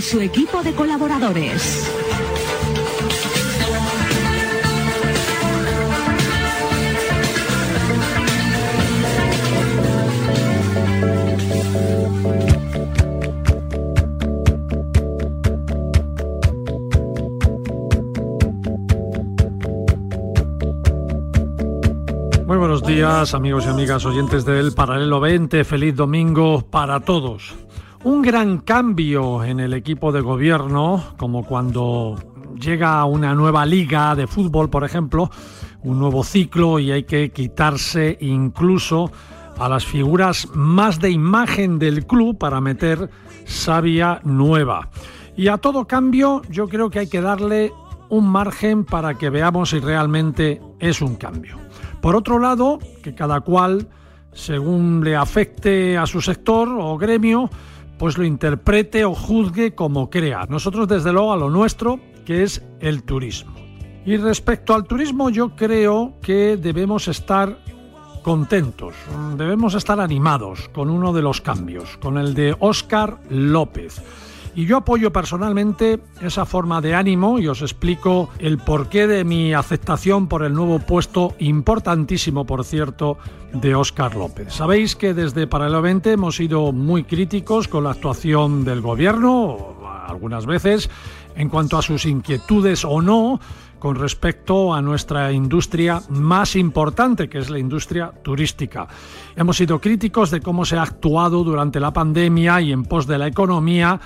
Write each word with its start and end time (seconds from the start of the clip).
su 0.00 0.20
equipo 0.20 0.62
de 0.62 0.72
colaboradores. 0.74 1.88
Buenos 22.46 22.82
días 22.82 23.34
amigos 23.34 23.66
y 23.66 23.68
amigas 23.68 24.04
oyentes 24.04 24.44
del 24.44 24.72
Paralelo 24.72 25.20
20, 25.20 25.64
feliz 25.64 25.96
domingo 25.96 26.62
para 26.70 27.00
todos. 27.00 27.54
Un 28.04 28.22
gran 28.22 28.58
cambio 28.58 29.42
en 29.42 29.58
el 29.58 29.74
equipo 29.74 30.12
de 30.12 30.20
gobierno, 30.20 31.02
como 31.16 31.44
cuando 31.44 32.14
llega 32.54 33.04
una 33.04 33.34
nueva 33.34 33.66
liga 33.66 34.14
de 34.14 34.28
fútbol, 34.28 34.70
por 34.70 34.84
ejemplo, 34.84 35.30
un 35.82 35.98
nuevo 35.98 36.22
ciclo 36.22 36.78
y 36.78 36.92
hay 36.92 37.02
que 37.02 37.30
quitarse 37.32 38.16
incluso 38.20 39.10
a 39.58 39.68
las 39.68 39.84
figuras 39.84 40.48
más 40.54 41.00
de 41.00 41.10
imagen 41.10 41.80
del 41.80 42.06
club 42.06 42.38
para 42.38 42.60
meter 42.60 43.10
savia 43.44 44.20
nueva. 44.22 44.90
Y 45.36 45.48
a 45.48 45.58
todo 45.58 45.86
cambio 45.86 46.42
yo 46.48 46.68
creo 46.68 46.90
que 46.90 47.00
hay 47.00 47.08
que 47.08 47.20
darle 47.20 47.72
un 48.10 48.28
margen 48.28 48.84
para 48.84 49.14
que 49.14 49.28
veamos 49.28 49.70
si 49.70 49.80
realmente 49.80 50.62
es 50.78 51.02
un 51.02 51.16
cambio. 51.16 51.56
Por 52.00 52.14
otro 52.14 52.38
lado, 52.38 52.78
que 53.02 53.14
cada 53.16 53.40
cual, 53.40 53.88
según 54.32 55.02
le 55.02 55.16
afecte 55.16 55.98
a 55.98 56.06
su 56.06 56.20
sector 56.20 56.68
o 56.68 56.96
gremio, 56.96 57.50
pues 57.98 58.16
lo 58.16 58.24
interprete 58.24 59.04
o 59.04 59.14
juzgue 59.14 59.74
como 59.74 60.08
crea. 60.08 60.46
Nosotros 60.48 60.88
desde 60.88 61.12
luego 61.12 61.32
a 61.32 61.36
lo 61.36 61.50
nuestro, 61.50 62.00
que 62.24 62.42
es 62.42 62.62
el 62.80 63.02
turismo. 63.02 63.54
Y 64.06 64.16
respecto 64.16 64.74
al 64.74 64.84
turismo 64.84 65.28
yo 65.28 65.54
creo 65.54 66.14
que 66.22 66.56
debemos 66.56 67.08
estar 67.08 67.58
contentos, 68.22 68.94
debemos 69.36 69.74
estar 69.74 70.00
animados 70.00 70.68
con 70.70 70.90
uno 70.90 71.12
de 71.12 71.22
los 71.22 71.40
cambios, 71.40 71.96
con 71.98 72.18
el 72.18 72.34
de 72.34 72.56
Óscar 72.58 73.20
López. 73.28 74.02
Y 74.54 74.66
yo 74.66 74.78
apoyo 74.78 75.12
personalmente 75.12 76.00
esa 76.20 76.44
forma 76.44 76.80
de 76.80 76.94
ánimo 76.94 77.38
y 77.38 77.48
os 77.48 77.62
explico 77.62 78.30
el 78.38 78.58
porqué 78.58 79.06
de 79.06 79.24
mi 79.24 79.54
aceptación 79.54 80.26
por 80.28 80.42
el 80.44 80.52
nuevo 80.52 80.78
puesto 80.80 81.34
importantísimo, 81.38 82.44
por 82.44 82.64
cierto, 82.64 83.18
de 83.52 83.74
Óscar 83.74 84.16
López. 84.16 84.52
Sabéis 84.52 84.96
que 84.96 85.14
desde 85.14 85.46
Paralelo 85.46 85.82
20 85.82 86.12
hemos 86.12 86.36
sido 86.36 86.72
muy 86.72 87.04
críticos 87.04 87.68
con 87.68 87.84
la 87.84 87.90
actuación 87.90 88.64
del 88.64 88.80
gobierno, 88.80 89.76
algunas 90.06 90.46
veces, 90.46 90.90
en 91.36 91.48
cuanto 91.48 91.78
a 91.78 91.82
sus 91.82 92.04
inquietudes 92.04 92.84
o 92.84 93.00
no 93.00 93.40
con 93.78 93.94
respecto 93.94 94.74
a 94.74 94.82
nuestra 94.82 95.32
industria 95.32 96.02
más 96.08 96.56
importante, 96.56 97.28
que 97.28 97.38
es 97.38 97.48
la 97.48 97.58
industria 97.58 98.12
turística. 98.22 98.88
Hemos 99.36 99.56
sido 99.56 99.80
críticos 99.80 100.30
de 100.30 100.40
cómo 100.40 100.64
se 100.64 100.76
ha 100.76 100.82
actuado 100.82 101.44
durante 101.44 101.78
la 101.78 101.92
pandemia 101.92 102.60
y 102.60 102.72
en 102.72 102.84
pos 102.84 103.06
de 103.06 103.18
la 103.18 103.28
economía 103.28 104.00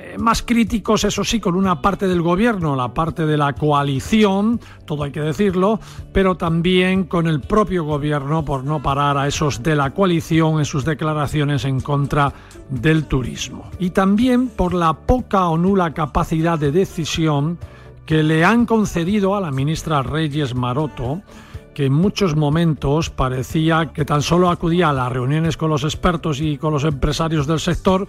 eh, 0.00 0.16
más 0.16 0.42
críticos, 0.42 1.02
eso 1.02 1.24
sí, 1.24 1.40
con 1.40 1.56
una 1.56 1.82
parte 1.82 2.06
del 2.06 2.22
gobierno, 2.22 2.76
la 2.76 2.94
parte 2.94 3.26
de 3.26 3.36
la 3.36 3.52
coalición, 3.54 4.60
todo 4.84 5.02
hay 5.02 5.10
que 5.10 5.20
decirlo, 5.20 5.80
pero 6.12 6.36
también 6.36 7.04
con 7.04 7.26
el 7.26 7.40
propio 7.40 7.82
gobierno 7.82 8.44
por 8.44 8.62
no 8.62 8.80
parar 8.80 9.18
a 9.18 9.26
esos 9.26 9.60
de 9.60 9.74
la 9.74 9.90
coalición 9.90 10.60
en 10.60 10.66
sus 10.66 10.84
declaraciones 10.84 11.64
en 11.64 11.80
contra 11.80 12.32
del 12.70 13.06
turismo. 13.06 13.72
Y 13.80 13.90
también 13.90 14.46
por 14.46 14.72
la 14.72 14.92
poca 14.92 15.48
o 15.48 15.58
nula 15.58 15.92
capacidad 15.92 16.60
de 16.60 16.70
decisión 16.70 17.58
que 18.06 18.22
le 18.22 18.44
han 18.44 18.66
concedido 18.66 19.34
a 19.34 19.40
la 19.40 19.50
ministra 19.50 20.04
Reyes 20.04 20.54
Maroto, 20.54 21.22
que 21.74 21.86
en 21.86 21.92
muchos 21.92 22.36
momentos 22.36 23.10
parecía 23.10 23.90
que 23.92 24.04
tan 24.04 24.22
solo 24.22 24.48
acudía 24.48 24.90
a 24.90 24.92
las 24.92 25.10
reuniones 25.10 25.56
con 25.56 25.70
los 25.70 25.82
expertos 25.82 26.40
y 26.40 26.56
con 26.56 26.72
los 26.72 26.84
empresarios 26.84 27.48
del 27.48 27.58
sector 27.58 28.06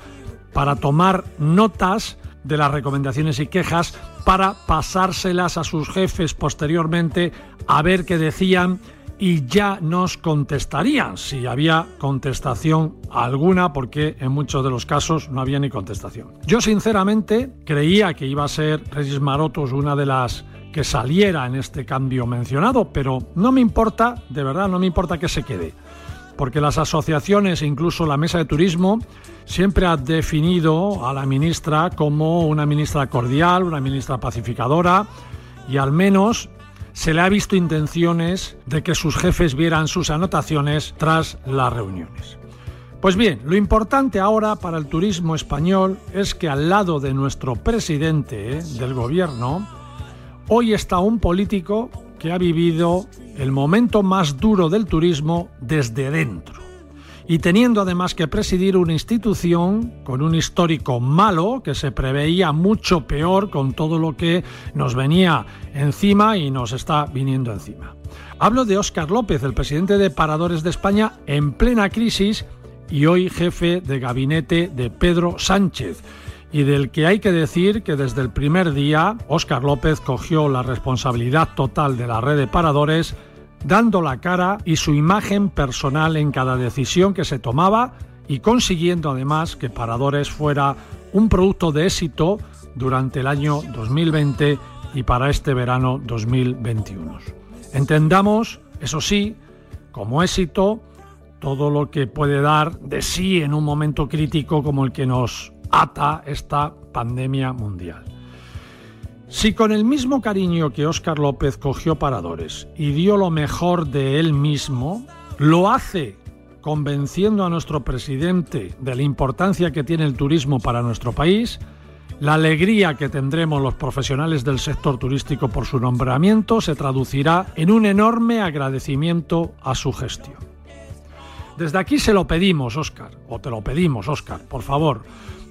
para 0.53 0.75
tomar 0.75 1.25
notas 1.37 2.17
de 2.43 2.57
las 2.57 2.71
recomendaciones 2.71 3.39
y 3.39 3.47
quejas 3.47 3.97
para 4.25 4.53
pasárselas 4.65 5.57
a 5.57 5.63
sus 5.63 5.89
jefes 5.89 6.33
posteriormente 6.33 7.31
a 7.67 7.81
ver 7.81 8.05
qué 8.05 8.17
decían 8.17 8.79
y 9.19 9.45
ya 9.45 9.77
nos 9.81 10.17
contestarían 10.17 11.17
si 11.17 11.45
había 11.45 11.85
contestación 11.97 12.95
alguna, 13.11 13.73
porque 13.73 14.15
en 14.19 14.31
muchos 14.31 14.63
de 14.63 14.69
los 14.69 14.85
casos 14.85 15.29
no 15.29 15.41
había 15.41 15.59
ni 15.59 15.69
contestación. 15.69 16.35
Yo 16.45 16.61
sinceramente 16.61 17.51
creía 17.65 18.13
que 18.13 18.25
iba 18.25 18.45
a 18.45 18.47
ser 18.47 18.81
Regis 18.89 19.19
Marotos 19.19 19.73
una 19.73 19.95
de 19.97 20.05
las 20.05 20.45
que 20.71 20.85
saliera 20.85 21.45
en 21.45 21.55
este 21.55 21.85
cambio 21.85 22.25
mencionado, 22.25 22.93
pero 22.93 23.19
no 23.35 23.51
me 23.51 23.59
importa, 23.59 24.15
de 24.29 24.43
verdad 24.43 24.69
no 24.69 24.79
me 24.79 24.85
importa 24.85 25.17
que 25.17 25.27
se 25.27 25.43
quede, 25.43 25.73
porque 26.37 26.61
las 26.61 26.77
asociaciones 26.77 27.61
incluso 27.61 28.05
la 28.05 28.15
mesa 28.15 28.37
de 28.37 28.45
turismo 28.45 28.99
siempre 29.49 29.87
ha 29.87 29.97
definido 29.97 31.07
a 31.07 31.11
la 31.11 31.25
ministra 31.25 31.89
como 31.89 32.47
una 32.47 32.67
ministra 32.67 33.07
cordial, 33.07 33.63
una 33.63 33.81
ministra 33.81 34.19
pacificadora 34.19 35.07
y 35.67 35.77
al 35.77 35.91
menos 35.91 36.49
se 36.93 37.15
le 37.15 37.21
ha 37.21 37.29
visto 37.29 37.55
intenciones 37.55 38.57
de 38.67 38.83
que 38.83 38.93
sus 38.93 39.17
jefes 39.17 39.55
vieran 39.55 39.87
sus 39.87 40.11
anotaciones 40.11 40.93
tras 40.97 41.39
las 41.47 41.73
reuniones. 41.73 42.37
Pues 43.01 43.15
bien, 43.15 43.41
lo 43.43 43.55
importante 43.55 44.19
ahora 44.19 44.55
para 44.55 44.77
el 44.77 44.85
turismo 44.85 45.33
español 45.33 45.97
es 46.13 46.35
que 46.35 46.47
al 46.47 46.69
lado 46.69 46.99
de 46.99 47.15
nuestro 47.15 47.55
presidente 47.55 48.61
del 48.77 48.93
gobierno, 48.93 49.67
hoy 50.47 50.73
está 50.73 50.99
un 50.99 51.19
político 51.19 51.89
que 52.19 52.31
ha 52.31 52.37
vivido 52.37 53.07
el 53.35 53.51
momento 53.51 54.03
más 54.03 54.37
duro 54.37 54.69
del 54.69 54.85
turismo 54.85 55.49
desde 55.59 56.11
dentro 56.11 56.58
y 57.29 57.37
teniendo 57.37 57.81
además 57.81 58.15
que 58.15 58.27
presidir 58.27 58.75
una 58.75 58.91
institución 58.91 59.93
con 60.03 60.23
un 60.23 60.33
histórico 60.33 60.99
malo 60.99 61.61
que 61.63 61.75
se 61.75 61.91
preveía 61.91 62.51
mucho 62.53 63.05
peor 63.05 63.51
con 63.51 63.73
todo 63.73 63.99
lo 63.99 64.17
que 64.17 64.43
nos 64.73 64.95
venía 64.95 65.45
encima 65.75 66.37
y 66.37 66.49
nos 66.49 66.71
está 66.71 67.05
viniendo 67.05 67.53
encima. 67.53 67.95
Hablo 68.39 68.65
de 68.65 68.79
Óscar 68.79 69.11
López, 69.11 69.43
el 69.43 69.53
presidente 69.53 69.99
de 69.99 70.09
Paradores 70.09 70.63
de 70.63 70.71
España 70.71 71.19
en 71.27 71.51
plena 71.51 71.91
crisis 71.91 72.45
y 72.89 73.05
hoy 73.05 73.29
jefe 73.29 73.79
de 73.79 73.99
gabinete 73.99 74.71
de 74.75 74.89
Pedro 74.89 75.35
Sánchez 75.37 76.01
y 76.51 76.63
del 76.63 76.89
que 76.89 77.05
hay 77.05 77.19
que 77.19 77.31
decir 77.31 77.83
que 77.83 77.95
desde 77.95 78.21
el 78.21 78.31
primer 78.31 78.73
día 78.73 79.19
Óscar 79.27 79.63
López 79.63 80.01
cogió 80.01 80.49
la 80.49 80.63
responsabilidad 80.63 81.49
total 81.55 81.95
de 81.95 82.07
la 82.07 82.21
red 82.21 82.37
de 82.37 82.47
paradores 82.47 83.15
dando 83.63 84.01
la 84.01 84.19
cara 84.19 84.57
y 84.65 84.75
su 84.75 84.93
imagen 84.93 85.49
personal 85.49 86.17
en 86.17 86.31
cada 86.31 86.55
decisión 86.55 87.13
que 87.13 87.25
se 87.25 87.39
tomaba 87.39 87.93
y 88.27 88.39
consiguiendo 88.39 89.11
además 89.11 89.55
que 89.55 89.69
Paradores 89.69 90.29
fuera 90.29 90.75
un 91.13 91.29
producto 91.29 91.71
de 91.71 91.85
éxito 91.85 92.37
durante 92.75 93.21
el 93.21 93.27
año 93.27 93.61
2020 93.73 94.59
y 94.93 95.03
para 95.03 95.29
este 95.29 95.53
verano 95.53 95.99
2021. 96.03 97.19
Entendamos, 97.73 98.59
eso 98.79 99.01
sí, 99.01 99.35
como 99.91 100.23
éxito 100.23 100.81
todo 101.39 101.69
lo 101.69 101.89
que 101.89 102.05
puede 102.05 102.41
dar 102.41 102.79
de 102.79 103.01
sí 103.01 103.41
en 103.41 103.53
un 103.53 103.63
momento 103.63 104.07
crítico 104.07 104.61
como 104.61 104.85
el 104.85 104.91
que 104.91 105.05
nos 105.05 105.53
ata 105.71 106.21
esta 106.25 106.73
pandemia 106.91 107.53
mundial. 107.53 108.08
Si 109.29 109.53
con 109.53 109.71
el 109.71 109.85
mismo 109.85 110.21
cariño 110.21 110.71
que 110.71 110.87
Óscar 110.87 111.19
López 111.19 111.57
cogió 111.57 111.95
Paradores 111.95 112.67
y 112.75 112.91
dio 112.93 113.15
lo 113.15 113.29
mejor 113.29 113.85
de 113.87 114.19
él 114.19 114.33
mismo, 114.33 115.05
lo 115.37 115.69
hace 115.69 116.17
convenciendo 116.61 117.45
a 117.45 117.49
nuestro 117.49 117.83
presidente 117.85 118.73
de 118.79 118.95
la 118.95 119.03
importancia 119.03 119.71
que 119.71 119.83
tiene 119.83 120.05
el 120.05 120.15
turismo 120.15 120.59
para 120.59 120.81
nuestro 120.81 121.13
país, 121.13 121.59
la 122.19 122.33
alegría 122.33 122.95
que 122.95 123.07
tendremos 123.07 123.61
los 123.61 123.75
profesionales 123.75 124.43
del 124.43 124.57
sector 124.57 124.97
turístico 124.97 125.47
por 125.47 125.67
su 125.67 125.79
nombramiento 125.79 126.59
se 126.59 126.75
traducirá 126.75 127.53
en 127.55 127.69
un 127.69 127.85
enorme 127.85 128.41
agradecimiento 128.41 129.53
a 129.61 129.75
su 129.75 129.93
gestión. 129.93 130.37
Desde 131.55 131.77
aquí 131.77 131.99
se 131.99 132.13
lo 132.13 132.25
pedimos, 132.25 132.77
Óscar, 132.77 133.11
o 133.29 133.39
te 133.39 133.51
lo 133.51 133.61
pedimos, 133.61 134.07
Óscar, 134.07 134.41
por 134.41 134.63
favor. 134.63 135.03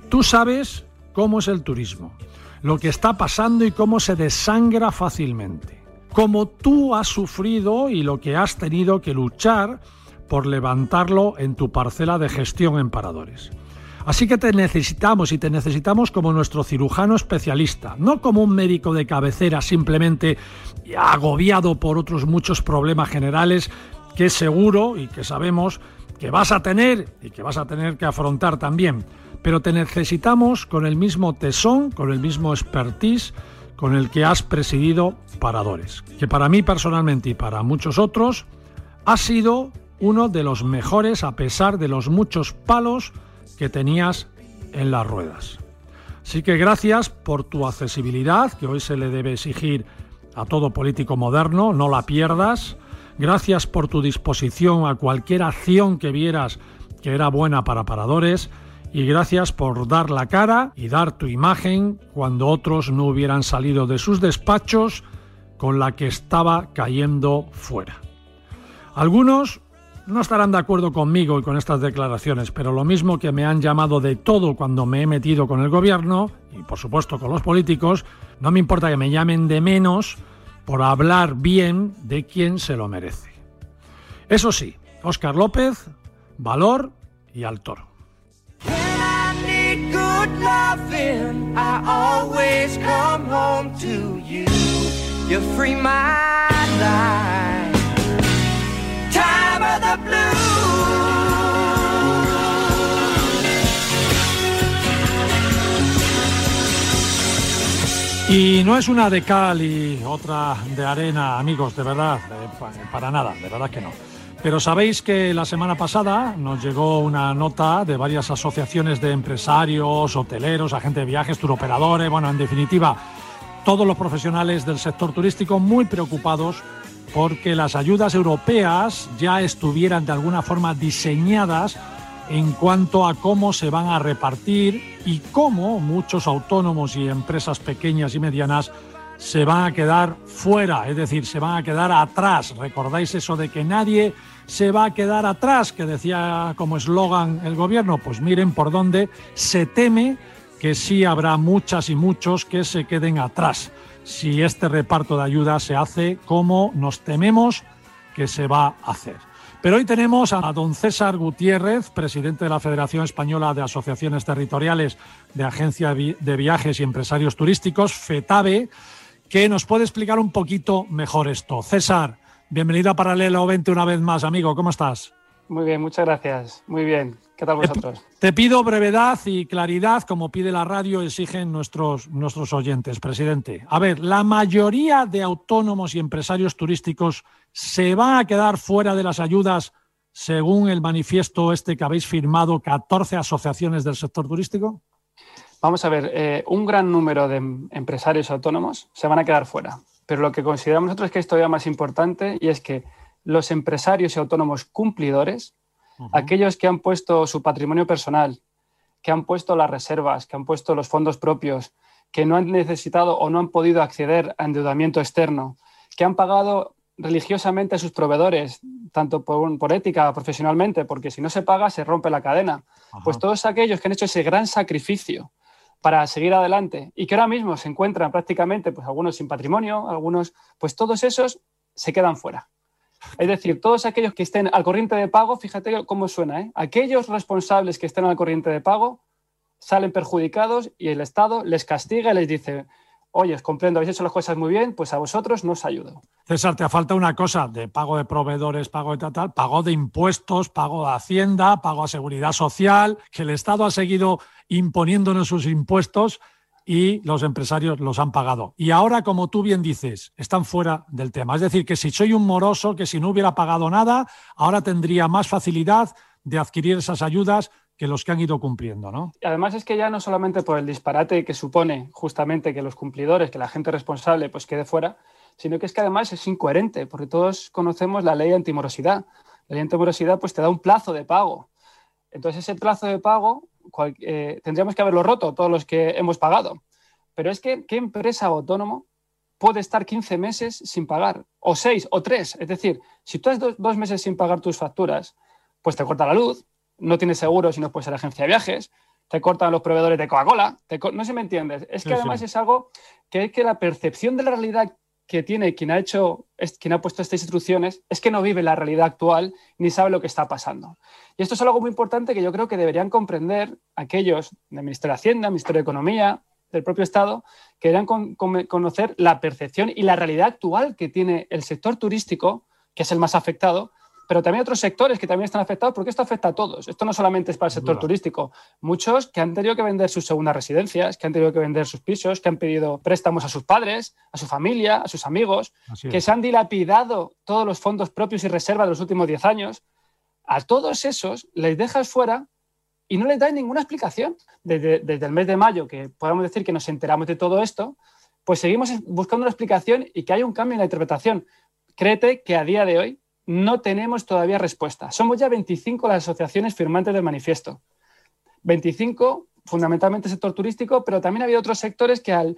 Tú 0.09 0.25
sabes 0.25 0.85
cómo 1.13 1.39
es 1.39 1.49
el 1.49 1.63
turismo, 1.63 2.13
lo 2.63 2.79
que 2.79 2.89
está 2.89 3.17
pasando 3.17 3.65
y 3.65 3.71
cómo 3.71 4.01
se 4.01 4.17
desangra 4.17 4.91
fácilmente, 4.91 5.83
cómo 6.13 6.49
tú 6.49 6.95
has 6.95 7.09
sufrido 7.09 7.89
y 7.89 8.03
lo 8.03 8.21
que 8.21 8.37
has 8.37 8.57
tenido 8.57 9.01
que 9.01 9.15
luchar 9.15 9.81
por 10.29 10.47
levantarlo 10.47 11.35
en 11.39 11.55
tu 11.55 11.73
parcela 11.73 12.19
de 12.19 12.29
gestión 12.29 12.79
en 12.79 12.91
paradores. 12.91 13.51
Así 14.05 14.27
que 14.27 14.39
te 14.39 14.53
necesitamos 14.53 15.33
y 15.33 15.39
te 15.39 15.51
necesitamos 15.51 16.11
como 16.11 16.33
nuestro 16.33 16.65
cirujano 16.65 17.15
especialista, 17.15 17.95
no 17.99 18.23
como 18.23 18.43
un 18.43 18.55
médico 18.55 18.95
de 18.95 19.07
cabecera 19.07 19.61
simplemente 19.61 20.39
agobiado 20.97 21.75
por 21.75 21.99
otros 21.99 22.25
muchos 22.25 22.63
problemas 22.63 23.11
generales 23.11 23.71
que 24.17 24.31
seguro 24.31 24.97
y 24.97 25.09
que 25.09 25.25
sabemos 25.25 25.81
que 26.19 26.31
vas 26.31 26.53
a 26.53 26.63
tener 26.63 27.09
y 27.23 27.31
que 27.31 27.43
vas 27.43 27.57
a 27.57 27.67
tener 27.67 27.97
que 27.97 28.05
afrontar 28.05 28.59
también. 28.59 29.05
Pero 29.43 29.61
te 29.61 29.73
necesitamos 29.73 30.67
con 30.67 30.87
el 30.87 30.97
mismo 30.97 31.35
tesón, 31.35 31.91
con 31.91 32.13
el 32.13 32.19
mismo 32.19 32.53
expertise 32.53 33.33
con 33.79 33.95
el 33.95 34.11
que 34.11 34.25
has 34.25 34.43
presidido 34.43 35.15
Paradores, 35.39 36.03
que 36.19 36.27
para 36.27 36.49
mí 36.49 36.63
personalmente 36.63 37.31
y 37.31 37.35
para 37.35 37.63
muchos 37.63 37.97
otros 37.97 38.45
ha 39.05 39.17
sido 39.17 39.71
uno 40.01 40.29
de 40.29 40.43
los 40.43 40.65
mejores 40.65 41.23
a 41.23 41.37
pesar 41.37 41.79
de 41.79 41.87
los 41.87 42.09
muchos 42.09 42.53
palos 42.53 43.13
que 43.57 43.69
tenías 43.69 44.27
en 44.73 44.91
las 44.91 45.07
ruedas. 45.07 45.59
Así 46.25 46.43
que 46.43 46.57
gracias 46.57 47.09
por 47.09 47.45
tu 47.45 47.69
accesibilidad, 47.69 48.53
que 48.53 48.67
hoy 48.67 48.81
se 48.81 48.97
le 48.97 49.11
debe 49.11 49.35
exigir 49.35 49.87
a 50.35 50.45
todo 50.45 50.71
político 50.71 51.17
moderno, 51.17 51.73
no 51.73 51.89
la 51.89 52.03
pierdas. 52.03 52.77
Gracias 53.19 53.67
por 53.67 53.89
tu 53.89 54.01
disposición 54.01 54.87
a 54.87 54.95
cualquier 54.95 55.43
acción 55.43 55.99
que 55.99 56.13
vieras 56.13 56.61
que 57.03 57.15
era 57.15 57.29
buena 57.29 57.65
para 57.65 57.85
paradores. 57.85 58.51
Y 58.93 59.05
gracias 59.05 59.53
por 59.53 59.87
dar 59.87 60.11
la 60.11 60.27
cara 60.27 60.73
y 60.75 60.89
dar 60.89 61.13
tu 61.13 61.27
imagen 61.27 62.01
cuando 62.15 62.47
otros 62.47 62.91
no 62.91 63.07
hubieran 63.07 63.43
salido 63.43 63.87
de 63.87 63.99
sus 63.99 64.21
despachos 64.21 65.05
con 65.59 65.79
la 65.79 65.93
que 65.93 66.07
estaba 66.07 66.73
cayendo 66.73 67.49
fuera. 67.53 67.97
Algunos 68.95 69.61
no 70.07 70.23
estarán 70.23 70.53
de 70.53 70.59
acuerdo 70.59 70.93
conmigo 70.93 71.39
y 71.39 71.43
con 71.43 71.59
estas 71.59 71.83
declaraciones, 71.83 72.51
pero 72.51 72.73
lo 72.73 72.85
mismo 72.85 73.19
que 73.19 73.31
me 73.31 73.45
han 73.45 73.61
llamado 73.61 74.01
de 74.01 74.17
todo 74.17 74.55
cuando 74.55 74.87
me 74.87 75.03
he 75.03 75.07
metido 75.07 75.47
con 75.47 75.61
el 75.61 75.69
gobierno, 75.69 76.31
y 76.59 76.63
por 76.63 76.79
supuesto 76.79 77.19
con 77.19 77.31
los 77.31 77.43
políticos, 77.43 78.07
no 78.41 78.51
me 78.51 78.59
importa 78.59 78.89
que 78.89 78.97
me 78.97 79.11
llamen 79.11 79.49
de 79.49 79.61
menos 79.61 80.17
por 80.69 80.83
hablar 80.83 81.35
bien 81.35 81.95
de 82.03 82.27
quien 82.27 82.59
se 82.59 82.77
lo 82.77 82.89
merece. 82.89 83.31
Eso 84.29 84.53
sí, 84.53 84.77
Óscar 85.03 85.35
López, 85.35 85.87
valor 86.37 86.93
y 87.33 87.45
al 87.45 87.63
toro. 87.63 87.89
Y 108.31 108.63
no 108.63 108.77
es 108.77 108.89
una 108.89 109.09
de 109.09 109.23
cal 109.23 109.63
y 109.63 110.03
otra 110.05 110.55
de 110.77 110.85
arena, 110.85 111.39
amigos, 111.39 111.75
de 111.75 111.83
verdad, 111.83 112.19
para 112.93 113.11
nada, 113.11 113.33
de 113.33 113.49
verdad 113.49 113.71
que 113.71 113.81
no. 113.81 113.91
Pero 114.43 114.61
sabéis 114.61 115.01
que 115.01 115.33
la 115.33 115.47
semana 115.47 115.77
pasada 115.77 116.35
nos 116.37 116.63
llegó 116.63 116.99
una 116.99 117.33
nota 117.33 117.87
de 117.87 117.97
varias 117.97 118.31
asociaciones 118.31 119.01
de 119.01 119.13
empresarios, 119.13 120.15
hoteleros, 120.15 120.75
agentes 120.75 121.01
de 121.01 121.07
viajes, 121.07 121.39
turoperadores, 121.39 122.11
bueno, 122.11 122.29
en 122.29 122.37
definitiva, 122.37 122.97
todos 123.65 123.87
los 123.87 123.97
profesionales 123.97 124.67
del 124.67 124.79
sector 124.79 125.13
turístico 125.13 125.59
muy 125.59 125.87
preocupados 125.87 126.63
porque 127.15 127.55
las 127.55 127.75
ayudas 127.77 128.15
europeas 128.15 129.09
ya 129.19 129.41
estuvieran 129.41 130.05
de 130.05 130.13
alguna 130.13 130.43
forma 130.43 130.75
diseñadas 130.75 131.79
en 132.31 132.53
cuanto 132.53 133.07
a 133.07 133.15
cómo 133.15 133.53
se 133.53 133.71
van 133.71 133.87
a 133.87 133.99
repartir 133.99 134.99
y 135.05 135.19
cómo 135.33 135.81
muchos 135.81 136.27
autónomos 136.27 136.97
y 136.97 137.09
empresas 137.09 137.59
pequeñas 137.59 138.15
y 138.15 138.21
medianas 138.21 138.71
se 139.17 139.45
van 139.45 139.65
a 139.65 139.73
quedar 139.73 140.17
fuera, 140.27 140.89
es 140.89 140.97
decir, 140.97 141.27
se 141.27 141.41
van 141.41 141.57
a 141.57 141.63
quedar 141.63 141.91
atrás. 141.91 142.55
¿Recordáis 142.57 143.15
eso 143.15 143.37
de 143.37 143.49
que 143.49 143.65
nadie 143.65 144.15
se 144.47 144.71
va 144.71 144.87
a 144.87 144.95
quedar 144.95 145.27
atrás, 145.27 145.73
que 145.73 145.87
decía 145.87 146.55
como 146.57 146.77
eslogan 146.77 147.41
el 147.45 147.57
gobierno? 147.57 147.99
Pues 147.99 148.21
miren 148.21 148.53
por 148.53 148.71
dónde 148.71 149.09
se 149.35 149.67
teme 149.67 150.17
que 150.61 150.75
sí 150.75 151.05
habrá 151.05 151.37
muchas 151.37 151.89
y 151.91 151.95
muchos 151.95 152.45
que 152.45 152.65
se 152.65 152.85
queden 152.85 153.19
atrás 153.19 153.73
si 154.05 154.43
este 154.43 154.69
reparto 154.69 155.19
de 155.19 155.25
ayuda 155.25 155.61
se 155.61 155.77
hace 155.77 156.19
como 156.25 156.73
nos 156.75 157.01
tememos 157.01 157.63
que 158.15 158.27
se 158.27 158.47
va 158.47 158.75
a 158.83 158.91
hacer. 158.91 159.28
Pero 159.61 159.77
hoy 159.77 159.85
tenemos 159.85 160.33
a 160.33 160.53
don 160.53 160.73
César 160.73 161.17
Gutiérrez, 161.17 161.91
presidente 161.91 162.45
de 162.45 162.49
la 162.49 162.61
Federación 162.61 163.03
Española 163.03 163.55
de 163.55 163.63
Asociaciones 163.63 164.25
Territoriales 164.25 164.99
de 165.35 165.43
Agencia 165.43 165.95
de 165.95 166.37
Viajes 166.37 166.79
y 166.79 166.85
Empresarios 166.85 167.35
Turísticos, 167.35 167.93
FETABE, 167.93 168.69
que 169.29 169.49
nos 169.49 169.67
puede 169.67 169.83
explicar 169.83 170.21
un 170.21 170.31
poquito 170.31 170.85
mejor 170.85 171.27
esto. 171.27 171.63
César, 171.63 172.19
bienvenido 172.51 172.91
a 172.93 172.95
Paralelo 172.95 173.47
20 173.47 173.73
una 173.73 173.85
vez 173.85 174.01
más, 174.01 174.23
amigo, 174.23 174.55
¿cómo 174.55 174.71
estás? 174.71 175.13
Muy 175.49 175.65
bien, 175.65 175.81
muchas 175.81 176.05
gracias. 176.05 176.63
Muy 176.69 176.85
bien. 176.85 177.19
¿Qué 177.39 177.47
tal 177.47 177.57
vosotros? 177.57 178.05
Te, 178.19 178.33
pido 178.33 178.65
brevedad 178.65 179.17
y 179.25 179.47
claridad, 179.47 180.03
como 180.03 180.29
pide 180.29 180.51
la 180.51 180.65
radio, 180.65 181.03
exigen 181.03 181.53
nuestros, 181.53 182.09
nuestros 182.09 182.53
oyentes, 182.53 182.99
presidente. 182.99 183.65
A 183.69 183.79
ver, 183.79 184.01
la 184.01 184.25
mayoría 184.25 185.07
de 185.07 185.23
autónomos 185.23 185.95
y 185.95 186.01
empresarios 186.01 186.57
turísticos 186.57 187.25
se 187.53 187.95
van 187.95 188.19
a 188.19 188.25
quedar 188.25 188.59
fuera 188.59 188.97
de 188.97 189.05
las 189.05 189.21
ayudas 189.21 189.73
según 190.11 190.69
el 190.69 190.81
manifiesto 190.81 191.53
este 191.53 191.77
que 191.77 191.85
habéis 191.85 192.09
firmado 192.09 192.59
14 192.59 193.15
asociaciones 193.15 193.85
del 193.85 193.95
sector 193.95 194.27
turístico. 194.27 194.83
Vamos 195.63 195.85
a 195.85 195.91
ver, 195.91 196.11
eh, 196.13 196.43
un 196.49 196.67
gran 196.67 196.91
número 196.91 197.29
de 197.29 197.37
empresarios 197.37 198.33
autónomos 198.33 198.91
se 198.93 199.07
van 199.07 199.21
a 199.21 199.25
quedar 199.25 199.47
fuera. 199.47 199.79
Pero 200.07 200.23
lo 200.23 200.33
que 200.33 200.43
consideramos 200.43 200.89
nosotros 200.89 201.13
que 201.13 201.21
es 201.21 201.29
todavía 201.29 201.49
más 201.49 201.69
importante 201.69 202.37
y 202.41 202.49
es 202.49 202.61
que 202.61 202.83
los 203.23 203.53
empresarios 203.53 204.17
y 204.17 204.19
autónomos 204.19 204.65
cumplidores 204.65 205.55
aquellos 206.13 206.57
que 206.57 206.67
han 206.67 206.81
puesto 206.81 207.27
su 207.27 207.43
patrimonio 207.43 207.87
personal, 207.87 208.41
que 209.03 209.11
han 209.11 209.25
puesto 209.25 209.57
las 209.57 209.71
reservas, 209.71 210.27
que 210.27 210.37
han 210.37 210.45
puesto 210.45 210.75
los 210.75 210.89
fondos 210.89 211.17
propios, 211.17 211.73
que 212.11 212.27
no 212.27 212.37
han 212.37 212.51
necesitado 212.51 213.19
o 213.19 213.31
no 213.31 213.39
han 213.39 213.49
podido 213.49 213.83
acceder 213.83 214.35
a 214.39 214.45
endeudamiento 214.45 215.01
externo, 215.01 215.57
que 215.97 216.05
han 216.05 216.15
pagado 216.15 216.75
religiosamente 216.97 217.77
a 217.77 217.79
sus 217.79 217.93
proveedores, 217.93 218.61
tanto 218.93 219.25
por, 219.25 219.73
ética, 219.73 220.13
profesionalmente, 220.13 220.85
porque 220.85 221.11
si 221.11 221.21
no 221.21 221.31
se 221.31 221.43
paga 221.43 221.71
se 221.71 221.85
rompe 221.85 222.11
la 222.11 222.23
cadena. 222.23 222.65
Pues 223.05 223.19
todos 223.19 223.47
aquellos 223.47 223.81
que 223.81 223.89
han 223.89 223.93
hecho 223.93 224.07
ese 224.07 224.23
gran 224.23 224.47
sacrificio 224.47 225.31
para 225.81 226.07
seguir 226.07 226.35
adelante 226.35 226.93
y 226.97 227.07
que 227.07 227.15
ahora 227.15 227.29
mismo 227.29 227.57
se 227.57 227.69
encuentran 227.69 228.11
prácticamente, 228.11 228.73
pues 228.73 228.87
algunos 228.87 229.17
sin 229.17 229.29
patrimonio, 229.29 229.89
algunos, 229.89 230.35
pues 230.59 230.75
todos 230.75 231.05
esos 231.05 231.41
se 231.75 231.93
quedan 231.93 232.17
fuera. 232.17 232.49
Es 233.19 233.29
decir, 233.29 233.61
todos 233.61 233.87
aquellos 233.87 234.15
que 234.15 234.23
estén 234.23 234.51
al 234.53 234.65
corriente 234.65 234.97
de 234.97 235.09
pago, 235.09 235.37
fíjate 235.37 235.85
cómo 235.87 236.09
suena, 236.09 236.41
¿eh? 236.41 236.53
aquellos 236.55 237.09
responsables 237.09 237.79
que 237.79 237.87
estén 237.87 238.05
al 238.05 238.17
corriente 238.17 238.51
de 238.51 238.61
pago 238.61 239.05
salen 239.59 239.93
perjudicados 239.93 240.71
y 240.79 240.89
el 240.89 241.01
Estado 241.01 241.45
les 241.45 241.65
castiga 241.65 242.13
y 242.13 242.15
les 242.15 242.29
dice, 242.29 242.67
oye, 243.11 243.39
comprendo, 243.41 243.81
habéis 243.81 243.95
hecho 243.95 244.05
las 244.05 244.13
cosas 244.13 244.37
muy 244.37 244.51
bien, 244.51 244.75
pues 244.75 244.93
a 244.93 244.99
vosotros 244.99 245.45
no 245.45 245.53
os 245.53 245.65
ayudo. 245.65 246.03
César, 246.27 246.57
te 246.57 246.69
falta 246.69 246.95
una 246.95 247.15
cosa 247.15 247.49
de 247.49 247.69
pago 247.69 247.97
de 247.97 248.05
proveedores, 248.05 248.69
pago 248.69 248.97
de 248.97 249.11
tal, 249.11 249.33
pago 249.33 249.63
de 249.63 249.73
impuestos, 249.73 250.49
pago 250.49 250.87
de 250.87 250.93
Hacienda, 250.93 251.61
pago 251.61 251.85
a 251.85 251.89
Seguridad 251.89 252.33
Social, 252.33 252.99
que 253.11 253.23
el 253.23 253.31
Estado 253.31 253.65
ha 253.65 253.71
seguido 253.71 254.21
imponiéndonos 254.49 255.29
sus 255.29 255.47
impuestos 255.47 256.21
y 256.71 257.01
los 257.03 257.23
empresarios 257.23 257.81
los 257.81 257.99
han 257.99 258.13
pagado. 258.13 258.53
Y 258.59 258.73
ahora, 258.73 259.01
como 259.01 259.29
tú 259.29 259.41
bien 259.43 259.63
dices, 259.63 260.13
están 260.19 260.45
fuera 260.45 260.85
del 260.89 261.13
tema. 261.13 261.35
Es 261.35 261.41
decir, 261.41 261.65
que 261.65 261.77
si 261.77 261.91
soy 261.91 262.13
un 262.13 262.27
moroso, 262.27 262.77
que 262.77 262.85
si 262.85 263.01
no 263.01 263.09
hubiera 263.09 263.35
pagado 263.35 263.71
nada, 263.71 264.07
ahora 264.37 264.61
tendría 264.61 265.09
más 265.09 265.29
facilidad 265.29 265.97
de 266.25 266.39
adquirir 266.39 266.77
esas 266.77 267.01
ayudas 267.01 267.51
que 267.79 267.87
los 267.87 268.05
que 268.05 268.13
han 268.13 268.21
ido 268.21 268.39
cumpliendo, 268.39 268.93
¿no? 268.93 269.13
Además 269.25 269.55
es 269.55 269.65
que 269.65 269.79
ya 269.79 269.89
no 269.89 269.99
solamente 269.99 270.43
por 270.43 270.59
el 270.59 270.67
disparate 270.67 271.25
que 271.25 271.33
supone 271.33 271.89
justamente 271.91 272.53
que 272.53 272.61
los 272.61 272.75
cumplidores, 272.75 273.31
que 273.31 273.39
la 273.39 273.49
gente 273.49 273.71
responsable 273.71 274.29
pues 274.29 274.45
quede 274.45 274.67
fuera, 274.67 274.99
sino 275.39 275.59
que 275.59 275.65
es 275.65 275.73
que 275.73 275.81
además 275.81 276.13
es 276.13 276.27
incoherente, 276.27 276.87
porque 276.87 277.07
todos 277.07 277.49
conocemos 277.49 278.05
la 278.05 278.15
ley 278.15 278.35
antimorosidad. 278.35 279.07
La 279.47 279.55
ley 279.55 279.63
antimorosidad 279.63 280.21
pues 280.21 280.35
te 280.35 280.43
da 280.43 280.51
un 280.51 280.59
plazo 280.59 280.93
de 280.93 281.07
pago. 281.07 281.49
Entonces 282.11 282.45
ese 282.45 282.61
plazo 282.61 282.87
de 282.87 282.99
pago 282.99 283.49
eh, 284.01 284.41
tendríamos 284.43 284.75
que 284.75 284.83
haberlo 284.83 285.03
roto 285.03 285.35
todos 285.35 285.51
los 285.51 285.65
que 285.65 285.91
hemos 285.91 286.19
pagado. 286.19 286.63
Pero 287.15 287.31
es 287.31 287.41
que, 287.41 287.65
¿qué 287.67 287.77
empresa 287.77 288.27
autónomo 288.27 288.87
puede 289.39 289.61
estar 289.61 289.87
15 289.87 290.19
meses 290.19 290.57
sin 290.57 290.87
pagar? 290.87 291.25
O 291.41 291.57
6 291.57 291.89
o 291.91 292.03
3. 292.03 292.39
Es 292.41 292.49
decir, 292.49 292.81
si 293.05 293.19
tú 293.19 293.31
estás 293.31 293.57
dos, 293.59 293.77
meses 293.77 294.03
sin 294.03 294.17
pagar 294.17 294.41
tus 294.41 294.57
facturas, 294.57 295.17
pues 295.63 295.77
te 295.77 295.85
corta 295.85 296.07
la 296.07 296.15
luz, 296.15 296.45
no 296.79 296.99
tienes 296.99 297.19
seguro 297.19 297.53
si 297.53 297.61
no 297.61 297.73
puedes 297.73 297.87
ser 297.87 297.95
agencia 297.95 298.23
de 298.23 298.29
viajes, 298.29 298.71
te 299.09 299.21
cortan 299.21 299.51
los 299.51 299.63
proveedores 299.63 299.99
de 299.99 300.07
Coca-Cola, 300.07 300.59
no 300.93 301.05
sé 301.05 301.09
si 301.09 301.13
me 301.13 301.23
entiendes. 301.23 301.67
Es 301.71 301.85
que 301.85 301.95
además 301.95 302.23
es 302.23 302.37
algo 302.37 302.71
que 303.11 303.25
es 303.25 303.33
que 303.33 303.43
la 303.43 303.59
percepción 303.59 304.17
de 304.17 304.23
la 304.23 304.33
realidad 304.33 304.77
que 305.09 305.23
tiene 305.23 305.55
quien 305.55 305.71
ha 305.71 305.79
hecho, 305.79 306.27
quien 306.61 306.75
ha 306.75 306.83
puesto 306.83 307.01
estas 307.01 307.23
instrucciones, 307.23 307.83
es 307.89 308.01
que 308.01 308.11
no 308.11 308.21
vive 308.21 308.43
la 308.43 308.55
realidad 308.55 308.87
actual 308.87 309.35
ni 309.57 309.71
sabe 309.71 309.89
lo 309.89 310.03
que 310.03 310.07
está 310.07 310.29
pasando. 310.29 310.77
Y 311.17 311.23
esto 311.23 311.35
es 311.35 311.41
algo 311.41 311.61
muy 311.61 311.71
importante 311.71 312.15
que 312.15 312.23
yo 312.23 312.31
creo 312.31 312.47
que 312.47 312.59
deberían 312.59 312.91
comprender 312.91 313.59
aquellos 313.75 314.37
del 314.51 314.65
Ministerio 314.65 314.93
de 314.93 314.97
Hacienda, 314.97 315.31
Ministerio 315.31 315.61
de 315.61 315.63
Economía, 315.63 316.23
del 316.53 316.63
propio 316.63 316.85
Estado, 316.85 317.25
que 317.59 317.69
deberían 317.69 318.15
conocer 318.17 318.95
la 318.99 319.19
percepción 319.19 319.73
y 319.75 319.83
la 319.83 319.97
realidad 319.97 320.29
actual 320.29 320.77
que 320.77 320.91
tiene 320.91 321.27
el 321.31 321.43
sector 321.43 321.77
turístico, 321.77 322.47
que 322.75 322.83
es 322.83 322.93
el 322.93 322.99
más 322.99 323.15
afectado, 323.15 323.73
pero 324.09 324.23
también 324.23 324.41
otros 324.41 324.59
sectores 324.59 324.99
que 324.99 325.07
también 325.07 325.27
están 325.27 325.43
afectados, 325.43 325.75
porque 325.75 325.91
esto 325.91 326.01
afecta 326.01 326.29
a 326.29 326.33
todos. 326.35 326.67
Esto 326.67 326.87
no 326.87 326.95
solamente 326.95 327.31
es 327.31 327.37
para 327.37 327.49
el 327.49 327.53
sector 327.53 327.79
turístico. 327.79 328.33
Muchos 328.63 329.09
que 329.09 329.21
han 329.21 329.35
tenido 329.35 329.55
que 329.55 329.61
vender 329.61 329.91
sus 329.91 330.07
segundas 330.07 330.35
residencias, 330.35 330.97
que 330.97 331.07
han 331.07 331.13
tenido 331.13 331.31
que 331.31 331.41
vender 331.41 331.67
sus 331.67 331.83
pisos, 331.83 332.19
que 332.19 332.31
han 332.31 332.39
pedido 332.39 332.79
préstamos 332.79 333.27
a 333.27 333.29
sus 333.29 333.45
padres, 333.45 333.95
a 334.11 334.17
su 334.17 334.27
familia, 334.27 334.79
a 334.79 334.89
sus 334.89 335.05
amigos, 335.05 335.53
que 335.91 336.01
se 336.01 336.11
han 336.11 336.23
dilapidado 336.23 337.13
todos 337.25 337.45
los 337.45 337.61
fondos 337.61 337.91
propios 337.91 338.25
y 338.25 338.29
reservas 338.29 338.67
de 338.67 338.71
los 338.71 338.81
últimos 338.81 339.07
10 339.07 339.27
años. 339.27 339.63
A 340.25 340.41
todos 340.41 340.87
esos 340.87 341.29
les 341.35 341.59
dejas 341.59 341.91
fuera 341.91 342.29
y 342.89 342.97
no 342.97 343.05
les 343.05 343.19
das 343.19 343.35
ninguna 343.35 343.61
explicación. 343.61 344.17
Desde, 344.43 344.79
desde 344.79 345.05
el 345.05 345.13
mes 345.13 345.27
de 345.27 345.37
mayo, 345.37 345.69
que 345.69 345.91
podemos 345.91 346.23
decir 346.23 346.45
que 346.47 346.53
nos 346.53 346.67
enteramos 346.71 347.07
de 347.09 347.17
todo 347.17 347.43
esto, 347.43 347.77
pues 348.25 348.39
seguimos 348.41 348.71
buscando 348.87 349.25
una 349.25 349.31
explicación 349.31 349.85
y 349.93 350.05
que 350.05 350.15
hay 350.15 350.23
un 350.23 350.33
cambio 350.33 350.55
en 350.55 350.61
la 350.61 350.65
interpretación. 350.65 351.27
Créete 351.77 352.23
que 352.23 352.37
a 352.37 352.45
día 352.45 352.65
de 352.65 352.79
hoy 352.79 353.01
no 353.29 353.61
tenemos 353.61 354.07
todavía 354.07 354.39
respuesta. 354.39 354.91
Somos 354.91 355.19
ya 355.19 355.29
25 355.29 355.87
las 355.87 356.05
asociaciones 356.05 356.55
firmantes 356.55 356.95
del 356.95 357.03
manifiesto. 357.03 357.61
25 358.43 359.27
fundamentalmente 359.45 360.09
sector 360.09 360.33
turístico, 360.33 360.85
pero 360.85 361.01
también 361.01 361.23
había 361.23 361.39
otros 361.39 361.59
sectores 361.59 362.01
que 362.01 362.13
al, 362.13 362.37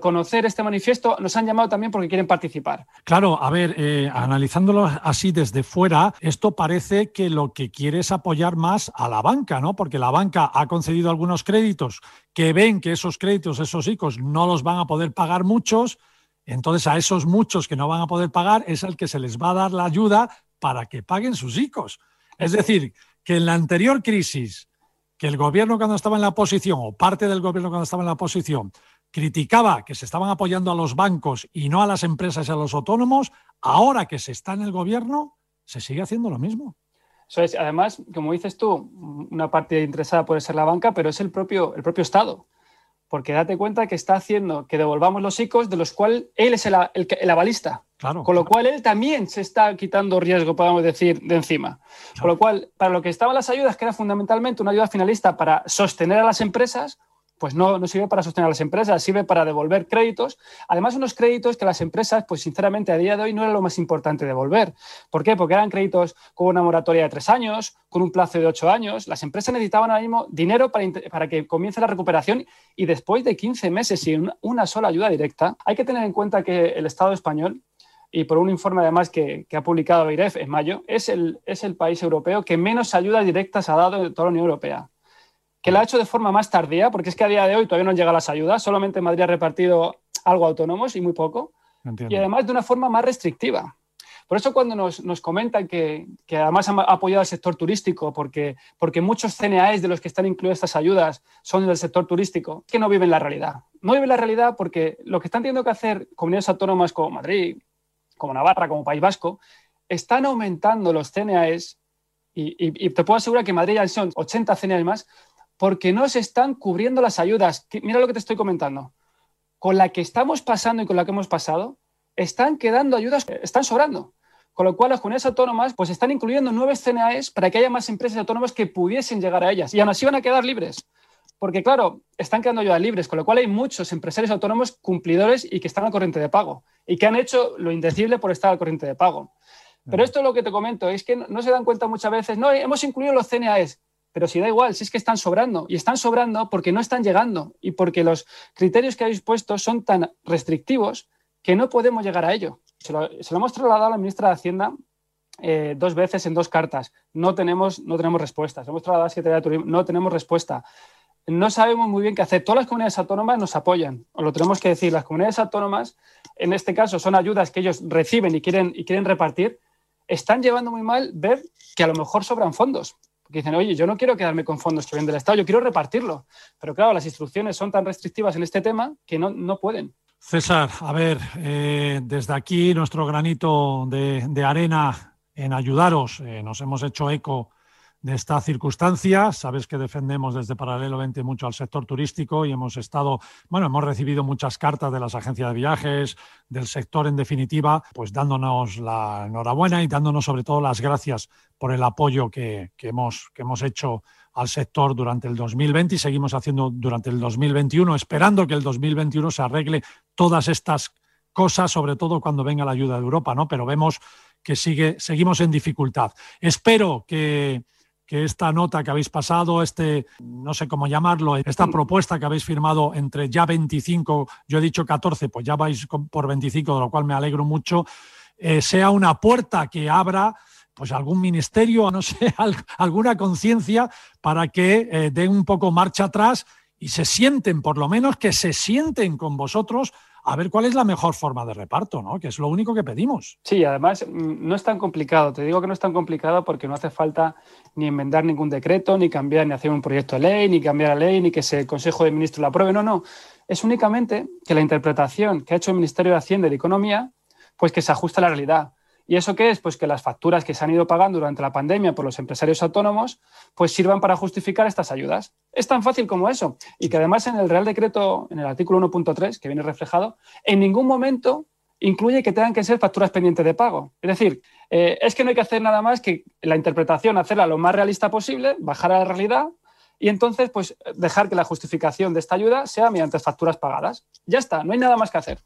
conocer 0.00 0.44
este 0.46 0.62
manifiesto 0.62 1.16
nos 1.20 1.36
han 1.36 1.46
llamado 1.46 1.68
también 1.68 1.90
porque 1.90 2.08
quieren 2.08 2.26
participar. 2.26 2.86
Claro, 3.04 3.42
a 3.42 3.50
ver, 3.50 3.74
eh, 3.76 4.10
analizándolo 4.12 4.86
así 4.86 5.32
desde 5.32 5.62
fuera, 5.62 6.14
esto 6.20 6.56
parece 6.56 7.12
que 7.12 7.30
lo 7.30 7.52
que 7.52 7.70
quiere 7.70 8.00
es 8.00 8.10
apoyar 8.10 8.56
más 8.56 8.90
a 8.94 9.08
la 9.08 9.22
banca, 9.22 9.60
¿no? 9.60 9.76
Porque 9.76 9.98
la 9.98 10.10
banca 10.10 10.50
ha 10.52 10.66
concedido 10.66 11.10
algunos 11.10 11.44
créditos 11.44 12.00
que 12.32 12.52
ven 12.52 12.80
que 12.80 12.92
esos 12.92 13.18
créditos, 13.18 13.60
esos 13.60 13.86
ICOs, 13.86 14.18
no 14.18 14.46
los 14.46 14.62
van 14.62 14.78
a 14.78 14.86
poder 14.86 15.12
pagar 15.12 15.44
muchos 15.44 15.98
entonces 16.52 16.86
a 16.86 16.96
esos 16.96 17.26
muchos 17.26 17.68
que 17.68 17.76
no 17.76 17.88
van 17.88 18.02
a 18.02 18.06
poder 18.06 18.30
pagar 18.30 18.64
es 18.66 18.84
al 18.84 18.96
que 18.96 19.08
se 19.08 19.18
les 19.18 19.38
va 19.38 19.50
a 19.50 19.54
dar 19.54 19.72
la 19.72 19.84
ayuda 19.84 20.28
para 20.58 20.86
que 20.86 21.02
paguen 21.02 21.34
sus 21.34 21.56
ICOs. 21.58 21.98
Es 22.38 22.52
decir, 22.52 22.92
que 23.22 23.36
en 23.36 23.46
la 23.46 23.54
anterior 23.54 24.02
crisis, 24.02 24.68
que 25.16 25.26
el 25.26 25.36
gobierno 25.36 25.78
cuando 25.78 25.96
estaba 25.96 26.16
en 26.16 26.22
la 26.22 26.28
oposición, 26.28 26.78
o 26.82 26.92
parte 26.92 27.28
del 27.28 27.40
gobierno 27.40 27.70
cuando 27.70 27.84
estaba 27.84 28.02
en 28.02 28.06
la 28.06 28.12
oposición, 28.12 28.72
criticaba 29.10 29.84
que 29.84 29.94
se 29.94 30.04
estaban 30.04 30.28
apoyando 30.28 30.70
a 30.70 30.74
los 30.74 30.96
bancos 30.96 31.48
y 31.52 31.68
no 31.68 31.82
a 31.82 31.86
las 31.86 32.02
empresas 32.02 32.48
y 32.48 32.52
a 32.52 32.56
los 32.56 32.74
autónomos, 32.74 33.32
ahora 33.62 34.06
que 34.06 34.18
se 34.18 34.32
está 34.32 34.52
en 34.52 34.62
el 34.62 34.72
gobierno, 34.72 35.38
se 35.64 35.80
sigue 35.80 36.02
haciendo 36.02 36.30
lo 36.30 36.38
mismo. 36.38 36.76
Eso 37.28 37.42
es, 37.42 37.54
además, 37.54 38.02
como 38.12 38.32
dices 38.32 38.56
tú, 38.58 39.28
una 39.30 39.50
parte 39.50 39.82
interesada 39.82 40.26
puede 40.26 40.40
ser 40.40 40.56
la 40.56 40.64
banca, 40.64 40.92
pero 40.92 41.08
es 41.08 41.20
el 41.20 41.30
propio, 41.30 41.74
el 41.74 41.82
propio 41.82 42.02
Estado 42.02 42.48
porque 43.08 43.32
date 43.32 43.56
cuenta 43.56 43.86
que 43.86 43.94
está 43.94 44.14
haciendo 44.14 44.66
que 44.66 44.78
devolvamos 44.78 45.22
los 45.22 45.38
ICOs 45.38 45.70
de 45.70 45.76
los 45.76 45.92
cuales 45.92 46.24
él 46.36 46.54
es 46.54 46.66
el, 46.66 46.74
avalista. 47.30 47.82
Con 48.24 48.34
lo 48.34 48.44
cual 48.44 48.66
él 48.66 48.82
también 48.82 49.28
se 49.28 49.40
está 49.40 49.74
quitando 49.76 50.20
riesgo, 50.20 50.54
podemos 50.56 50.82
decir, 50.82 51.20
de 51.20 51.36
encima. 51.36 51.80
Con 52.20 52.28
lo 52.28 52.38
cual, 52.38 52.68
para 52.76 52.92
lo 52.92 53.00
que 53.00 53.08
estaban 53.08 53.34
las 53.34 53.48
ayudas, 53.48 53.76
que 53.76 53.84
era 53.86 53.92
fundamentalmente 53.92 54.62
una 54.62 54.72
ayuda 54.72 54.88
finalista 54.88 55.36
para 55.36 55.62
sostener 55.66 56.18
a 56.18 56.24
las 56.24 56.40
empresas, 56.40 56.98
pues 57.38 57.54
no, 57.54 57.84
sirve 57.86 58.08
para 58.08 58.22
sostener 58.22 58.46
a 58.46 58.48
las 58.48 58.60
empresas, 58.60 59.02
sirve 59.02 59.24
para 59.24 59.44
devolver 59.44 59.86
créditos. 59.86 60.38
Además, 60.68 60.94
unos 60.94 61.14
créditos 61.14 61.56
que 61.56 61.64
las 61.64 61.80
empresas, 61.80 62.24
pues 62.26 62.42
sinceramente, 62.42 62.92
a 62.92 62.98
día 62.98 63.16
de 63.16 63.24
hoy 63.24 63.32
no 63.32 63.42
era 63.42 63.52
lo 63.52 63.62
más 63.62 63.78
importante 63.78 64.24
devolver. 64.24 64.74
¿Por 65.10 65.22
qué? 65.24 65.36
Porque 65.36 65.54
eran 65.54 65.70
créditos 65.70 66.14
con 66.34 66.48
una 66.48 66.62
moratoria 66.62 67.02
de 67.02 67.08
tres 67.08 67.28
años, 67.28 67.76
con 67.88 68.02
un 68.02 68.12
plazo 68.12 68.38
de 68.38 68.46
ocho 68.46 68.70
años. 68.70 69.08
Las 69.08 69.22
empresas 69.22 69.52
necesitaban 69.52 69.90
ahora 69.90 70.00
mismo 70.00 70.26
dinero 70.30 70.70
para, 70.70 70.86
para 71.10 71.28
que 71.28 71.46
comience 71.46 71.80
la 71.80 71.86
recuperación 71.86 72.46
y 72.76 72.86
después 72.86 73.24
de 73.24 73.36
15 73.36 73.70
meses 73.70 74.00
sin 74.00 74.30
una 74.40 74.66
sola 74.66 74.88
ayuda 74.88 75.08
directa, 75.08 75.56
hay 75.64 75.76
que 75.76 75.84
tener 75.84 76.04
en 76.04 76.12
cuenta 76.12 76.42
que 76.42 76.68
el 76.68 76.86
Estado 76.86 77.12
español 77.12 77.62
y 78.10 78.24
por 78.24 78.38
un 78.38 78.48
informe 78.48 78.82
además 78.82 79.10
que, 79.10 79.44
que 79.48 79.56
ha 79.56 79.62
publicado 79.62 80.10
IREF 80.10 80.36
en 80.36 80.48
mayo, 80.48 80.84
es 80.86 81.08
el, 81.08 81.40
es 81.46 81.64
el 81.64 81.76
país 81.76 82.00
europeo 82.02 82.44
que 82.44 82.56
menos 82.56 82.94
ayudas 82.94 83.26
directas 83.26 83.68
ha 83.68 83.74
dado 83.74 84.04
de 84.04 84.10
toda 84.10 84.26
la 84.26 84.30
Unión 84.30 84.46
Europea 84.46 84.90
que 85.64 85.72
lo 85.72 85.78
ha 85.78 85.82
hecho 85.82 85.96
de 85.96 86.04
forma 86.04 86.30
más 86.30 86.50
tardía, 86.50 86.90
porque 86.90 87.08
es 87.08 87.16
que 87.16 87.24
a 87.24 87.28
día 87.28 87.46
de 87.46 87.56
hoy 87.56 87.66
todavía 87.66 87.84
no 87.84 87.90
han 87.90 87.96
llegado 87.96 88.12
las 88.12 88.28
ayudas, 88.28 88.62
solamente 88.62 89.00
Madrid 89.00 89.22
ha 89.22 89.28
repartido 89.28 90.02
algo 90.22 90.46
autónomos 90.46 90.94
y 90.94 91.00
muy 91.00 91.14
poco, 91.14 91.54
y 92.10 92.16
además 92.16 92.44
de 92.44 92.52
una 92.52 92.62
forma 92.62 92.90
más 92.90 93.02
restrictiva. 93.02 93.74
Por 94.26 94.36
eso 94.36 94.52
cuando 94.52 94.74
nos, 94.74 95.20
comentan 95.22 95.66
que, 95.66 96.06
además 96.32 96.68
han 96.68 96.80
apoyado 96.80 97.20
al 97.20 97.26
sector 97.26 97.56
turístico, 97.56 98.12
porque, 98.12 98.56
porque 98.78 99.00
muchos 99.00 99.36
CNAs 99.38 99.80
de 99.80 99.88
los 99.88 100.02
que 100.02 100.08
están 100.08 100.26
incluidas 100.26 100.58
estas 100.58 100.76
ayudas 100.76 101.22
son 101.42 101.66
del 101.66 101.78
sector 101.78 102.06
turístico, 102.06 102.64
que 102.68 102.78
no 102.78 102.90
viven 102.90 103.08
la 103.08 103.18
realidad. 103.18 103.54
No 103.80 103.94
viven 103.94 104.10
la 104.10 104.18
realidad 104.18 104.56
porque 104.58 104.98
lo 105.04 105.18
que 105.18 105.28
están 105.28 105.42
teniendo 105.42 105.64
que 105.64 105.70
hacer 105.70 106.08
comunidades 106.14 106.50
autónomas 106.50 106.92
como 106.92 107.08
Madrid, 107.08 107.56
como 108.18 108.34
Navarra, 108.34 108.68
como 108.68 108.84
País 108.84 109.00
Vasco, 109.00 109.40
están 109.88 110.26
aumentando 110.26 110.92
los 110.92 111.10
CNAs 111.10 111.78
y, 112.34 112.54
y, 112.58 112.90
te 112.90 113.04
puedo 113.04 113.16
asegurar 113.16 113.44
que 113.44 113.52
en 113.52 113.54
Madrid 113.54 113.74
ya 113.74 113.86
son 113.86 114.10
80 114.14 114.56
CNAs 114.56 114.84
más, 114.84 115.06
porque 115.64 115.94
no 115.94 116.10
se 116.10 116.18
están 116.18 116.52
cubriendo 116.52 117.00
las 117.00 117.18
ayudas. 117.18 117.66
Mira 117.82 117.98
lo 117.98 118.06
que 118.06 118.12
te 118.12 118.18
estoy 118.18 118.36
comentando. 118.36 118.92
Con 119.58 119.78
la 119.78 119.88
que 119.88 120.02
estamos 120.02 120.42
pasando 120.42 120.82
y 120.82 120.86
con 120.86 120.94
la 120.94 121.06
que 121.06 121.10
hemos 121.10 121.26
pasado, 121.26 121.78
están 122.16 122.58
quedando 122.58 122.98
ayudas, 122.98 123.24
están 123.42 123.64
sobrando. 123.64 124.12
Con 124.52 124.66
lo 124.66 124.76
cual, 124.76 124.90
las 124.90 125.00
comunidades 125.00 125.24
autónomas 125.24 125.72
pues, 125.72 125.88
están 125.88 126.10
incluyendo 126.10 126.52
nueve 126.52 126.76
CNAEs 126.76 127.30
para 127.30 127.50
que 127.50 127.56
haya 127.56 127.70
más 127.70 127.88
empresas 127.88 128.18
autónomas 128.18 128.52
que 128.52 128.66
pudiesen 128.66 129.22
llegar 129.22 129.42
a 129.42 129.52
ellas. 129.52 129.72
Y 129.72 129.80
aún 129.80 129.88
así 129.88 130.04
van 130.04 130.16
a 130.16 130.20
quedar 130.20 130.44
libres. 130.44 130.86
Porque, 131.38 131.62
claro, 131.62 132.02
están 132.18 132.42
quedando 132.42 132.60
ayudas 132.60 132.82
libres, 132.82 133.08
con 133.08 133.18
lo 133.18 133.24
cual 133.24 133.38
hay 133.38 133.46
muchos 133.46 133.90
empresarios 133.90 134.30
autónomos 134.30 134.72
cumplidores 134.82 135.50
y 135.50 135.60
que 135.60 135.68
están 135.68 135.86
al 135.86 135.92
corriente 135.92 136.20
de 136.20 136.28
pago 136.28 136.62
y 136.86 136.98
que 136.98 137.06
han 137.06 137.16
hecho 137.16 137.54
lo 137.56 137.72
indecible 137.72 138.18
por 138.18 138.30
estar 138.30 138.50
al 138.50 138.58
corriente 138.58 138.84
de 138.84 138.96
pago. 138.96 139.32
Pero 139.90 140.04
esto 140.04 140.18
es 140.18 140.24
lo 140.24 140.34
que 140.34 140.42
te 140.42 140.50
comento, 140.50 140.90
es 140.90 141.04
que 141.04 141.16
no 141.16 141.40
se 141.40 141.50
dan 141.50 141.64
cuenta 141.64 141.86
muchas 141.86 142.10
veces, 142.10 142.36
no, 142.36 142.52
hemos 142.52 142.84
incluido 142.84 143.14
los 143.14 143.28
CNAEs. 143.30 143.80
Pero 144.14 144.28
si 144.28 144.38
da 144.38 144.46
igual, 144.46 144.76
si 144.76 144.84
es 144.84 144.92
que 144.92 144.96
están 144.96 145.18
sobrando. 145.18 145.66
Y 145.68 145.74
están 145.74 145.96
sobrando 145.96 146.48
porque 146.48 146.70
no 146.70 146.80
están 146.80 147.02
llegando 147.02 147.56
y 147.60 147.72
porque 147.72 148.04
los 148.04 148.26
criterios 148.54 148.94
que 148.94 149.02
habéis 149.02 149.20
puesto 149.20 149.58
son 149.58 149.82
tan 149.82 150.12
restrictivos 150.22 151.08
que 151.42 151.56
no 151.56 151.68
podemos 151.68 152.04
llegar 152.04 152.24
a 152.24 152.32
ello. 152.32 152.60
Se 152.78 152.92
lo, 152.92 153.10
hemos 153.10 153.52
trasladado 153.52 153.86
a 153.86 153.90
la 153.90 153.98
ministra 153.98 154.28
de 154.28 154.34
Hacienda 154.34 154.72
eh, 155.42 155.74
dos 155.76 155.96
veces 155.96 156.24
en 156.26 156.34
dos 156.34 156.48
cartas. 156.48 156.92
No 157.12 157.34
tenemos, 157.34 157.80
no 157.80 157.96
tenemos 157.96 158.20
respuesta. 158.20 158.62
Se 158.62 158.66
lo 158.66 158.74
hemos 158.74 158.84
trasladado 158.84 159.02
a 159.02 159.06
la 159.06 159.10
Secretaría 159.10 159.36
de 159.36 159.42
Turismo. 159.42 159.64
No 159.66 159.84
tenemos 159.84 160.12
respuesta. 160.12 160.62
No 161.26 161.50
sabemos 161.50 161.88
muy 161.88 162.02
bien 162.02 162.14
qué 162.14 162.22
hacer. 162.22 162.44
Todas 162.44 162.60
las 162.60 162.66
comunidades 162.68 162.96
autónomas 162.98 163.36
nos 163.36 163.56
apoyan. 163.56 164.06
Os 164.12 164.22
lo 164.22 164.32
tenemos 164.32 164.60
que 164.60 164.68
decir. 164.68 164.92
Las 164.92 165.02
comunidades 165.02 165.40
autónomas, 165.40 165.96
en 166.36 166.52
este 166.52 166.72
caso, 166.72 167.00
son 167.00 167.16
ayudas 167.16 167.50
que 167.50 167.58
ellos 167.58 167.82
reciben 167.84 168.32
y 168.32 168.40
quieren, 168.40 168.72
y 168.76 168.84
quieren 168.84 169.06
repartir. 169.06 169.58
Están 170.06 170.40
llevando 170.40 170.70
muy 170.70 170.82
mal 170.82 171.10
ver 171.14 171.42
que 171.74 171.82
a 171.82 171.88
lo 171.88 171.94
mejor 171.94 172.22
sobran 172.22 172.54
fondos 172.54 172.96
porque 173.24 173.38
dicen, 173.38 173.54
oye, 173.54 173.74
yo 173.74 173.86
no 173.86 173.96
quiero 173.96 174.16
quedarme 174.16 174.44
con 174.44 174.60
fondos 174.60 174.86
que 174.86 174.94
vienen 174.94 175.06
del 175.06 175.16
Estado, 175.16 175.38
yo 175.38 175.46
quiero 175.46 175.60
repartirlo. 175.60 176.26
Pero 176.60 176.74
claro, 176.74 176.92
las 176.92 177.06
instrucciones 177.06 177.56
son 177.56 177.72
tan 177.72 177.84
restrictivas 177.84 178.36
en 178.36 178.42
este 178.42 178.60
tema 178.60 178.94
que 179.06 179.18
no, 179.18 179.30
no 179.30 179.58
pueden. 179.58 179.94
César, 180.18 180.70
a 180.80 180.92
ver, 180.92 181.18
eh, 181.36 182.00
desde 182.02 182.34
aquí 182.34 182.74
nuestro 182.74 183.06
granito 183.06 183.86
de, 183.86 184.44
arena 184.44 185.18
en 185.34 185.52
ayudaros, 185.52 186.20
eh, 186.20 186.42
nos 186.42 186.60
hemos 186.60 186.82
hecho 186.82 187.10
eco 187.10 187.50
de 188.04 188.14
esta 188.14 188.38
circunstancia. 188.42 189.32
Sabes 189.32 189.66
que 189.66 189.78
defendemos 189.78 190.34
desde 190.34 190.54
Paralelo 190.54 190.98
20 190.98 191.22
mucho 191.22 191.46
al 191.46 191.54
sector 191.54 191.86
turístico 191.86 192.44
y 192.44 192.52
hemos 192.52 192.76
estado, 192.76 193.18
bueno, 193.48 193.66
hemos 193.68 193.82
recibido 193.82 194.22
muchas 194.22 194.58
cartas 194.58 194.92
de 194.92 195.00
las 195.00 195.14
agencias 195.14 195.48
de 195.48 195.54
viajes, 195.54 196.16
del 196.50 196.66
sector 196.66 197.06
en 197.06 197.16
definitiva, 197.16 197.82
pues 197.94 198.12
dándonos 198.12 198.76
la 198.76 199.24
enhorabuena 199.26 199.82
y 199.82 199.86
dándonos 199.86 200.26
sobre 200.26 200.44
todo 200.44 200.60
las 200.60 200.82
gracias 200.82 201.30
por 201.56 201.72
el 201.72 201.82
apoyo 201.82 202.28
que, 202.28 202.72
hemos, 202.82 203.30
que 203.32 203.40
hemos 203.40 203.62
hecho 203.62 204.02
al 204.34 204.48
sector 204.48 204.94
durante 204.94 205.26
el 205.26 205.34
2020 205.34 205.94
y 205.94 205.98
seguimos 205.98 206.34
haciendo 206.34 206.68
durante 206.70 207.08
el 207.08 207.18
2021, 207.18 207.94
esperando 207.94 208.46
que 208.46 208.52
el 208.52 208.62
2021 208.62 209.30
se 209.30 209.40
arregle 209.40 209.82
todas 210.14 210.48
estas 210.48 210.92
cosas, 211.32 211.72
sobre 211.72 211.96
todo 211.96 212.20
cuando 212.20 212.44
venga 212.44 212.66
la 212.66 212.72
ayuda 212.72 212.96
de 212.96 213.02
Europa, 213.02 213.34
¿no? 213.34 213.48
Pero 213.48 213.64
vemos 213.64 213.98
que 214.42 214.56
sigue, 214.56 214.96
seguimos 214.98 215.40
en 215.40 215.50
dificultad. 215.50 216.12
Espero 216.38 217.06
que 217.08 217.64
que 218.06 218.24
esta 218.24 218.52
nota 218.52 218.82
que 218.84 218.90
habéis 218.90 219.08
pasado, 219.08 219.62
este, 219.62 220.06
no 220.20 220.52
sé 220.52 220.68
cómo 220.68 220.86
llamarlo, 220.86 221.36
esta 221.36 221.66
propuesta 221.66 222.18
que 222.18 222.26
habéis 222.26 222.44
firmado 222.44 222.92
entre 222.94 223.28
ya 223.30 223.46
25, 223.46 224.28
yo 224.46 224.58
he 224.58 224.60
dicho 224.60 224.84
14, 224.84 225.28
pues 225.28 225.44
ya 225.44 225.56
vais 225.56 225.86
por 226.10 226.26
25, 226.26 226.74
de 226.74 226.80
lo 226.80 226.90
cual 226.90 227.04
me 227.04 227.14
alegro 227.14 227.44
mucho, 227.44 227.86
eh, 228.36 228.60
sea 228.60 228.90
una 228.90 229.14
puerta 229.14 229.68
que 229.68 229.88
abra 229.88 230.34
pues 230.74 230.92
algún 230.92 231.20
ministerio, 231.20 231.90
no 231.92 232.02
sé, 232.02 232.34
alguna 232.78 233.16
conciencia 233.16 233.90
para 234.20 234.48
que 234.48 234.88
eh, 234.90 235.10
den 235.10 235.30
un 235.30 235.44
poco 235.44 235.70
marcha 235.70 236.04
atrás 236.04 236.46
y 236.78 236.88
se 236.88 237.04
sienten, 237.04 237.62
por 237.62 237.78
lo 237.78 237.88
menos 237.88 238.16
que 238.16 238.32
se 238.32 238.52
sienten 238.52 239.16
con 239.16 239.36
vosotros 239.36 239.92
a 240.26 240.36
ver 240.36 240.48
cuál 240.48 240.64
es 240.64 240.74
la 240.74 240.84
mejor 240.84 241.14
forma 241.14 241.44
de 241.44 241.52
reparto, 241.52 242.02
¿no? 242.02 242.18
Que 242.18 242.28
es 242.28 242.38
lo 242.38 242.48
único 242.48 242.74
que 242.74 242.82
pedimos. 242.82 243.38
Sí, 243.44 243.62
además 243.64 244.06
mm, 244.08 244.48
no 244.48 244.54
es 244.54 244.62
tan 244.62 244.78
complicado. 244.78 245.32
Te 245.34 245.44
digo 245.44 245.60
que 245.60 245.66
no 245.66 245.74
es 245.74 245.78
tan 245.78 245.92
complicado 245.92 246.44
porque 246.44 246.66
no 246.66 246.74
hace 246.74 246.88
falta 246.88 247.36
ni 247.74 247.88
enmendar 247.88 248.24
ningún 248.24 248.48
decreto, 248.48 248.96
ni 248.96 249.10
cambiar, 249.10 249.46
ni 249.46 249.52
hacer 249.52 249.70
un 249.70 249.82
proyecto 249.82 250.16
de 250.16 250.22
ley, 250.22 250.48
ni 250.48 250.62
cambiar 250.62 250.90
la 250.90 251.06
ley, 251.06 251.20
ni 251.20 251.30
que 251.30 251.40
el 251.52 251.66
Consejo 251.66 252.04
de 252.04 252.10
Ministros 252.10 252.40
lo 252.40 252.46
apruebe. 252.46 252.72
No, 252.72 252.82
no. 252.82 253.02
Es 253.46 253.62
únicamente 253.64 254.26
que 254.46 254.54
la 254.54 254.62
interpretación 254.62 255.42
que 255.44 255.52
ha 255.52 255.56
hecho 255.58 255.70
el 255.70 255.76
Ministerio 255.76 256.12
de 256.12 256.18
Hacienda 256.18 256.46
y 256.46 256.50
de 256.50 256.56
Economía, 256.56 257.12
pues 257.58 257.70
que 257.70 257.82
se 257.82 257.92
ajusta 257.92 258.20
a 258.20 258.22
la 258.22 258.28
realidad. 258.28 258.72
¿Y 259.06 259.16
eso 259.16 259.34
qué 259.34 259.50
es? 259.50 259.60
Pues 259.60 259.76
que 259.76 259.86
las 259.86 260.02
facturas 260.02 260.44
que 260.44 260.54
se 260.54 260.64
han 260.64 260.70
ido 260.70 260.86
pagando 260.86 261.18
durante 261.18 261.42
la 261.42 261.52
pandemia 261.52 261.94
por 261.94 262.04
los 262.04 262.18
empresarios 262.18 262.62
autónomos, 262.62 263.20
pues 263.54 263.72
sirvan 263.72 264.00
para 264.00 264.16
justificar 264.16 264.66
estas 264.66 264.90
ayudas. 264.90 265.34
Es 265.52 265.66
tan 265.66 265.82
fácil 265.82 266.06
como 266.06 266.28
eso. 266.28 266.56
Y 266.78 266.88
que 266.88 266.96
además 266.96 267.26
en 267.26 267.36
el 267.36 267.48
Real 267.48 267.64
Decreto, 267.64 268.28
en 268.30 268.38
el 268.38 268.46
artículo 268.46 268.80
1.3, 268.88 269.38
que 269.38 269.48
viene 269.48 269.62
reflejado, 269.62 270.16
en 270.44 270.60
ningún 270.60 270.86
momento 270.86 271.46
incluye 271.80 272.22
que 272.22 272.32
tengan 272.32 272.54
que 272.54 272.64
ser 272.64 272.78
facturas 272.78 273.10
pendientes 273.10 273.44
de 273.44 273.52
pago. 273.52 273.92
Es 274.00 274.08
decir, 274.08 274.40
eh, 274.70 274.98
es 275.00 275.14
que 275.14 275.22
no 275.22 275.28
hay 275.28 275.34
que 275.34 275.42
hacer 275.42 275.60
nada 275.60 275.82
más 275.82 276.00
que 276.00 276.24
la 276.40 276.56
interpretación, 276.56 277.18
hacerla 277.18 277.46
lo 277.46 277.58
más 277.58 277.74
realista 277.74 278.10
posible, 278.10 278.56
bajar 278.58 278.92
a 278.92 279.00
la 279.00 279.04
realidad 279.04 279.48
y 279.98 280.08
entonces 280.08 280.50
pues 280.50 280.76
dejar 280.94 281.28
que 281.28 281.34
la 281.34 281.44
justificación 281.44 282.14
de 282.14 282.20
esta 282.20 282.36
ayuda 282.36 282.66
sea 282.66 282.90
mediante 282.90 283.18
facturas 283.18 283.58
pagadas. 283.58 284.06
Ya 284.24 284.38
está, 284.38 284.64
no 284.64 284.72
hay 284.72 284.78
nada 284.78 284.96
más 284.96 285.10
que 285.10 285.18
hacer. 285.18 285.38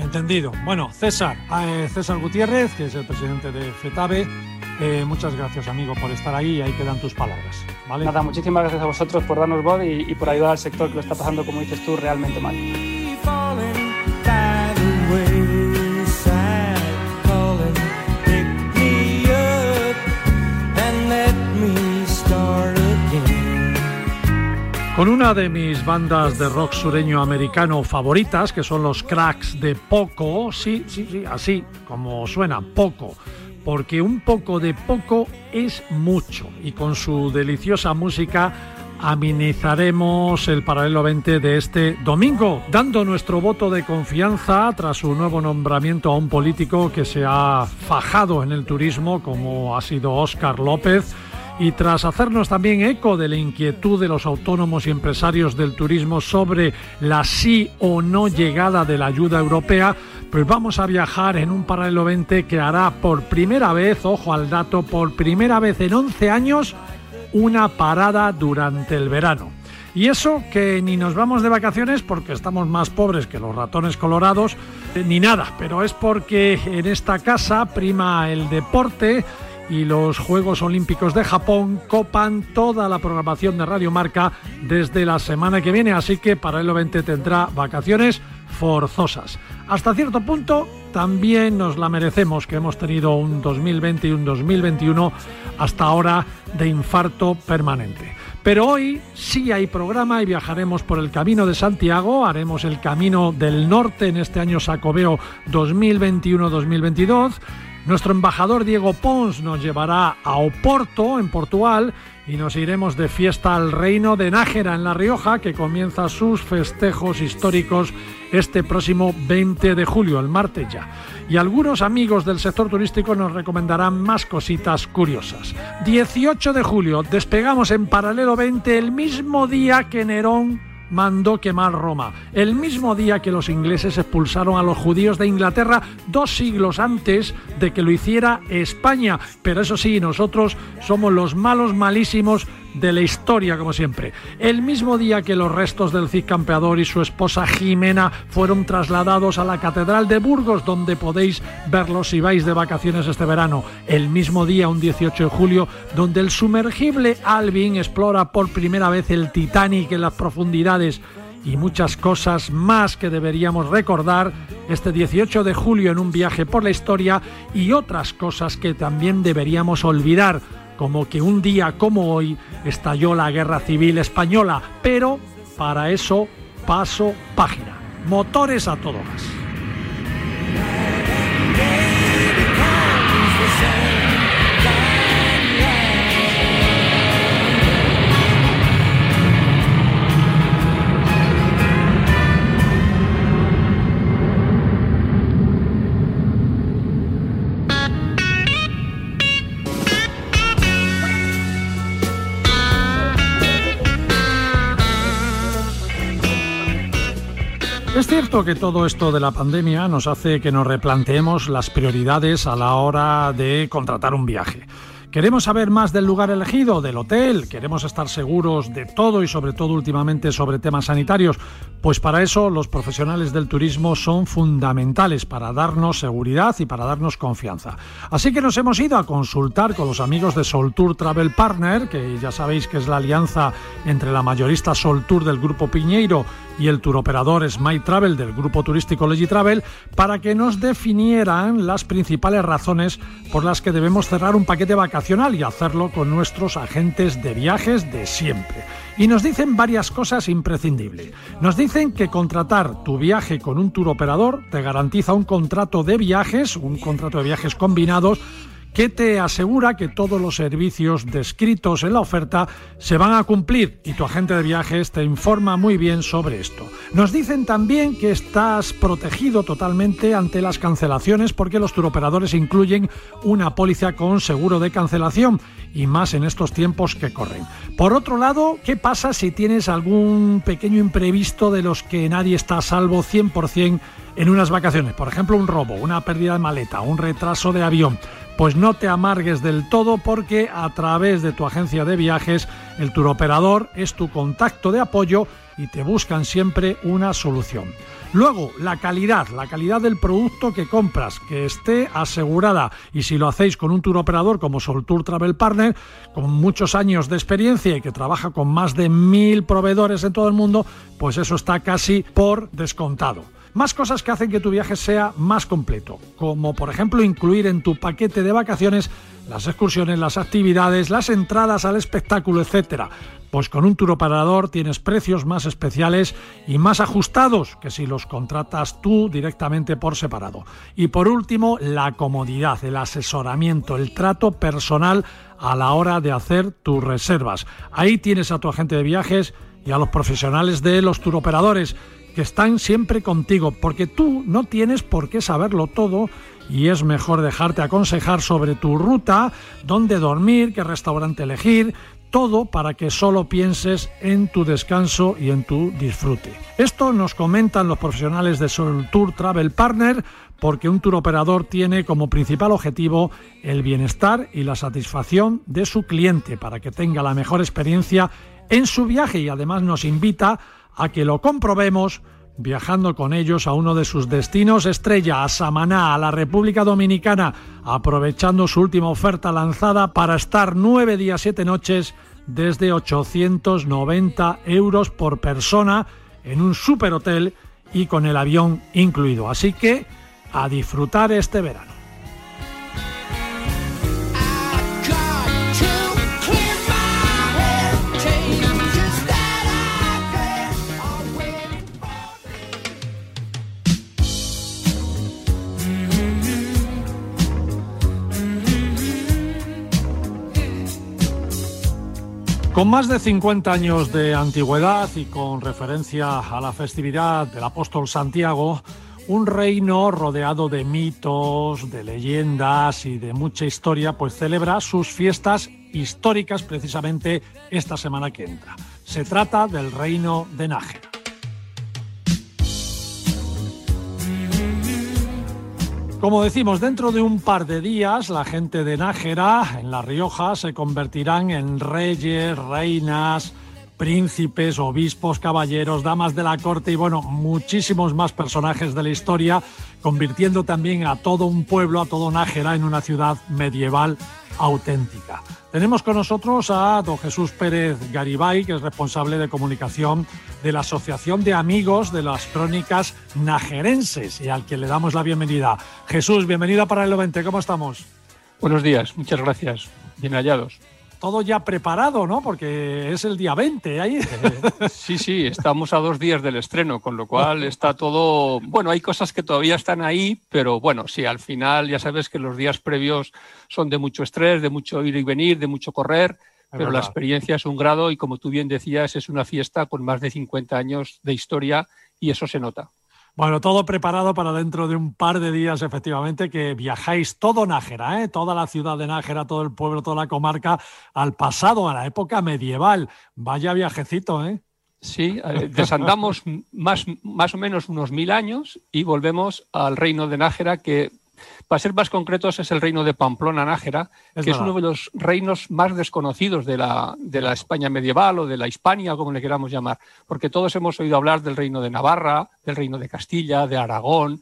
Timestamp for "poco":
29.76-30.50, 32.60-33.14, 34.18-34.58, 34.74-35.28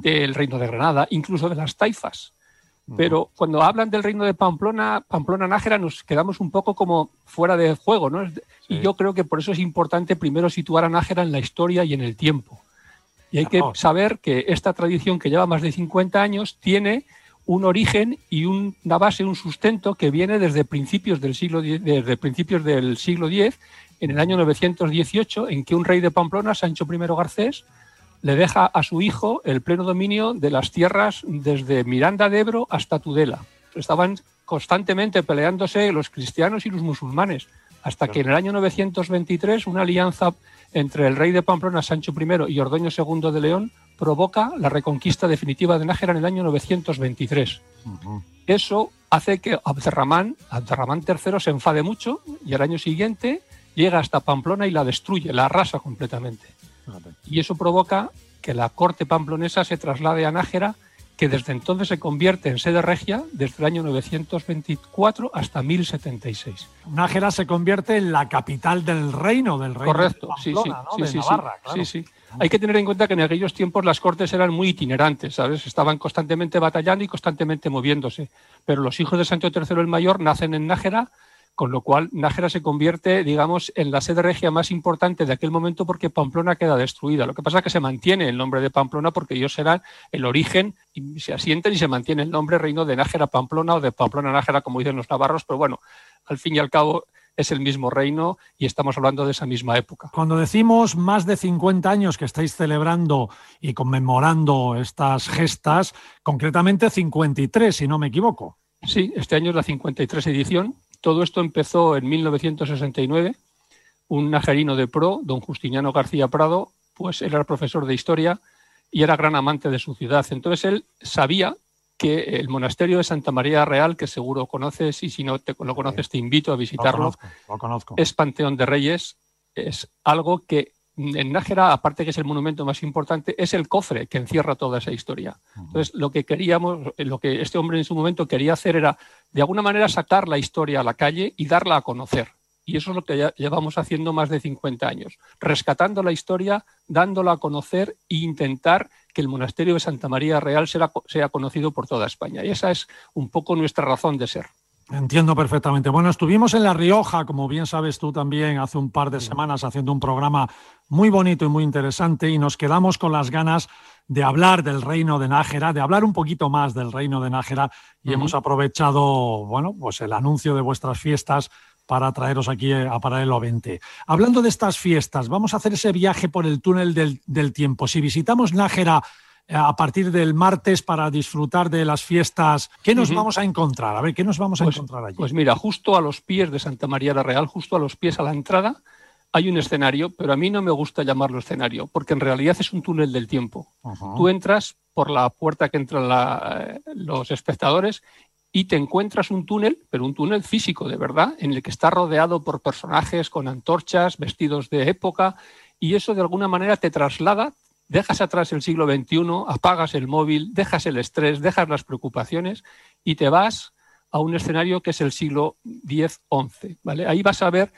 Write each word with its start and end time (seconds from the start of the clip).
del 0.00 0.34
reino 0.34 0.58
de 0.58 0.66
Granada, 0.66 1.06
incluso 1.10 1.48
de 1.48 1.56
las 1.56 1.76
taifas. 1.76 2.32
Pero 2.96 3.30
cuando 3.36 3.62
hablan 3.62 3.90
del 3.90 4.02
reino 4.02 4.24
de 4.24 4.34
Pamplona, 4.34 5.04
Pamplona-Nájera, 5.06 5.78
nos 5.78 6.02
quedamos 6.02 6.40
un 6.40 6.50
poco 6.50 6.74
como 6.74 7.10
fuera 7.24 7.56
de 7.56 7.76
juego, 7.76 8.10
¿no? 8.10 8.28
Y 8.68 8.80
yo 8.80 8.94
creo 8.94 9.14
que 9.14 9.24
por 9.24 9.38
eso 9.38 9.52
es 9.52 9.58
importante 9.60 10.16
primero 10.16 10.50
situar 10.50 10.84
a 10.84 10.88
Nájera 10.88 11.22
en 11.22 11.32
la 11.32 11.38
historia 11.38 11.84
y 11.84 11.94
en 11.94 12.00
el 12.00 12.16
tiempo. 12.16 12.60
Y 13.32 13.38
hay 13.38 13.46
que 13.46 13.62
saber 13.74 14.18
que 14.18 14.44
esta 14.48 14.74
tradición 14.74 15.18
que 15.18 15.30
lleva 15.30 15.46
más 15.46 15.62
de 15.62 15.72
50 15.72 16.22
años 16.22 16.58
tiene 16.60 17.04
un 17.46 17.64
origen 17.64 18.18
y 18.30 18.44
una 18.44 18.98
base, 18.98 19.24
un 19.24 19.34
sustento 19.34 19.94
que 19.94 20.10
viene 20.10 20.38
desde 20.38 20.64
principios 20.64 21.20
del 21.20 21.34
siglo 21.34 21.60
desde 21.60 22.16
principios 22.16 22.62
del 22.62 22.96
siglo 22.98 23.28
X, 23.28 23.58
en 24.00 24.10
el 24.10 24.20
año 24.20 24.36
918, 24.36 25.48
en 25.48 25.64
que 25.64 25.74
un 25.74 25.84
rey 25.84 26.00
de 26.00 26.10
Pamplona, 26.10 26.54
Sancho 26.54 26.86
I 26.90 26.98
Garcés, 26.98 27.64
le 28.20 28.36
deja 28.36 28.66
a 28.66 28.82
su 28.82 29.00
hijo 29.00 29.40
el 29.44 29.62
pleno 29.62 29.82
dominio 29.82 30.34
de 30.34 30.50
las 30.50 30.70
tierras 30.70 31.22
desde 31.26 31.84
Miranda 31.84 32.28
de 32.28 32.40
Ebro 32.40 32.66
hasta 32.70 32.98
Tudela. 32.98 33.40
Estaban 33.74 34.16
constantemente 34.44 35.22
peleándose 35.22 35.90
los 35.92 36.10
cristianos 36.10 36.66
y 36.66 36.70
los 36.70 36.82
musulmanes, 36.82 37.48
hasta 37.82 38.08
que 38.08 38.20
en 38.20 38.28
el 38.28 38.34
año 38.34 38.52
923 38.52 39.66
una 39.66 39.82
alianza 39.82 40.34
entre 40.72 41.06
el 41.06 41.16
rey 41.16 41.32
de 41.32 41.42
Pamplona, 41.42 41.82
Sancho 41.82 42.12
I, 42.18 42.52
y 42.52 42.60
Ordoño 42.60 42.90
II 42.96 43.32
de 43.32 43.40
León 43.40 43.72
provoca 43.98 44.52
la 44.58 44.68
reconquista 44.68 45.28
definitiva 45.28 45.78
de 45.78 45.84
Nájera 45.84 46.12
en 46.12 46.18
el 46.18 46.24
año 46.24 46.42
923. 46.42 47.60
Eso 48.46 48.90
hace 49.10 49.38
que 49.38 49.58
Abderramán, 49.64 50.36
Abderramán 50.50 51.04
III 51.06 51.38
se 51.38 51.50
enfade 51.50 51.82
mucho 51.82 52.20
y 52.44 52.54
al 52.54 52.62
año 52.62 52.78
siguiente 52.78 53.42
llega 53.74 53.98
hasta 53.98 54.20
Pamplona 54.20 54.66
y 54.66 54.70
la 54.70 54.84
destruye, 54.84 55.32
la 55.32 55.46
arrasa 55.46 55.78
completamente. 55.78 56.46
Y 57.28 57.40
eso 57.40 57.54
provoca 57.54 58.10
que 58.40 58.54
la 58.54 58.68
corte 58.70 59.06
pamplonesa 59.06 59.64
se 59.64 59.76
traslade 59.76 60.26
a 60.26 60.32
Nájera 60.32 60.74
que 61.16 61.28
desde 61.28 61.52
entonces 61.52 61.88
se 61.88 61.98
convierte 61.98 62.48
en 62.48 62.58
sede 62.58 62.82
regia 62.82 63.22
desde 63.32 63.56
el 63.58 63.64
año 63.64 63.82
924 63.82 65.30
hasta 65.34 65.62
1076. 65.62 66.68
Nájera 66.90 67.30
se 67.30 67.46
convierte 67.46 67.96
en 67.96 68.12
la 68.12 68.28
capital 68.28 68.84
del 68.84 69.12
reino, 69.12 69.58
del 69.58 69.74
reino 69.74 69.92
Correcto, 69.92 70.28
sí, 70.42 70.52
sí, 70.54 70.70
sí, 70.96 71.20
sí, 71.74 71.84
sí, 71.84 72.04
Hay 72.40 72.48
que 72.48 72.58
tener 72.58 72.76
en 72.76 72.84
cuenta 72.84 73.06
que 73.06 73.14
en 73.14 73.20
aquellos 73.20 73.54
tiempos 73.54 73.84
las 73.84 74.00
cortes 74.00 74.32
eran 74.32 74.52
muy 74.52 74.70
itinerantes, 74.70 75.34
¿sabes? 75.34 75.66
Estaban 75.66 75.98
constantemente 75.98 76.58
batallando 76.58 77.04
y 77.04 77.08
constantemente 77.08 77.70
moviéndose. 77.70 78.28
Pero 78.64 78.82
los 78.82 78.98
hijos 78.98 79.18
de 79.18 79.24
Sancho 79.24 79.48
III 79.54 79.80
el 79.80 79.86
Mayor 79.86 80.18
nacen 80.18 80.54
en 80.54 80.66
Nájera 80.66 81.10
con 81.54 81.70
lo 81.70 81.82
cual 81.82 82.08
Nájera 82.12 82.48
se 82.48 82.62
convierte, 82.62 83.24
digamos, 83.24 83.72
en 83.76 83.90
la 83.90 84.00
sede 84.00 84.22
regia 84.22 84.50
más 84.50 84.70
importante 84.70 85.26
de 85.26 85.32
aquel 85.32 85.50
momento 85.50 85.84
porque 85.84 86.10
Pamplona 86.10 86.56
queda 86.56 86.76
destruida. 86.76 87.26
Lo 87.26 87.34
que 87.34 87.42
pasa 87.42 87.58
es 87.58 87.64
que 87.64 87.70
se 87.70 87.80
mantiene 87.80 88.28
el 88.28 88.36
nombre 88.36 88.60
de 88.60 88.70
Pamplona 88.70 89.10
porque 89.10 89.34
ellos 89.34 89.52
serán 89.52 89.82
el 90.10 90.24
origen 90.24 90.74
y 90.92 91.20
se 91.20 91.34
asienten 91.34 91.72
y 91.72 91.76
se 91.76 91.88
mantiene 91.88 92.22
el 92.22 92.30
nombre 92.30 92.58
reino 92.58 92.84
de 92.84 92.96
Nájera 92.96 93.26
Pamplona 93.26 93.74
o 93.74 93.80
de 93.80 93.92
Pamplona 93.92 94.32
Nájera, 94.32 94.62
como 94.62 94.78
dicen 94.78 94.96
los 94.96 95.10
navarros, 95.10 95.44
pero 95.44 95.58
bueno, 95.58 95.80
al 96.24 96.38
fin 96.38 96.56
y 96.56 96.58
al 96.58 96.70
cabo 96.70 97.04
es 97.36 97.50
el 97.50 97.60
mismo 97.60 97.90
reino 97.90 98.38
y 98.58 98.66
estamos 98.66 98.96
hablando 98.96 99.24
de 99.24 99.32
esa 99.32 99.46
misma 99.46 99.76
época. 99.76 100.10
Cuando 100.12 100.36
decimos 100.36 100.96
más 100.96 101.26
de 101.26 101.36
50 101.36 101.90
años 101.90 102.18
que 102.18 102.24
estáis 102.24 102.54
celebrando 102.54 103.30
y 103.60 103.74
conmemorando 103.74 104.76
estas 104.76 105.28
gestas, 105.28 105.94
concretamente 106.22 106.90
53, 106.90 107.74
si 107.74 107.88
no 107.88 107.98
me 107.98 108.08
equivoco. 108.08 108.58
Sí, 108.82 109.12
este 109.16 109.36
año 109.36 109.50
es 109.50 109.56
la 109.56 109.62
53 109.62 110.26
edición 110.26 110.74
todo 111.02 111.22
esto 111.22 111.42
empezó 111.42 111.96
en 111.96 112.08
1969. 112.08 113.36
Un 114.08 114.30
najarino 114.30 114.76
de 114.76 114.88
pro, 114.88 115.20
don 115.22 115.40
Justiniano 115.40 115.92
García 115.92 116.28
Prado, 116.28 116.70
pues 116.94 117.20
era 117.20 117.44
profesor 117.44 117.84
de 117.84 117.94
historia 117.94 118.40
y 118.90 119.02
era 119.02 119.16
gran 119.16 119.34
amante 119.34 119.68
de 119.68 119.78
su 119.78 119.94
ciudad. 119.94 120.24
Entonces 120.30 120.64
él 120.64 120.84
sabía 121.00 121.56
que 121.98 122.20
el 122.36 122.48
monasterio 122.48 122.98
de 122.98 123.04
Santa 123.04 123.32
María 123.32 123.64
Real, 123.64 123.96
que 123.96 124.06
seguro 124.06 124.46
conoces 124.46 125.02
y 125.02 125.10
si 125.10 125.24
no 125.24 125.38
te, 125.38 125.54
lo 125.58 125.74
conoces 125.74 126.08
te 126.08 126.18
invito 126.18 126.52
a 126.52 126.56
visitarlo, 126.56 127.12
lo 127.48 127.58
conozco. 127.58 127.94
es 127.96 128.12
Panteón 128.12 128.56
de 128.56 128.66
Reyes, 128.66 129.16
es 129.54 129.88
algo 130.04 130.44
que 130.46 130.72
en 130.96 131.32
Nájera, 131.32 131.72
aparte 131.72 132.04
que 132.04 132.10
es 132.10 132.18
el 132.18 132.24
monumento 132.24 132.64
más 132.64 132.82
importante, 132.82 133.34
es 133.42 133.54
el 133.54 133.68
cofre 133.68 134.06
que 134.06 134.18
encierra 134.18 134.56
toda 134.56 134.78
esa 134.78 134.92
historia. 134.92 135.38
Entonces, 135.56 135.94
lo 135.94 136.10
que 136.10 136.24
queríamos, 136.24 136.92
lo 136.98 137.18
que 137.18 137.40
este 137.40 137.58
hombre 137.58 137.78
en 137.78 137.84
su 137.84 137.94
momento 137.94 138.28
quería 138.28 138.52
hacer 138.52 138.76
era, 138.76 138.98
de 139.30 139.40
alguna 139.40 139.62
manera, 139.62 139.88
sacar 139.88 140.28
la 140.28 140.38
historia 140.38 140.80
a 140.80 140.84
la 140.84 140.94
calle 140.94 141.32
y 141.36 141.46
darla 141.46 141.76
a 141.76 141.82
conocer. 141.82 142.28
Y 142.64 142.76
eso 142.76 142.90
es 142.90 142.96
lo 142.96 143.04
que 143.04 143.32
llevamos 143.36 143.76
haciendo 143.76 144.12
más 144.12 144.28
de 144.28 144.38
50 144.38 144.86
años, 144.86 145.18
rescatando 145.40 146.02
la 146.02 146.12
historia, 146.12 146.64
dándola 146.86 147.32
a 147.32 147.36
conocer 147.38 147.96
e 148.08 148.16
intentar 148.16 148.88
que 149.12 149.20
el 149.20 149.28
monasterio 149.28 149.74
de 149.74 149.80
Santa 149.80 150.08
María 150.08 150.40
Real 150.40 150.68
sea, 150.68 150.92
sea 151.06 151.28
conocido 151.28 151.72
por 151.72 151.86
toda 151.86 152.06
España. 152.06 152.44
Y 152.44 152.50
esa 152.50 152.70
es 152.70 152.86
un 153.14 153.30
poco 153.30 153.56
nuestra 153.56 153.84
razón 153.84 154.16
de 154.16 154.26
ser. 154.26 154.46
Entiendo 154.92 155.34
perfectamente. 155.34 155.88
Bueno, 155.88 156.10
estuvimos 156.10 156.52
en 156.52 156.64
La 156.64 156.74
Rioja, 156.74 157.24
como 157.24 157.48
bien 157.48 157.66
sabes 157.66 157.98
tú 157.98 158.12
también, 158.12 158.58
hace 158.58 158.76
un 158.76 158.90
par 158.90 159.10
de 159.10 159.20
semanas 159.20 159.64
haciendo 159.64 159.90
un 159.90 159.98
programa 159.98 160.46
muy 160.90 161.08
bonito 161.08 161.46
y 161.46 161.48
muy 161.48 161.64
interesante 161.64 162.28
y 162.28 162.38
nos 162.38 162.58
quedamos 162.58 162.98
con 162.98 163.10
las 163.10 163.30
ganas 163.30 163.70
de 164.06 164.22
hablar 164.22 164.62
del 164.62 164.82
reino 164.82 165.18
de 165.18 165.28
Nájera, 165.28 165.72
de 165.72 165.80
hablar 165.80 166.04
un 166.04 166.12
poquito 166.12 166.50
más 166.50 166.74
del 166.74 166.92
reino 166.92 167.22
de 167.22 167.30
Nájera 167.30 167.70
y 168.02 168.12
hemos 168.12 168.34
aprovechado, 168.34 169.46
bueno, 169.46 169.74
pues 169.80 170.02
el 170.02 170.12
anuncio 170.12 170.54
de 170.54 170.60
vuestras 170.60 171.00
fiestas 171.00 171.50
para 171.86 172.12
traeros 172.12 172.50
aquí 172.50 172.74
a 172.74 172.98
Paralelo 172.98 173.40
20. 173.40 173.80
Hablando 174.06 174.42
de 174.42 174.50
estas 174.50 174.76
fiestas, 174.76 175.30
vamos 175.30 175.54
a 175.54 175.56
hacer 175.56 175.72
ese 175.72 175.90
viaje 175.92 176.28
por 176.28 176.44
el 176.44 176.60
túnel 176.60 176.92
del, 176.92 177.22
del 177.26 177.54
tiempo. 177.54 177.88
Si 177.88 178.02
visitamos 178.02 178.52
Nájera 178.52 178.98
eh, 178.98 179.08
a 179.48 179.74
partir 179.76 180.10
del 180.10 180.34
martes 180.34 180.82
para 180.82 181.10
disfrutar 181.10 181.70
de 181.70 181.84
las 181.84 182.02
fiestas. 182.02 182.70
¿Qué 182.82 182.94
nos 182.94 183.14
vamos 183.14 183.38
a 183.38 183.44
encontrar? 183.44 183.96
A 183.96 184.00
ver, 184.00 184.14
¿qué 184.14 184.24
nos 184.24 184.38
vamos 184.38 184.60
a 184.60 184.64
pues, 184.64 184.76
encontrar 184.76 185.04
allí? 185.04 185.16
Pues 185.16 185.32
mira, 185.32 185.54
justo 185.56 185.96
a 185.96 186.00
los 186.00 186.20
pies 186.20 186.50
de 186.50 186.58
Santa 186.58 186.86
María 186.86 187.14
la 187.14 187.22
Real, 187.22 187.46
justo 187.46 187.76
a 187.76 187.78
los 187.78 187.96
pies 187.96 188.18
a 188.18 188.22
la 188.22 188.32
entrada, 188.32 188.82
hay 189.32 189.48
un 189.48 189.56
escenario, 189.56 190.10
pero 190.10 190.32
a 190.32 190.36
mí 190.36 190.50
no 190.50 190.60
me 190.60 190.70
gusta 190.70 191.02
llamarlo 191.02 191.38
escenario, 191.38 191.86
porque 191.86 192.12
en 192.12 192.20
realidad 192.20 192.56
es 192.60 192.72
un 192.72 192.82
túnel 192.82 193.12
del 193.12 193.26
tiempo. 193.26 193.66
Tú 194.16 194.28
entras 194.28 194.76
por 194.92 195.10
la 195.10 195.30
puerta 195.30 195.70
que 195.70 195.78
entran 195.78 196.08
eh, 196.10 196.80
los 196.94 197.30
espectadores 197.30 198.02
y 198.52 198.64
te 198.64 198.76
encuentras 198.76 199.30
un 199.30 199.46
túnel, 199.46 199.78
pero 199.88 200.04
un 200.04 200.12
túnel 200.12 200.42
físico, 200.42 200.86
de 200.86 200.96
verdad, 200.96 201.34
en 201.38 201.54
el 201.54 201.62
que 201.62 201.70
está 201.70 201.88
rodeado 201.88 202.42
por 202.42 202.60
personajes 202.60 203.30
con 203.30 203.48
antorchas, 203.48 204.18
vestidos 204.18 204.68
de 204.68 204.90
época, 204.90 205.36
y 205.80 205.94
eso 205.94 206.14
de 206.14 206.20
alguna 206.20 206.48
manera 206.48 206.76
te 206.76 206.90
traslada, 206.90 207.54
dejas 207.92 208.22
atrás 208.22 208.52
el 208.52 208.62
siglo 208.62 208.86
XXI, 208.86 209.44
apagas 209.46 209.94
el 209.94 210.08
móvil, 210.08 210.54
dejas 210.54 210.86
el 210.86 210.96
estrés, 210.96 211.40
dejas 211.40 211.68
las 211.68 211.84
preocupaciones 211.84 212.64
y 213.04 213.16
te 213.16 213.28
vas 213.28 213.74
a 214.10 214.18
un 214.18 214.34
escenario 214.34 214.80
que 214.80 214.90
es 214.90 215.00
el 215.02 215.12
siglo 215.12 215.56
X-XI. 215.64 216.78
¿vale? 216.82 217.06
Ahí 217.06 217.22
vas 217.22 217.42
a 217.42 217.50
ver 217.50 217.72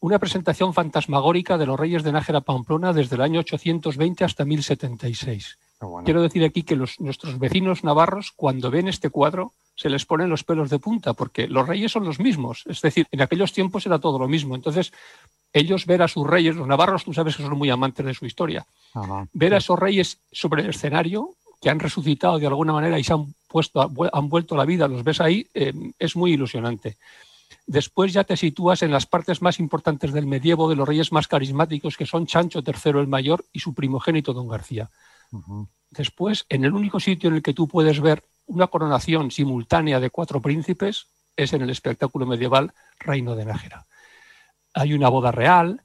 una 0.00 0.18
presentación 0.18 0.74
fantasmagórica 0.74 1.58
de 1.58 1.66
los 1.66 1.78
reyes 1.78 2.02
de 2.02 2.10
Nájera 2.10 2.40
Pamplona 2.40 2.92
desde 2.92 3.14
el 3.14 3.22
año 3.22 3.38
820 3.40 4.24
hasta 4.24 4.44
1076. 4.44 5.58
Quiero 6.04 6.22
decir 6.22 6.44
aquí 6.44 6.64
que 6.64 6.76
nuestros 6.76 7.38
vecinos 7.38 7.84
navarros, 7.84 8.32
cuando 8.34 8.70
ven 8.70 8.88
este 8.88 9.10
cuadro, 9.10 9.52
se 9.74 9.88
les 9.88 10.04
ponen 10.04 10.28
los 10.28 10.44
pelos 10.44 10.70
de 10.70 10.78
punta, 10.78 11.14
porque 11.14 11.48
los 11.48 11.66
reyes 11.66 11.92
son 11.92 12.04
los 12.04 12.20
mismos. 12.20 12.64
Es 12.66 12.80
decir, 12.82 13.06
en 13.10 13.22
aquellos 13.22 13.52
tiempos 13.52 13.86
era 13.86 13.98
todo 13.98 14.18
lo 14.18 14.28
mismo. 14.28 14.54
Entonces, 14.54 14.92
ellos 15.52 15.86
ver 15.86 16.02
a 16.02 16.08
sus 16.08 16.26
reyes, 16.26 16.56
los 16.56 16.66
navarros, 16.66 17.04
tú 17.04 17.12
sabes 17.12 17.36
que 17.36 17.42
son 17.42 17.58
muy 17.58 17.70
amantes 17.70 18.04
de 18.04 18.14
su 18.14 18.26
historia, 18.26 18.66
ver 19.32 19.54
a 19.54 19.58
esos 19.58 19.78
reyes 19.78 20.18
sobre 20.30 20.62
el 20.62 20.70
escenario, 20.70 21.30
que 21.60 21.70
han 21.70 21.78
resucitado 21.78 22.38
de 22.38 22.46
alguna 22.46 22.72
manera 22.72 22.98
y 22.98 23.04
se 23.04 23.12
han, 23.12 23.34
puesto, 23.48 23.80
han 24.12 24.28
vuelto 24.28 24.56
a 24.56 24.58
la 24.58 24.64
vida, 24.64 24.88
los 24.88 25.04
ves 25.04 25.20
ahí, 25.20 25.46
eh, 25.54 25.72
es 25.98 26.16
muy 26.16 26.32
ilusionante. 26.32 26.96
Después 27.66 28.12
ya 28.12 28.24
te 28.24 28.36
sitúas 28.36 28.82
en 28.82 28.90
las 28.90 29.06
partes 29.06 29.42
más 29.42 29.60
importantes 29.60 30.12
del 30.12 30.26
medievo 30.26 30.68
de 30.68 30.74
los 30.74 30.88
reyes 30.88 31.12
más 31.12 31.28
carismáticos, 31.28 31.96
que 31.96 32.06
son 32.06 32.26
Chancho 32.26 32.62
III 32.66 33.00
el 33.00 33.06
Mayor 33.06 33.44
y 33.52 33.60
su 33.60 33.74
primogénito 33.74 34.32
Don 34.32 34.48
García. 34.48 34.90
Después, 35.90 36.46
en 36.48 36.64
el 36.64 36.72
único 36.72 36.98
sitio 36.98 37.28
en 37.28 37.36
el 37.36 37.42
que 37.42 37.54
tú 37.54 37.68
puedes 37.68 38.00
ver 38.00 38.24
una 38.52 38.66
coronación 38.68 39.30
simultánea 39.30 40.00
de 40.00 40.10
cuatro 40.10 40.40
príncipes 40.40 41.06
es 41.36 41.52
en 41.52 41.62
el 41.62 41.70
espectáculo 41.70 42.26
medieval 42.26 42.72
Reino 42.98 43.34
de 43.34 43.44
Nájera 43.44 43.86
hay 44.74 44.94
una 44.94 45.08
boda 45.08 45.32
real, 45.32 45.82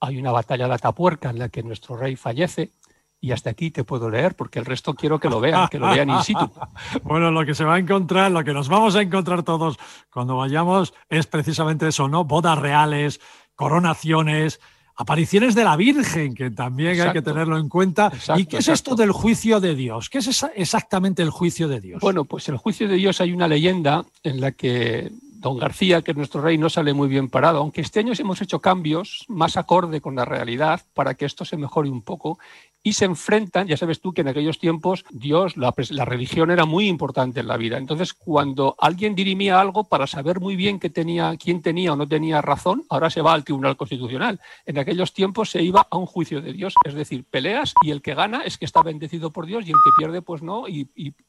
hay 0.00 0.18
una 0.18 0.32
batalla 0.32 0.68
de 0.68 0.74
Atapuerca 0.74 1.30
en 1.30 1.38
la 1.38 1.48
que 1.48 1.62
nuestro 1.62 1.96
rey 1.96 2.16
fallece, 2.16 2.72
y 3.18 3.32
hasta 3.32 3.50
aquí 3.50 3.70
te 3.70 3.82
puedo 3.82 4.10
leer, 4.10 4.36
porque 4.36 4.58
el 4.58 4.66
resto 4.66 4.94
quiero 4.94 5.18
que 5.18 5.30
lo 5.30 5.40
vean, 5.40 5.68
que 5.68 5.78
lo 5.78 5.88
vean 5.88 6.10
in 6.10 6.22
situ. 6.22 6.50
Bueno, 7.02 7.30
lo 7.30 7.44
que 7.46 7.54
se 7.54 7.64
va 7.64 7.74
a 7.74 7.78
encontrar, 7.78 8.30
lo 8.30 8.44
que 8.44 8.52
nos 8.52 8.68
vamos 8.68 8.94
a 8.94 9.02
encontrar 9.02 9.42
todos 9.42 9.78
cuando 10.10 10.36
vayamos 10.36 10.92
es 11.08 11.26
precisamente 11.26 11.88
eso, 11.88 12.08
¿no? 12.08 12.24
Bodas 12.24 12.58
reales, 12.58 13.20
coronaciones, 13.54 14.60
apariciones 14.96 15.54
de 15.54 15.64
la 15.64 15.76
Virgen, 15.76 16.34
que 16.34 16.50
también 16.50 17.00
hay 17.00 17.12
que 17.12 17.22
tenerlo 17.22 17.58
en 17.58 17.68
cuenta. 17.68 18.10
¿Y 18.36 18.46
qué 18.46 18.58
es 18.58 18.68
esto 18.68 18.94
del 18.94 19.12
juicio 19.12 19.60
de 19.60 19.74
Dios? 19.74 20.08
¿Qué 20.08 20.18
es 20.18 20.44
exactamente 20.54 21.22
el 21.22 21.30
juicio 21.30 21.68
de 21.68 21.80
Dios? 21.80 22.00
Bueno, 22.00 22.24
pues 22.24 22.48
el 22.48 22.56
juicio 22.56 22.88
de 22.88 22.96
Dios 22.96 23.20
hay 23.20 23.32
una 23.32 23.46
leyenda 23.48 24.04
en 24.22 24.40
la 24.40 24.52
que 24.52 25.12
don 25.46 25.58
García, 25.58 26.02
que 26.02 26.10
es 26.10 26.16
nuestro 26.16 26.40
rey, 26.40 26.58
no 26.58 26.68
sale 26.68 26.92
muy 26.92 27.08
bien 27.08 27.28
parado, 27.28 27.58
aunque 27.58 27.80
este 27.80 28.00
año 28.00 28.12
hemos 28.18 28.42
hecho 28.42 28.60
cambios 28.60 29.24
más 29.28 29.56
acorde 29.56 30.00
con 30.00 30.16
la 30.16 30.24
realidad 30.24 30.80
para 30.92 31.14
que 31.14 31.24
esto 31.24 31.44
se 31.44 31.56
mejore 31.56 31.88
un 31.88 32.02
poco 32.02 32.38
y 32.82 32.92
se 32.92 33.04
enfrentan, 33.04 33.66
ya 33.66 33.76
sabes 33.76 34.00
tú 34.00 34.12
que 34.12 34.20
en 34.20 34.28
aquellos 34.28 34.60
tiempos 34.60 35.04
Dios, 35.10 35.56
la, 35.56 35.72
religión 36.04 36.52
era 36.52 36.66
muy 36.66 36.86
importante 36.86 37.40
en 37.40 37.48
la 37.48 37.56
vida. 37.56 37.78
Entonces, 37.78 38.14
cuando 38.14 38.76
alguien 38.78 39.16
dirimía 39.16 39.60
algo 39.60 39.82
para 39.82 40.06
saber 40.06 40.38
muy 40.38 40.54
bien 40.54 40.78
que 40.78 40.88
tenía, 40.88 41.36
quién 41.36 41.62
tenía 41.62 41.92
o 41.92 41.96
no 41.96 42.06
tenía 42.06 42.40
razón, 42.42 42.84
ahora 42.88 43.10
se 43.10 43.22
va 43.22 43.32
al 43.32 43.42
Tribunal 43.42 43.76
Constitucional. 43.76 44.40
En 44.66 44.78
aquellos 44.78 45.12
tiempos 45.12 45.50
se 45.50 45.62
iba 45.62 45.86
a 45.90 45.96
un 45.96 46.06
juicio 46.06 46.40
de 46.40 46.52
Dios, 46.52 46.74
es 46.84 46.94
decir, 46.94 47.24
peleas 47.28 47.74
y 47.82 47.90
el 47.90 48.02
que 48.02 48.14
gana 48.14 48.42
es 48.44 48.56
que 48.56 48.64
está 48.64 48.82
bendecido 48.82 49.32
por 49.32 49.46
Dios 49.46 49.66
y 49.66 49.70
el 49.70 49.76
que 49.76 49.90
pierde, 49.98 50.22
pues 50.22 50.42
no, 50.42 50.68
y, 50.68 50.88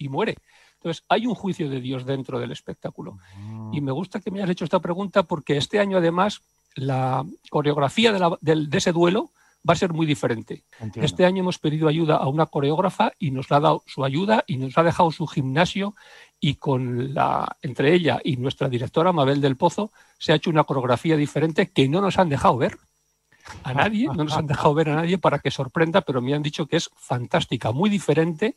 muere. 0.10 0.36
Entonces, 0.80 1.04
hay 1.10 1.26
un 1.26 1.36
juicio 1.36 1.70
de 1.70 1.82
Dios 1.82 2.06
dentro 2.06 2.40
del 2.40 2.52
espectáculo. 2.52 3.18
Mm. 3.36 3.74
Y 3.74 3.82
me 3.82 3.92
gusta 3.92 4.20
que 4.20 4.32
me 4.32 4.40
hayas 4.40 4.52
hecho 4.52 4.66
esta 4.66 4.80
pregunta 4.80 5.24
porque 5.24 5.58
este 5.58 5.80
año, 5.80 5.98
además, 5.98 6.42
la 6.76 7.26
coreografía 7.50 8.12
de 8.42 8.78
ese 8.78 8.92
duelo 8.92 9.32
va 9.68 9.74
a 9.74 9.78
ser 9.78 9.94
muy 9.94 10.06
diferente. 10.06 10.64
Este 10.96 11.26
año 11.26 11.42
hemos 11.42 11.60
pedido 11.60 11.88
ayuda 11.88 12.18
a 12.18 12.28
una 12.28 12.46
coreógrafa 12.46 13.12
y 13.20 13.32
nos 13.32 13.52
ha 13.52 13.60
dado 13.60 13.84
su 13.86 14.06
ayuda 14.06 14.44
y 14.48 14.58
nos 14.58 14.78
ha 14.78 14.84
dejado 14.84 15.12
su 15.12 15.28
gimnasio 15.28 15.96
y 16.40 16.56
con 16.56 17.14
la 17.14 17.58
entre 17.62 17.94
ella 17.94 18.20
y 18.24 18.38
nuestra 18.38 18.70
directora 18.70 19.12
Mabel 19.12 19.42
del 19.42 19.58
Pozo 19.58 19.92
se 20.20 20.32
ha 20.32 20.36
hecho 20.36 20.50
una 20.50 20.64
coreografía 20.64 21.18
diferente 21.18 21.72
que 21.72 21.90
no 21.90 22.02
nos 22.02 22.18
han 22.20 22.30
dejado 22.30 22.58
ver 22.58 22.78
a 23.64 23.74
nadie, 23.74 24.08
no 24.08 24.24
nos 24.24 24.38
han 24.38 24.48
dejado 24.48 24.74
ver 24.74 24.90
a 24.90 24.96
nadie 24.96 25.18
para 25.18 25.40
que 25.40 25.52
sorprenda, 25.52 26.02
pero 26.02 26.22
me 26.22 26.34
han 26.34 26.44
dicho 26.44 26.68
que 26.68 26.78
es 26.78 26.90
fantástica, 26.96 27.72
muy 27.72 27.90
diferente, 27.90 28.56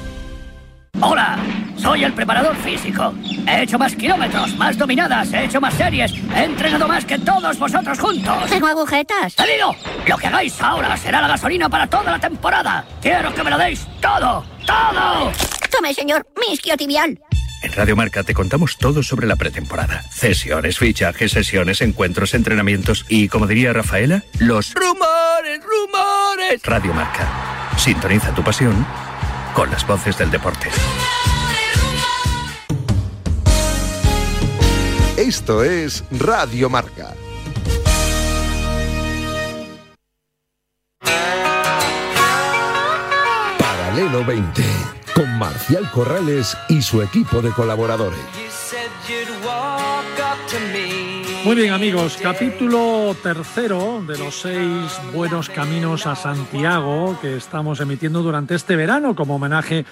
Hola, 1.03 1.35
soy 1.77 2.03
el 2.03 2.13
preparador 2.13 2.55
físico. 2.57 3.11
He 3.47 3.63
hecho 3.63 3.79
más 3.79 3.95
kilómetros, 3.95 4.55
más 4.55 4.77
dominadas, 4.77 5.33
he 5.33 5.45
hecho 5.45 5.59
más 5.59 5.73
series, 5.73 6.13
he 6.35 6.43
entrenado 6.43 6.87
más 6.87 7.03
que 7.05 7.17
todos 7.17 7.57
vosotros 7.57 7.99
juntos. 7.99 8.49
Tengo 8.49 8.67
agujetas. 8.67 9.33
¡Salido! 9.33 9.75
Lo 10.07 10.17
que 10.17 10.27
hagáis 10.27 10.61
ahora 10.61 10.95
será 10.95 11.19
la 11.19 11.27
gasolina 11.27 11.67
para 11.69 11.87
toda 11.87 12.11
la 12.11 12.19
temporada. 12.19 12.85
Quiero 13.01 13.33
que 13.33 13.43
me 13.43 13.49
lo 13.49 13.57
deis 13.57 13.87
todo, 13.99 14.45
todo. 14.67 15.31
Tome, 15.71 15.91
señor, 15.95 16.23
mi 16.39 16.53
isquiotibial. 16.53 17.19
En 17.63 17.73
Radio 17.73 17.95
Marca 17.95 18.21
te 18.23 18.35
contamos 18.35 18.77
todo 18.77 19.01
sobre 19.01 19.25
la 19.25 19.35
pretemporada. 19.35 20.03
Cesiones, 20.11 20.77
fichajes, 20.77 21.31
sesiones, 21.31 21.81
encuentros, 21.81 22.35
entrenamientos 22.35 23.05
y, 23.09 23.27
como 23.27 23.47
diría 23.47 23.73
Rafaela, 23.73 24.23
los 24.37 24.75
rumores, 24.75 25.61
rumores. 25.63 26.61
Radio 26.63 26.93
Marca. 26.93 27.27
Sintoniza 27.77 28.35
tu 28.35 28.43
pasión 28.43 28.85
con 29.53 29.69
las 29.69 29.85
voces 29.85 30.17
del 30.17 30.31
deporte. 30.31 30.69
Esto 35.17 35.63
es 35.63 36.03
Radio 36.11 36.69
Marca. 36.69 37.13
Paralelo 43.57 44.25
20, 44.25 44.63
con 45.13 45.37
Marcial 45.37 45.89
Corrales 45.91 46.57
y 46.69 46.81
su 46.81 47.01
equipo 47.01 47.41
de 47.41 47.51
colaboradores. 47.51 48.60
Muy 51.43 51.55
bien 51.55 51.73
amigos, 51.73 52.19
capítulo 52.21 53.15
tercero 53.23 54.03
de 54.07 54.15
los 54.15 54.41
seis 54.41 54.91
buenos 55.11 55.49
caminos 55.49 56.05
a 56.05 56.15
Santiago 56.15 57.17
que 57.19 57.35
estamos 57.35 57.79
emitiendo 57.79 58.21
durante 58.21 58.53
este 58.53 58.75
verano 58.75 59.15
como 59.15 59.37
homenaje 59.37 59.83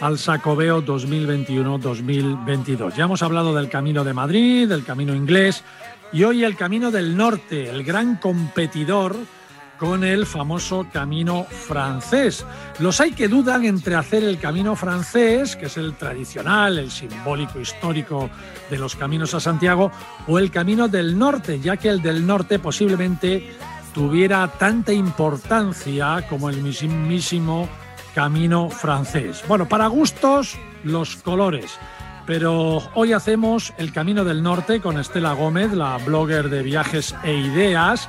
al 0.00 0.18
Sacobeo 0.18 0.84
2021-2022. 0.84 2.96
Ya 2.96 3.04
hemos 3.04 3.22
hablado 3.22 3.54
del 3.54 3.68
Camino 3.68 4.02
de 4.02 4.14
Madrid, 4.14 4.68
del 4.68 4.84
Camino 4.84 5.14
Inglés 5.14 5.62
y 6.12 6.24
hoy 6.24 6.42
el 6.42 6.56
Camino 6.56 6.90
del 6.90 7.16
Norte, 7.16 7.70
el 7.70 7.84
gran 7.84 8.16
competidor 8.16 9.14
con 9.78 10.04
el 10.04 10.26
famoso 10.26 10.86
camino 10.92 11.44
francés. 11.44 12.44
Los 12.78 13.00
hay 13.00 13.12
que 13.12 13.28
dudan 13.28 13.64
entre 13.64 13.94
hacer 13.94 14.24
el 14.24 14.38
camino 14.38 14.76
francés, 14.76 15.56
que 15.56 15.66
es 15.66 15.76
el 15.76 15.94
tradicional, 15.94 16.78
el 16.78 16.90
simbólico 16.90 17.60
histórico 17.60 18.30
de 18.70 18.78
los 18.78 18.96
caminos 18.96 19.34
a 19.34 19.40
Santiago, 19.40 19.90
o 20.26 20.38
el 20.38 20.50
camino 20.50 20.88
del 20.88 21.18
norte, 21.18 21.60
ya 21.60 21.76
que 21.76 21.88
el 21.88 22.02
del 22.02 22.26
norte 22.26 22.58
posiblemente 22.58 23.50
tuviera 23.94 24.46
tanta 24.58 24.92
importancia 24.92 26.26
como 26.28 26.50
el 26.50 26.62
mismísimo 26.62 27.68
camino 28.14 28.70
francés. 28.70 29.42
Bueno, 29.48 29.68
para 29.68 29.86
gustos, 29.88 30.58
los 30.84 31.16
colores. 31.16 31.78
Pero 32.26 32.82
hoy 32.94 33.12
hacemos 33.12 33.72
el 33.78 33.92
Camino 33.92 34.24
del 34.24 34.42
Norte 34.42 34.80
con 34.80 34.98
Estela 34.98 35.32
Gómez, 35.34 35.72
la 35.72 35.96
blogger 35.98 36.50
de 36.50 36.64
viajes 36.64 37.14
e 37.22 37.34
ideas 37.34 38.08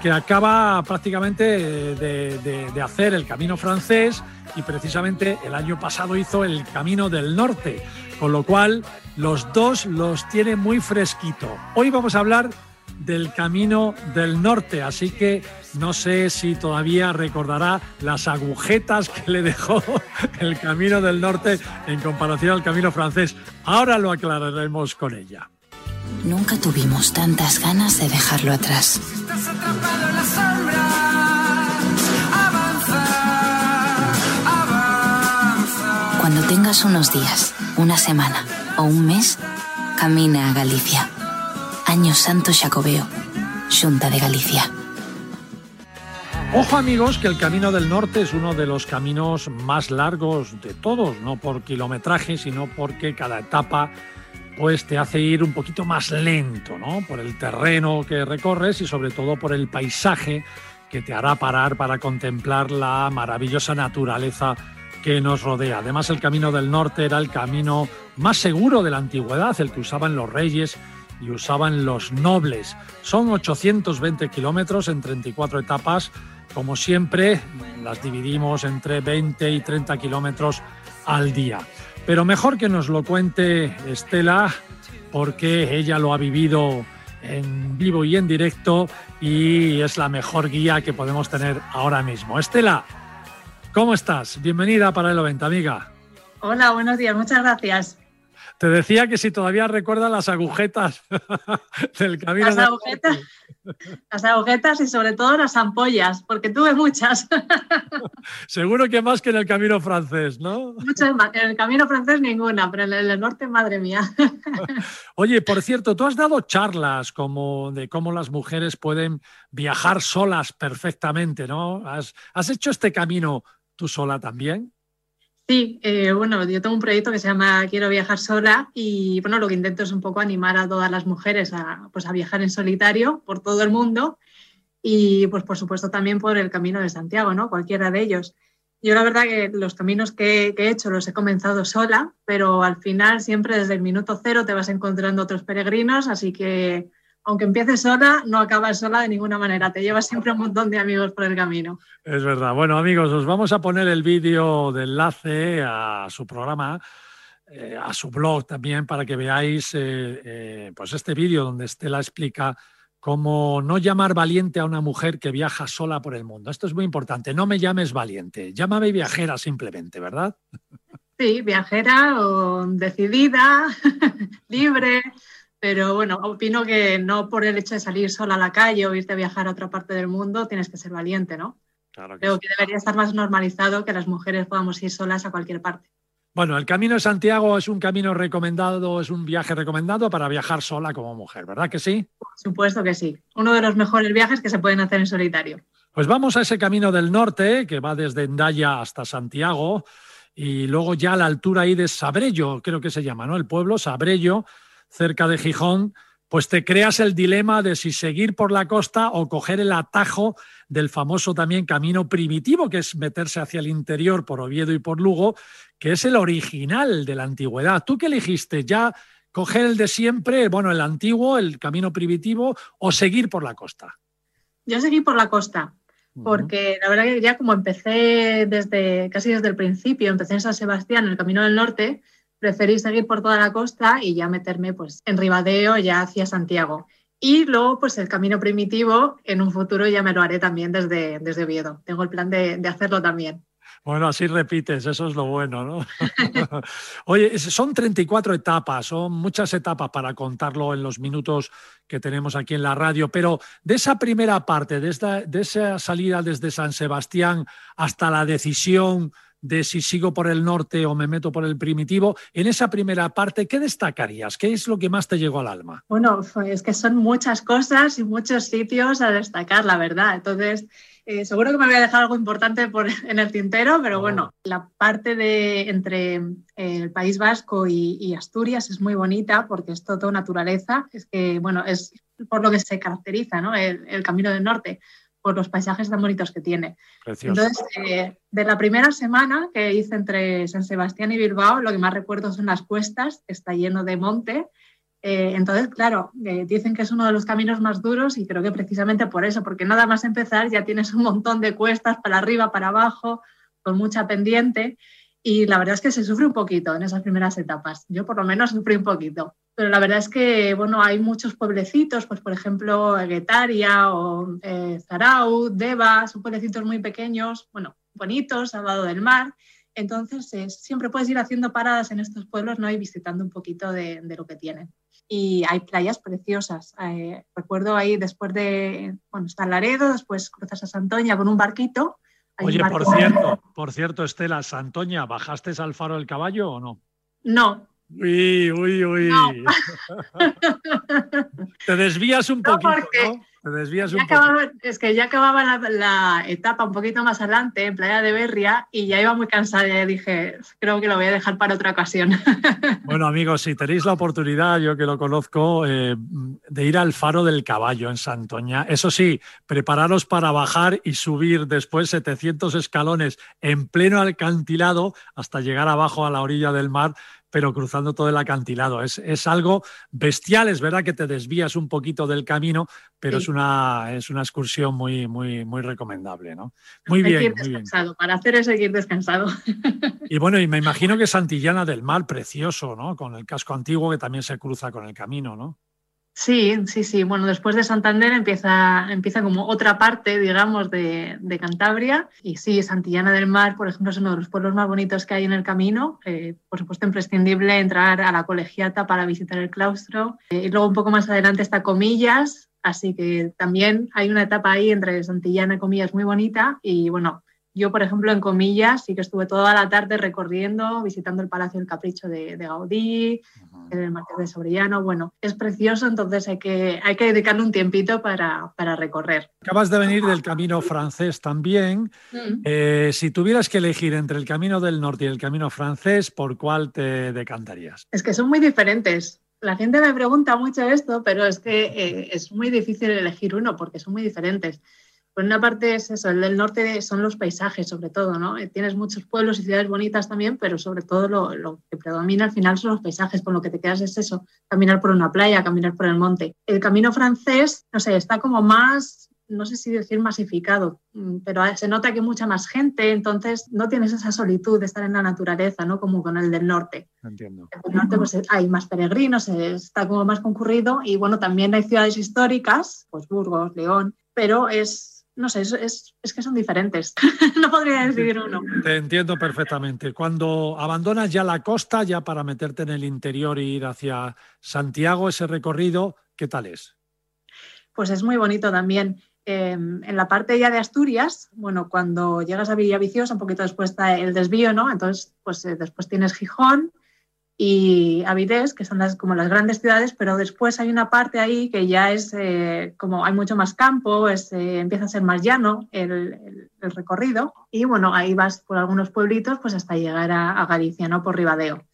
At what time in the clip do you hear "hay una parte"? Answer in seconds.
490.60-491.20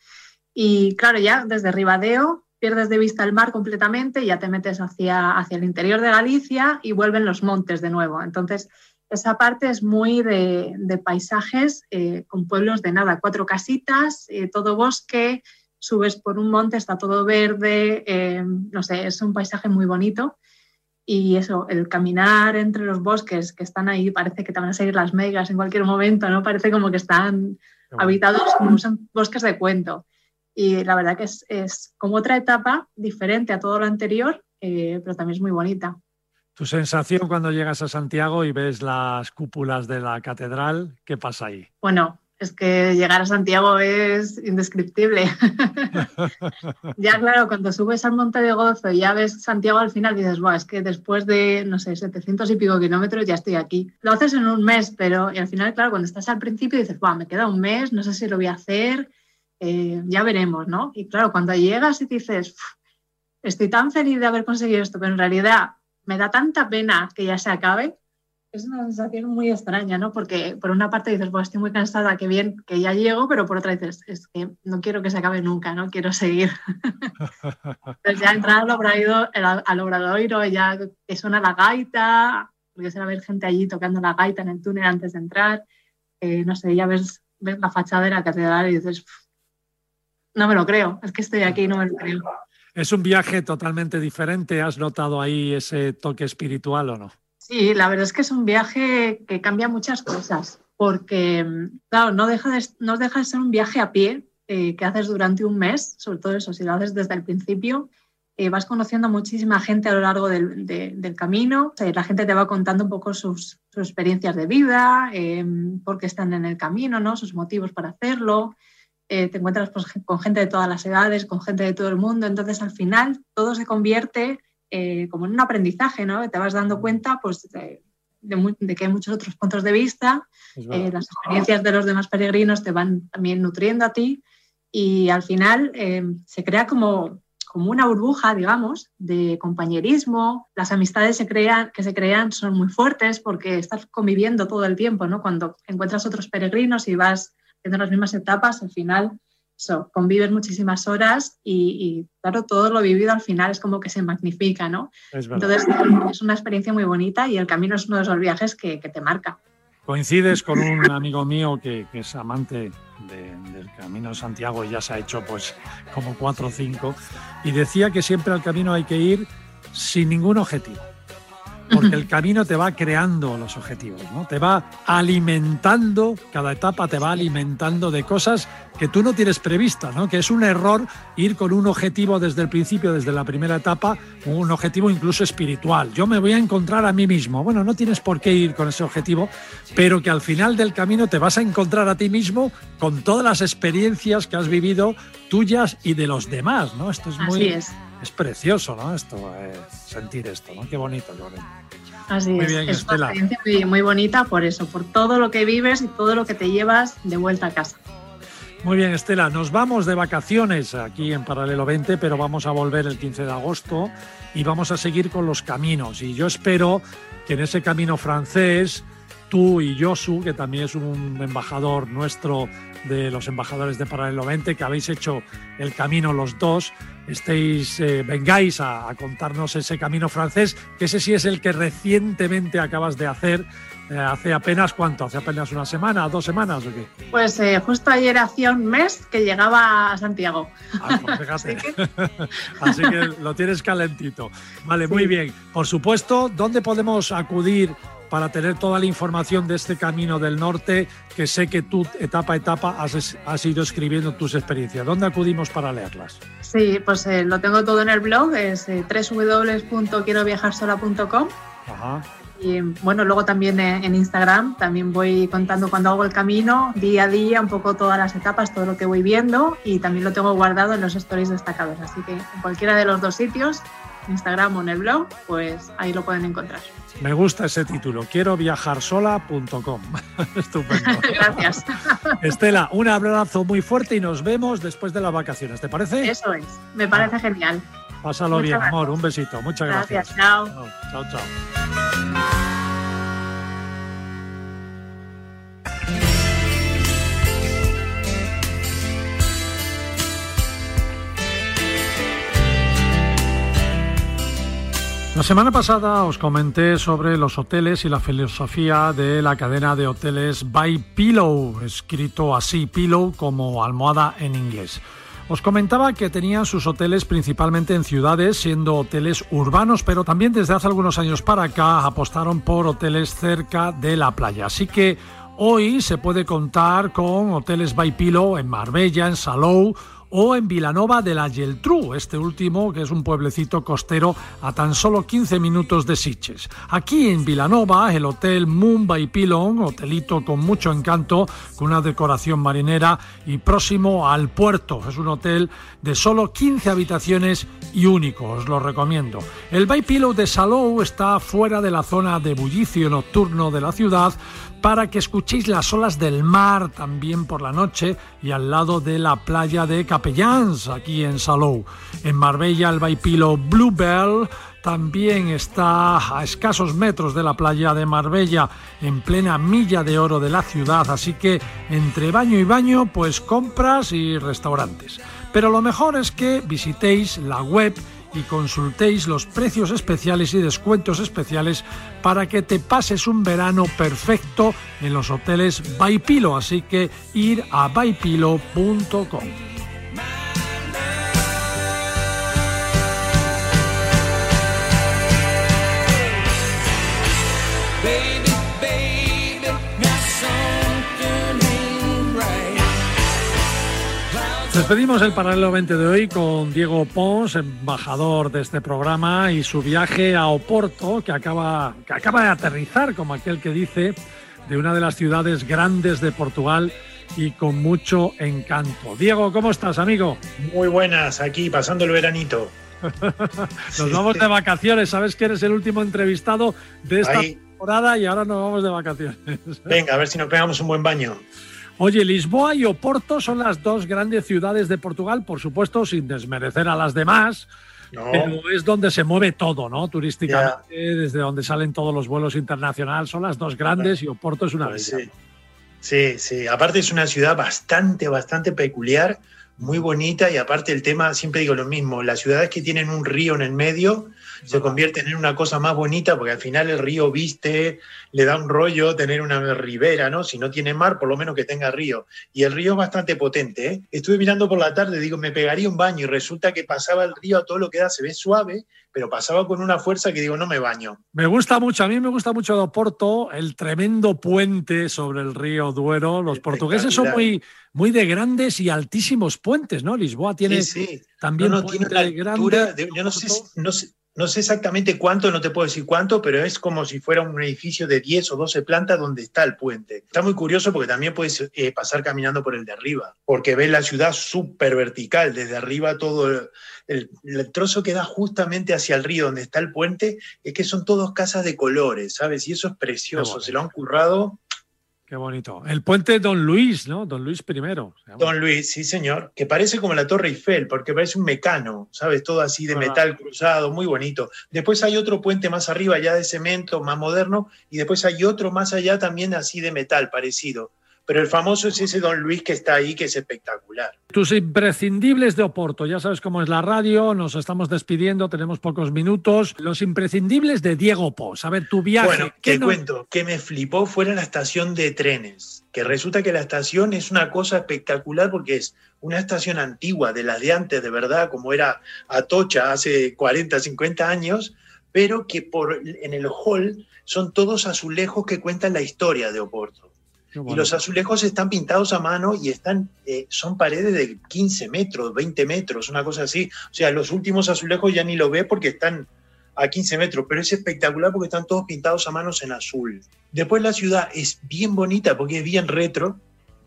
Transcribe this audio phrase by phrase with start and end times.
[0.55, 5.33] Y claro, ya desde Ribadeo pierdes de vista el mar completamente, ya te metes hacia,
[5.33, 8.23] hacia el interior de Galicia y vuelven los montes de nuevo.
[8.23, 8.69] Entonces,
[9.11, 14.77] esa parte es muy de, paisajes eh, con pueblos de nada, cuatro casitas, eh, todo
[14.77, 15.43] bosque,
[15.79, 20.39] subes por un monte, está todo verde, eh, no sé, es un paisaje muy bonito.
[21.05, 24.75] Y eso, el caminar entre los bosques que están ahí, parece que te van a
[24.75, 26.43] seguir las megas en cualquier momento, ¿no?
[26.43, 27.59] Parece como que están
[27.97, 30.05] habitados como son bosques de cuento.
[30.53, 35.15] Y la verdad que es, es, como otra etapa diferente a todo lo anterior, pero
[35.15, 35.97] también es muy bonita.
[36.57, 41.47] Tu sensación cuando llegas a Santiago y ves las cúpulas de la catedral, ¿qué pasa
[41.47, 41.69] ahí?
[41.83, 45.25] Bueno, es que llegar a Santiago es indescriptible.
[46.97, 50.41] ya claro, cuando subes al Monte de Gozo y ya ves Santiago al final dices,
[50.41, 53.91] Buah, es que después de, no sé, 700 y pico kilómetros ya estoy aquí.
[54.03, 57.15] Lo haces en un mes, pero al final, claro, cuando estás al principio dices, Buah,
[57.15, 59.11] me queda un mes, no sé si lo voy a hacer,
[59.59, 60.93] eh, ya veremos, ¿no?
[60.95, 62.55] Y claro, cuando llegas y dices,
[63.43, 67.25] estoy tan feliz de haber conseguido esto, pero en realidad me da tanta pena que
[67.25, 67.97] ya se acabe.
[68.53, 70.13] Es una sensación muy extraña, ¿no?
[70.13, 73.45] Porque por una parte dices, pues estoy muy cansada, que bien, que ya llego, pero
[73.45, 76.51] por otra dices, es que no quiero que se acabe nunca, no quiero seguir.
[77.87, 83.21] Entonces ya entrar al obradoiro, al obradoiro, ya que suena la gaita, porque a ver
[83.21, 85.65] gente allí tocando la gaita en el túnel antes de entrar,
[86.21, 89.05] eh, no sé, ya ves, la fachada de la catedral y dices,
[90.35, 92.23] no me lo creo, es que estoy aquí y no me lo creo.
[92.75, 94.61] Es un viaje totalmente diferente.
[94.61, 97.13] ¿Has notado ahí ese toque espiritual o no?
[97.49, 101.47] Sí, la verdad es que es un viaje que cambia muchas cosas, porque,
[101.89, 105.07] claro, no deja de, no deja de ser un viaje a pie eh, que haces
[105.07, 107.89] durante un mes, sobre todo eso, si lo haces desde el principio,
[108.37, 112.49] eh, vas conociendo muchísima gente a lo largo del, del camino, la gente te va
[112.49, 115.47] contando un poco sus, sus experiencias de vida, eh,
[115.85, 117.17] por qué están en el camino, ¿no?
[117.17, 118.57] sus motivos para hacerlo.
[119.07, 122.27] te encuentras pues, con gente de todas las edades, con gente de todo el mundo,
[122.27, 124.41] entonces al final todo se convierte
[124.71, 126.29] eh, como en un aprendizaje, ¿no?
[126.29, 127.83] Te vas dando cuenta pues, de,
[128.77, 132.73] que hay muchos otros puntos de vista, eh, las experiencias de los demás peregrinos te
[132.73, 134.23] van también nutriendo a ti
[134.73, 140.51] y al final eh, se crea como, como una burbuja, digamos, de compañerismo.
[140.55, 144.77] Las amistades se crean, que se crean son muy fuertes porque estás conviviendo todo el
[144.77, 145.23] tiempo, ¿no?
[145.23, 149.19] Cuando encuentras otros peregrinos y vas haciendo las mismas etapas, al final
[149.59, 154.03] eso, convives muchísimas horas y, claro, todo lo vivido al final es como que se
[154.03, 154.91] magnifica, ¿no?
[155.13, 155.67] Entonces
[156.11, 159.01] es una experiencia muy bonita y el camino es uno de esos viajes que, te
[159.01, 159.39] marca.
[159.85, 162.71] Coincides con un amigo mío que, es amante
[163.09, 165.55] del Camino de Santiago y ya se ha hecho pues
[165.95, 166.95] como cuatro o cinco
[167.45, 169.27] y decía que siempre al camino hay que ir
[169.73, 170.81] sin ningún objetivo
[171.73, 174.27] porque el camino te va creando los objetivos, ¿no?
[174.27, 178.49] Te va alimentando, cada etapa te va alimentando de cosas
[178.79, 180.09] que tú no tienes previstas, ¿no?
[180.09, 180.87] Que es un error
[181.17, 183.97] ir con un objetivo desde el principio, desde la primera etapa,
[184.27, 185.93] un objetivo incluso espiritual.
[185.93, 187.43] Yo me voy a encontrar a mí mismo.
[187.43, 189.29] Bueno, no tienes por qué ir con ese objetivo,
[189.75, 193.25] pero que al final del camino te vas a encontrar a ti mismo con todas
[193.25, 194.95] las experiencias que has vivido
[195.31, 196.91] tuyas y de los demás, ¿no?
[196.91, 197.73] Esto es muy es
[198.07, 198.95] es precioso, ¿no?
[198.95, 199.53] Esto, eh,
[199.85, 200.69] sentir esto, ¿no?
[200.69, 201.13] Qué bonito,
[202.09, 205.45] Así muy es, bien, es una experiencia muy, bonita por eso, por todo lo que
[205.45, 207.79] vives y todo lo que te llevas de vuelta a casa.
[208.63, 212.87] Muy bien, Estela, nos vamos de vacaciones aquí en Paralelo 20, pero vamos a volver
[212.87, 213.91] el 15 de agosto
[214.35, 216.01] y vamos a seguir con los caminos.
[216.01, 216.83] Y yo espero
[217.27, 218.85] que en ese camino francés,
[219.29, 222.49] tú y Josu, que también es un embajador nuestro
[222.85, 225.23] de los embajadores de Paralelo 20, que habéis hecho
[225.59, 226.73] el camino los dos,
[227.09, 232.61] estéis, eh, vengáis a, contarnos ese camino francés, que ese sí es el que recientemente
[232.61, 233.45] acabas de hacer.
[233.89, 236.87] Eh, hace apenas cuánto, hace apenas una semana, dos semanas o qué?
[237.11, 240.51] Pues eh, justo ayer hacía un mes que llegaba a Santiago.
[240.81, 241.31] Ah, pues
[242.61, 243.15] Así, que...
[243.21, 244.31] lo tienes calentito.
[244.65, 245.33] Vale, muy bien.
[245.53, 247.77] Por supuesto, ¿dónde podemos acudir
[248.09, 252.33] para tener toda la información de este camino del norte que sé que tú etapa
[252.35, 254.87] a etapa has, ido escribiendo tus experiencias.
[254.87, 256.19] ¿Dónde acudimos para leerlas?
[256.41, 261.29] Sí, pues eh, lo tengo todo en el blog, es eh, www.quieroviajarsola.com.
[262.39, 267.05] Y bueno, luego también eh, en Instagram, también voy contando cuando hago el camino, día
[267.05, 270.13] a día, un poco todas las etapas, todo lo que voy viendo y también lo
[270.13, 271.81] tengo guardado en los stories destacados.
[271.81, 273.63] Así que en cualquiera de los dos sitios,
[274.09, 276.61] Instagram o en el blog, pues ahí lo pueden encontrar.
[277.01, 279.83] Me gusta ese título, quiero viajar sola.com.
[280.37, 280.99] Estupendo.
[281.15, 281.65] Gracias.
[282.23, 286.09] Estela, un abrazo muy fuerte y nos vemos después de las vacaciones, ¿te parece?
[286.11, 286.45] Eso es,
[286.75, 287.61] me parece genial.
[288.03, 290.15] Pásalo bien, amor, un besito, muchas gracias.
[290.15, 290.69] Gracias, chao.
[290.93, 292.46] Chao, chao.
[305.17, 309.87] La semana pasada os comenté sobre los hoteles y la filosofía de la cadena de
[309.87, 314.83] hoteles By Pillow, escrito así, Pillow como almohada en inglés.
[315.31, 320.53] Os comentaba que tenían sus hoteles principalmente en ciudades, siendo hoteles urbanos, pero también desde
[320.53, 324.45] hace algunos años para acá apostaron por hoteles cerca de la playa.
[324.45, 324.99] Así que
[325.39, 329.75] hoy se puede contar con hoteles By Pillow en Marbella, en Salou,
[330.11, 334.75] o en Vilanova de la Geltrú, este último que es un pueblecito costero a tan
[334.75, 336.49] solo 15 minutos de Siches.
[336.71, 341.27] Aquí en Vilanova, el hotel Mumbai Pilon, hotelito con mucho encanto,
[341.57, 344.81] con una decoración marinera y próximo al puerto.
[344.89, 345.51] Es un hotel
[345.83, 349.19] de solo 15 habitaciones y único, os lo recomiendo.
[349.51, 353.73] El Bay Pillow de Salou está fuera de la zona de bullicio nocturno de la
[353.73, 354.15] ciudad,
[354.67, 358.99] para que escuchéis las olas del mar también por la noche y al lado de
[358.99, 361.65] la playa de Capellans, aquí en Salou.
[362.03, 364.29] En Marbella el Baipilo Bluebell
[364.65, 368.51] también está a escasos metros de la playa de Marbella,
[368.81, 371.41] en plena milla de oro de la ciudad, así que
[371.71, 375.01] entre baño y baño, pues compras y restaurantes.
[375.33, 377.73] Pero lo mejor es que visitéis la web
[378.15, 381.65] y consultéis los precios especiales y descuentos especiales
[382.03, 386.37] para que te pases un verano perfecto en los hoteles Baipilo.
[386.37, 389.56] Así que ir a baipilo.com.
[404.57, 409.61] Despedimos el paralelo 20 de hoy con Diego Pons, embajador de este programa, y su
[409.61, 413.95] viaje a Oporto, que acaba, que acaba de aterrizar, como aquel que dice,
[414.49, 416.73] de una de las ciudades grandes de Portugal
[417.19, 418.97] y con mucho encanto.
[418.99, 420.17] Diego, ¿cómo estás, amigo?
[420.55, 422.51] Muy buenas, aquí pasando el veranito.
[423.79, 428.25] nos vamos de vacaciones, sabes que eres el último entrevistado de esta temporada y ahora
[428.25, 429.19] nos vamos de vacaciones.
[429.67, 431.19] Venga, a ver si nos pegamos un buen baño.
[431.79, 436.69] Oye, Lisboa y Oporto son las dos grandes ciudades de Portugal, por supuesto, sin desmerecer
[436.69, 437.49] a las demás.
[437.91, 439.87] Pero es donde se mueve todo, ¿no?
[439.89, 443.11] Turísticamente, desde donde salen todos los vuelos internacionales.
[443.11, 445.13] Son las dos grandes y Oporto es una pues de ellas.
[445.81, 446.19] Sí.
[446.19, 446.47] sí, sí.
[446.47, 449.19] Aparte es una ciudad bastante, bastante peculiar,
[449.59, 453.05] muy bonita y aparte el tema, siempre digo lo mismo, las ciudades que tienen un
[453.05, 454.09] río en el medio
[454.45, 457.81] se convierten en una cosa más bonita porque al final el río viste,
[458.13, 460.25] le da un rollo tener una ribera, ¿no?
[460.25, 462.07] Si no tiene mar, por lo menos que tenga río.
[462.33, 463.83] Y el río es bastante potente, ¿eh?
[463.91, 467.15] Estuve mirando por la tarde, digo, me pegaría un baño y resulta que pasaba el
[467.21, 468.67] río a todo lo que da, se ve suave,
[468.97, 470.99] pero pasaba con una fuerza que digo, no me baño.
[471.13, 475.35] Me gusta mucho, a mí me gusta mucho de Oporto, el tremendo puente sobre el
[475.35, 476.23] río Duero.
[476.23, 477.43] Los portugueses son muy,
[477.75, 479.99] muy de grandes y altísimos puentes, ¿no?
[479.99, 480.63] Lisboa tiene
[481.21, 485.67] también no, tiene yo no sé, no sé, no sé exactamente cuánto, no te puedo
[485.67, 489.23] decir cuánto, pero es como si fuera un edificio de 10 o 12 plantas donde
[489.23, 489.99] está el puente.
[489.99, 493.69] Está muy curioso porque también puedes eh, pasar caminando por el de arriba, porque ves
[493.69, 496.51] la ciudad súper vertical, desde arriba todo
[496.87, 497.11] el,
[497.53, 501.13] trozo que da justamente hacia el río donde está el puente, es que son todos
[501.13, 502.49] casas de colores, ¿sabes?
[502.49, 504.39] Y eso es precioso, se lo han currado
[505.07, 505.63] Qué bonito.
[505.65, 507.07] El puente Don Luis, ¿no?
[507.07, 507.55] Don Luis I.
[508.19, 509.33] Don Luis, sí, señor.
[509.37, 512.25] Que parece como la Torre Eiffel, porque parece un mecano, ¿sabes?
[512.25, 512.79] Todo así de ah.
[512.79, 514.31] metal cruzado, muy bonito.
[514.51, 518.51] Después hay otro puente más arriba, ya de cemento, más moderno, y después hay otro
[518.51, 520.73] más allá también así de metal, parecido.
[521.07, 523.93] Pero el famoso es ese Don Luis que está ahí, que es espectacular.
[524.09, 528.91] Tus imprescindibles de Oporto, ya sabes cómo es la radio, nos estamos despidiendo, tenemos pocos
[528.91, 529.55] minutos.
[529.59, 531.45] Los imprescindibles de Diego Pos.
[531.45, 532.09] A ver, tu viaje.
[532.09, 536.41] Bueno, te cuento, que me flipó fuera la estación de trenes, que resulta que la
[536.41, 540.91] estación es una cosa espectacular porque es una estación antigua, de las de antes, de
[540.91, 544.55] verdad, como era Atocha hace 40, 50 años,
[544.91, 549.86] pero que por, en el hall son todos azulejos que cuentan la historia de Oporto.
[550.47, 555.15] Y los azulejos están pintados a mano y están, eh, son paredes de 15 metros,
[555.15, 556.51] 20 metros, una cosa así.
[556.71, 559.07] O sea, los últimos azulejos ya ni lo ve porque están
[559.55, 563.03] a 15 metros, pero es espectacular porque están todos pintados a manos en azul.
[563.33, 566.21] Después la ciudad es bien bonita porque es bien retro,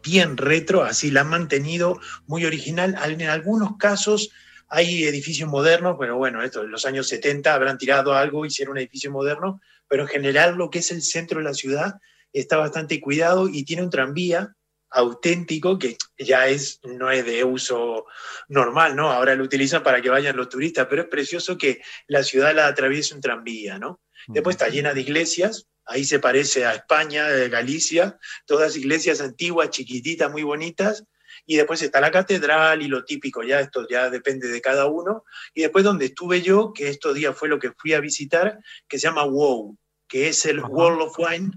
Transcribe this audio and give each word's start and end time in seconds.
bien 0.03 0.38
retro, 0.38 0.84
así 0.84 1.11
la 1.11 1.22
han 1.22 1.30
mantenido 1.30 1.99
muy 2.26 2.45
original. 2.45 2.97
En 3.03 3.22
algunos 3.24 3.78
casos 3.78 4.32
hay 4.67 5.03
edificios 5.03 5.49
modernos, 5.49 5.97
pero 5.99 6.17
bueno, 6.17 6.41
esto 6.41 6.63
en 6.63 6.72
los 6.72 6.86
años 6.86 7.07
70 7.07 7.53
habrán 7.53 7.78
tirado 7.78 8.13
algo, 8.13 8.45
hicieron 8.45 8.74
un 8.74 8.80
edificio 8.80 9.11
moderno, 9.11 9.61
pero 9.88 10.03
en 10.03 10.09
general 10.09 10.55
lo 10.55 10.70
que 10.70 10.80
es 10.80 10.91
el 10.91 11.01
centro 11.01 11.39
de 11.39 11.45
la 11.45 11.53
ciudad 11.53 11.99
está 12.34 12.57
bastante 12.57 12.99
cuidado 12.99 13.47
y 13.47 13.63
tiene 13.63 13.84
un 13.84 13.89
tranvía 13.89 14.55
auténtico 14.91 15.77
que 15.77 15.97
ya 16.17 16.47
es, 16.47 16.80
no 16.84 17.11
es 17.11 17.25
de 17.25 17.43
uso 17.43 18.05
normal, 18.47 18.95
¿no? 18.95 19.11
Ahora 19.11 19.36
lo 19.36 19.43
utilizan 19.43 19.84
para 19.84 20.01
que 20.01 20.09
vayan 20.09 20.36
los 20.36 20.49
turistas, 20.49 20.88
pero 20.89 21.03
es 21.03 21.07
precioso 21.07 21.57
que 21.57 21.82
la 22.07 22.23
ciudad 22.23 22.55
la 22.55 22.67
atraviese 22.67 23.13
un 23.13 23.21
tranvía, 23.21 23.77
¿no? 23.77 24.01
Después 24.27 24.55
está 24.55 24.69
llena 24.69 24.93
de 24.93 25.01
iglesias, 25.01 25.67
ahí 25.86 26.03
se 26.03 26.19
parece 26.19 26.65
a 26.65 26.73
España, 26.73 27.27
de 27.27 27.49
Galicia, 27.49 28.19
todas 28.45 28.75
iglesias 28.75 29.21
antiguas, 29.21 29.69
chiquititas, 29.69 30.32
muy 30.32 30.43
bonitas, 30.43 31.03
y 31.45 31.55
después 31.55 31.82
está 31.82 32.01
la 32.01 32.11
catedral 32.11 32.82
y 32.82 32.88
lo 32.88 33.05
típico, 33.05 33.43
ya 33.43 33.59
esto 33.59 33.88
ya 33.88 34.09
depende 34.09 34.47
de 34.47 34.61
cada 34.61 34.88
uno, 34.88 35.23
y 35.53 35.61
después 35.61 35.84
donde 35.84 36.05
estuve 36.05 36.41
yo, 36.41 36.73
que 36.73 36.89
estos 36.89 37.15
días 37.15 37.36
fue 37.36 37.47
lo 37.47 37.59
que 37.59 37.71
fui 37.71 37.93
a 37.93 37.99
visitar, 37.99 38.59
que 38.88 38.99
se 38.99 39.07
llama 39.07 39.23
WOW, 39.25 39.77
que 40.07 40.27
es 40.27 40.45
el 40.45 40.59
World 40.59 41.01
of 41.01 41.17
Wine, 41.17 41.51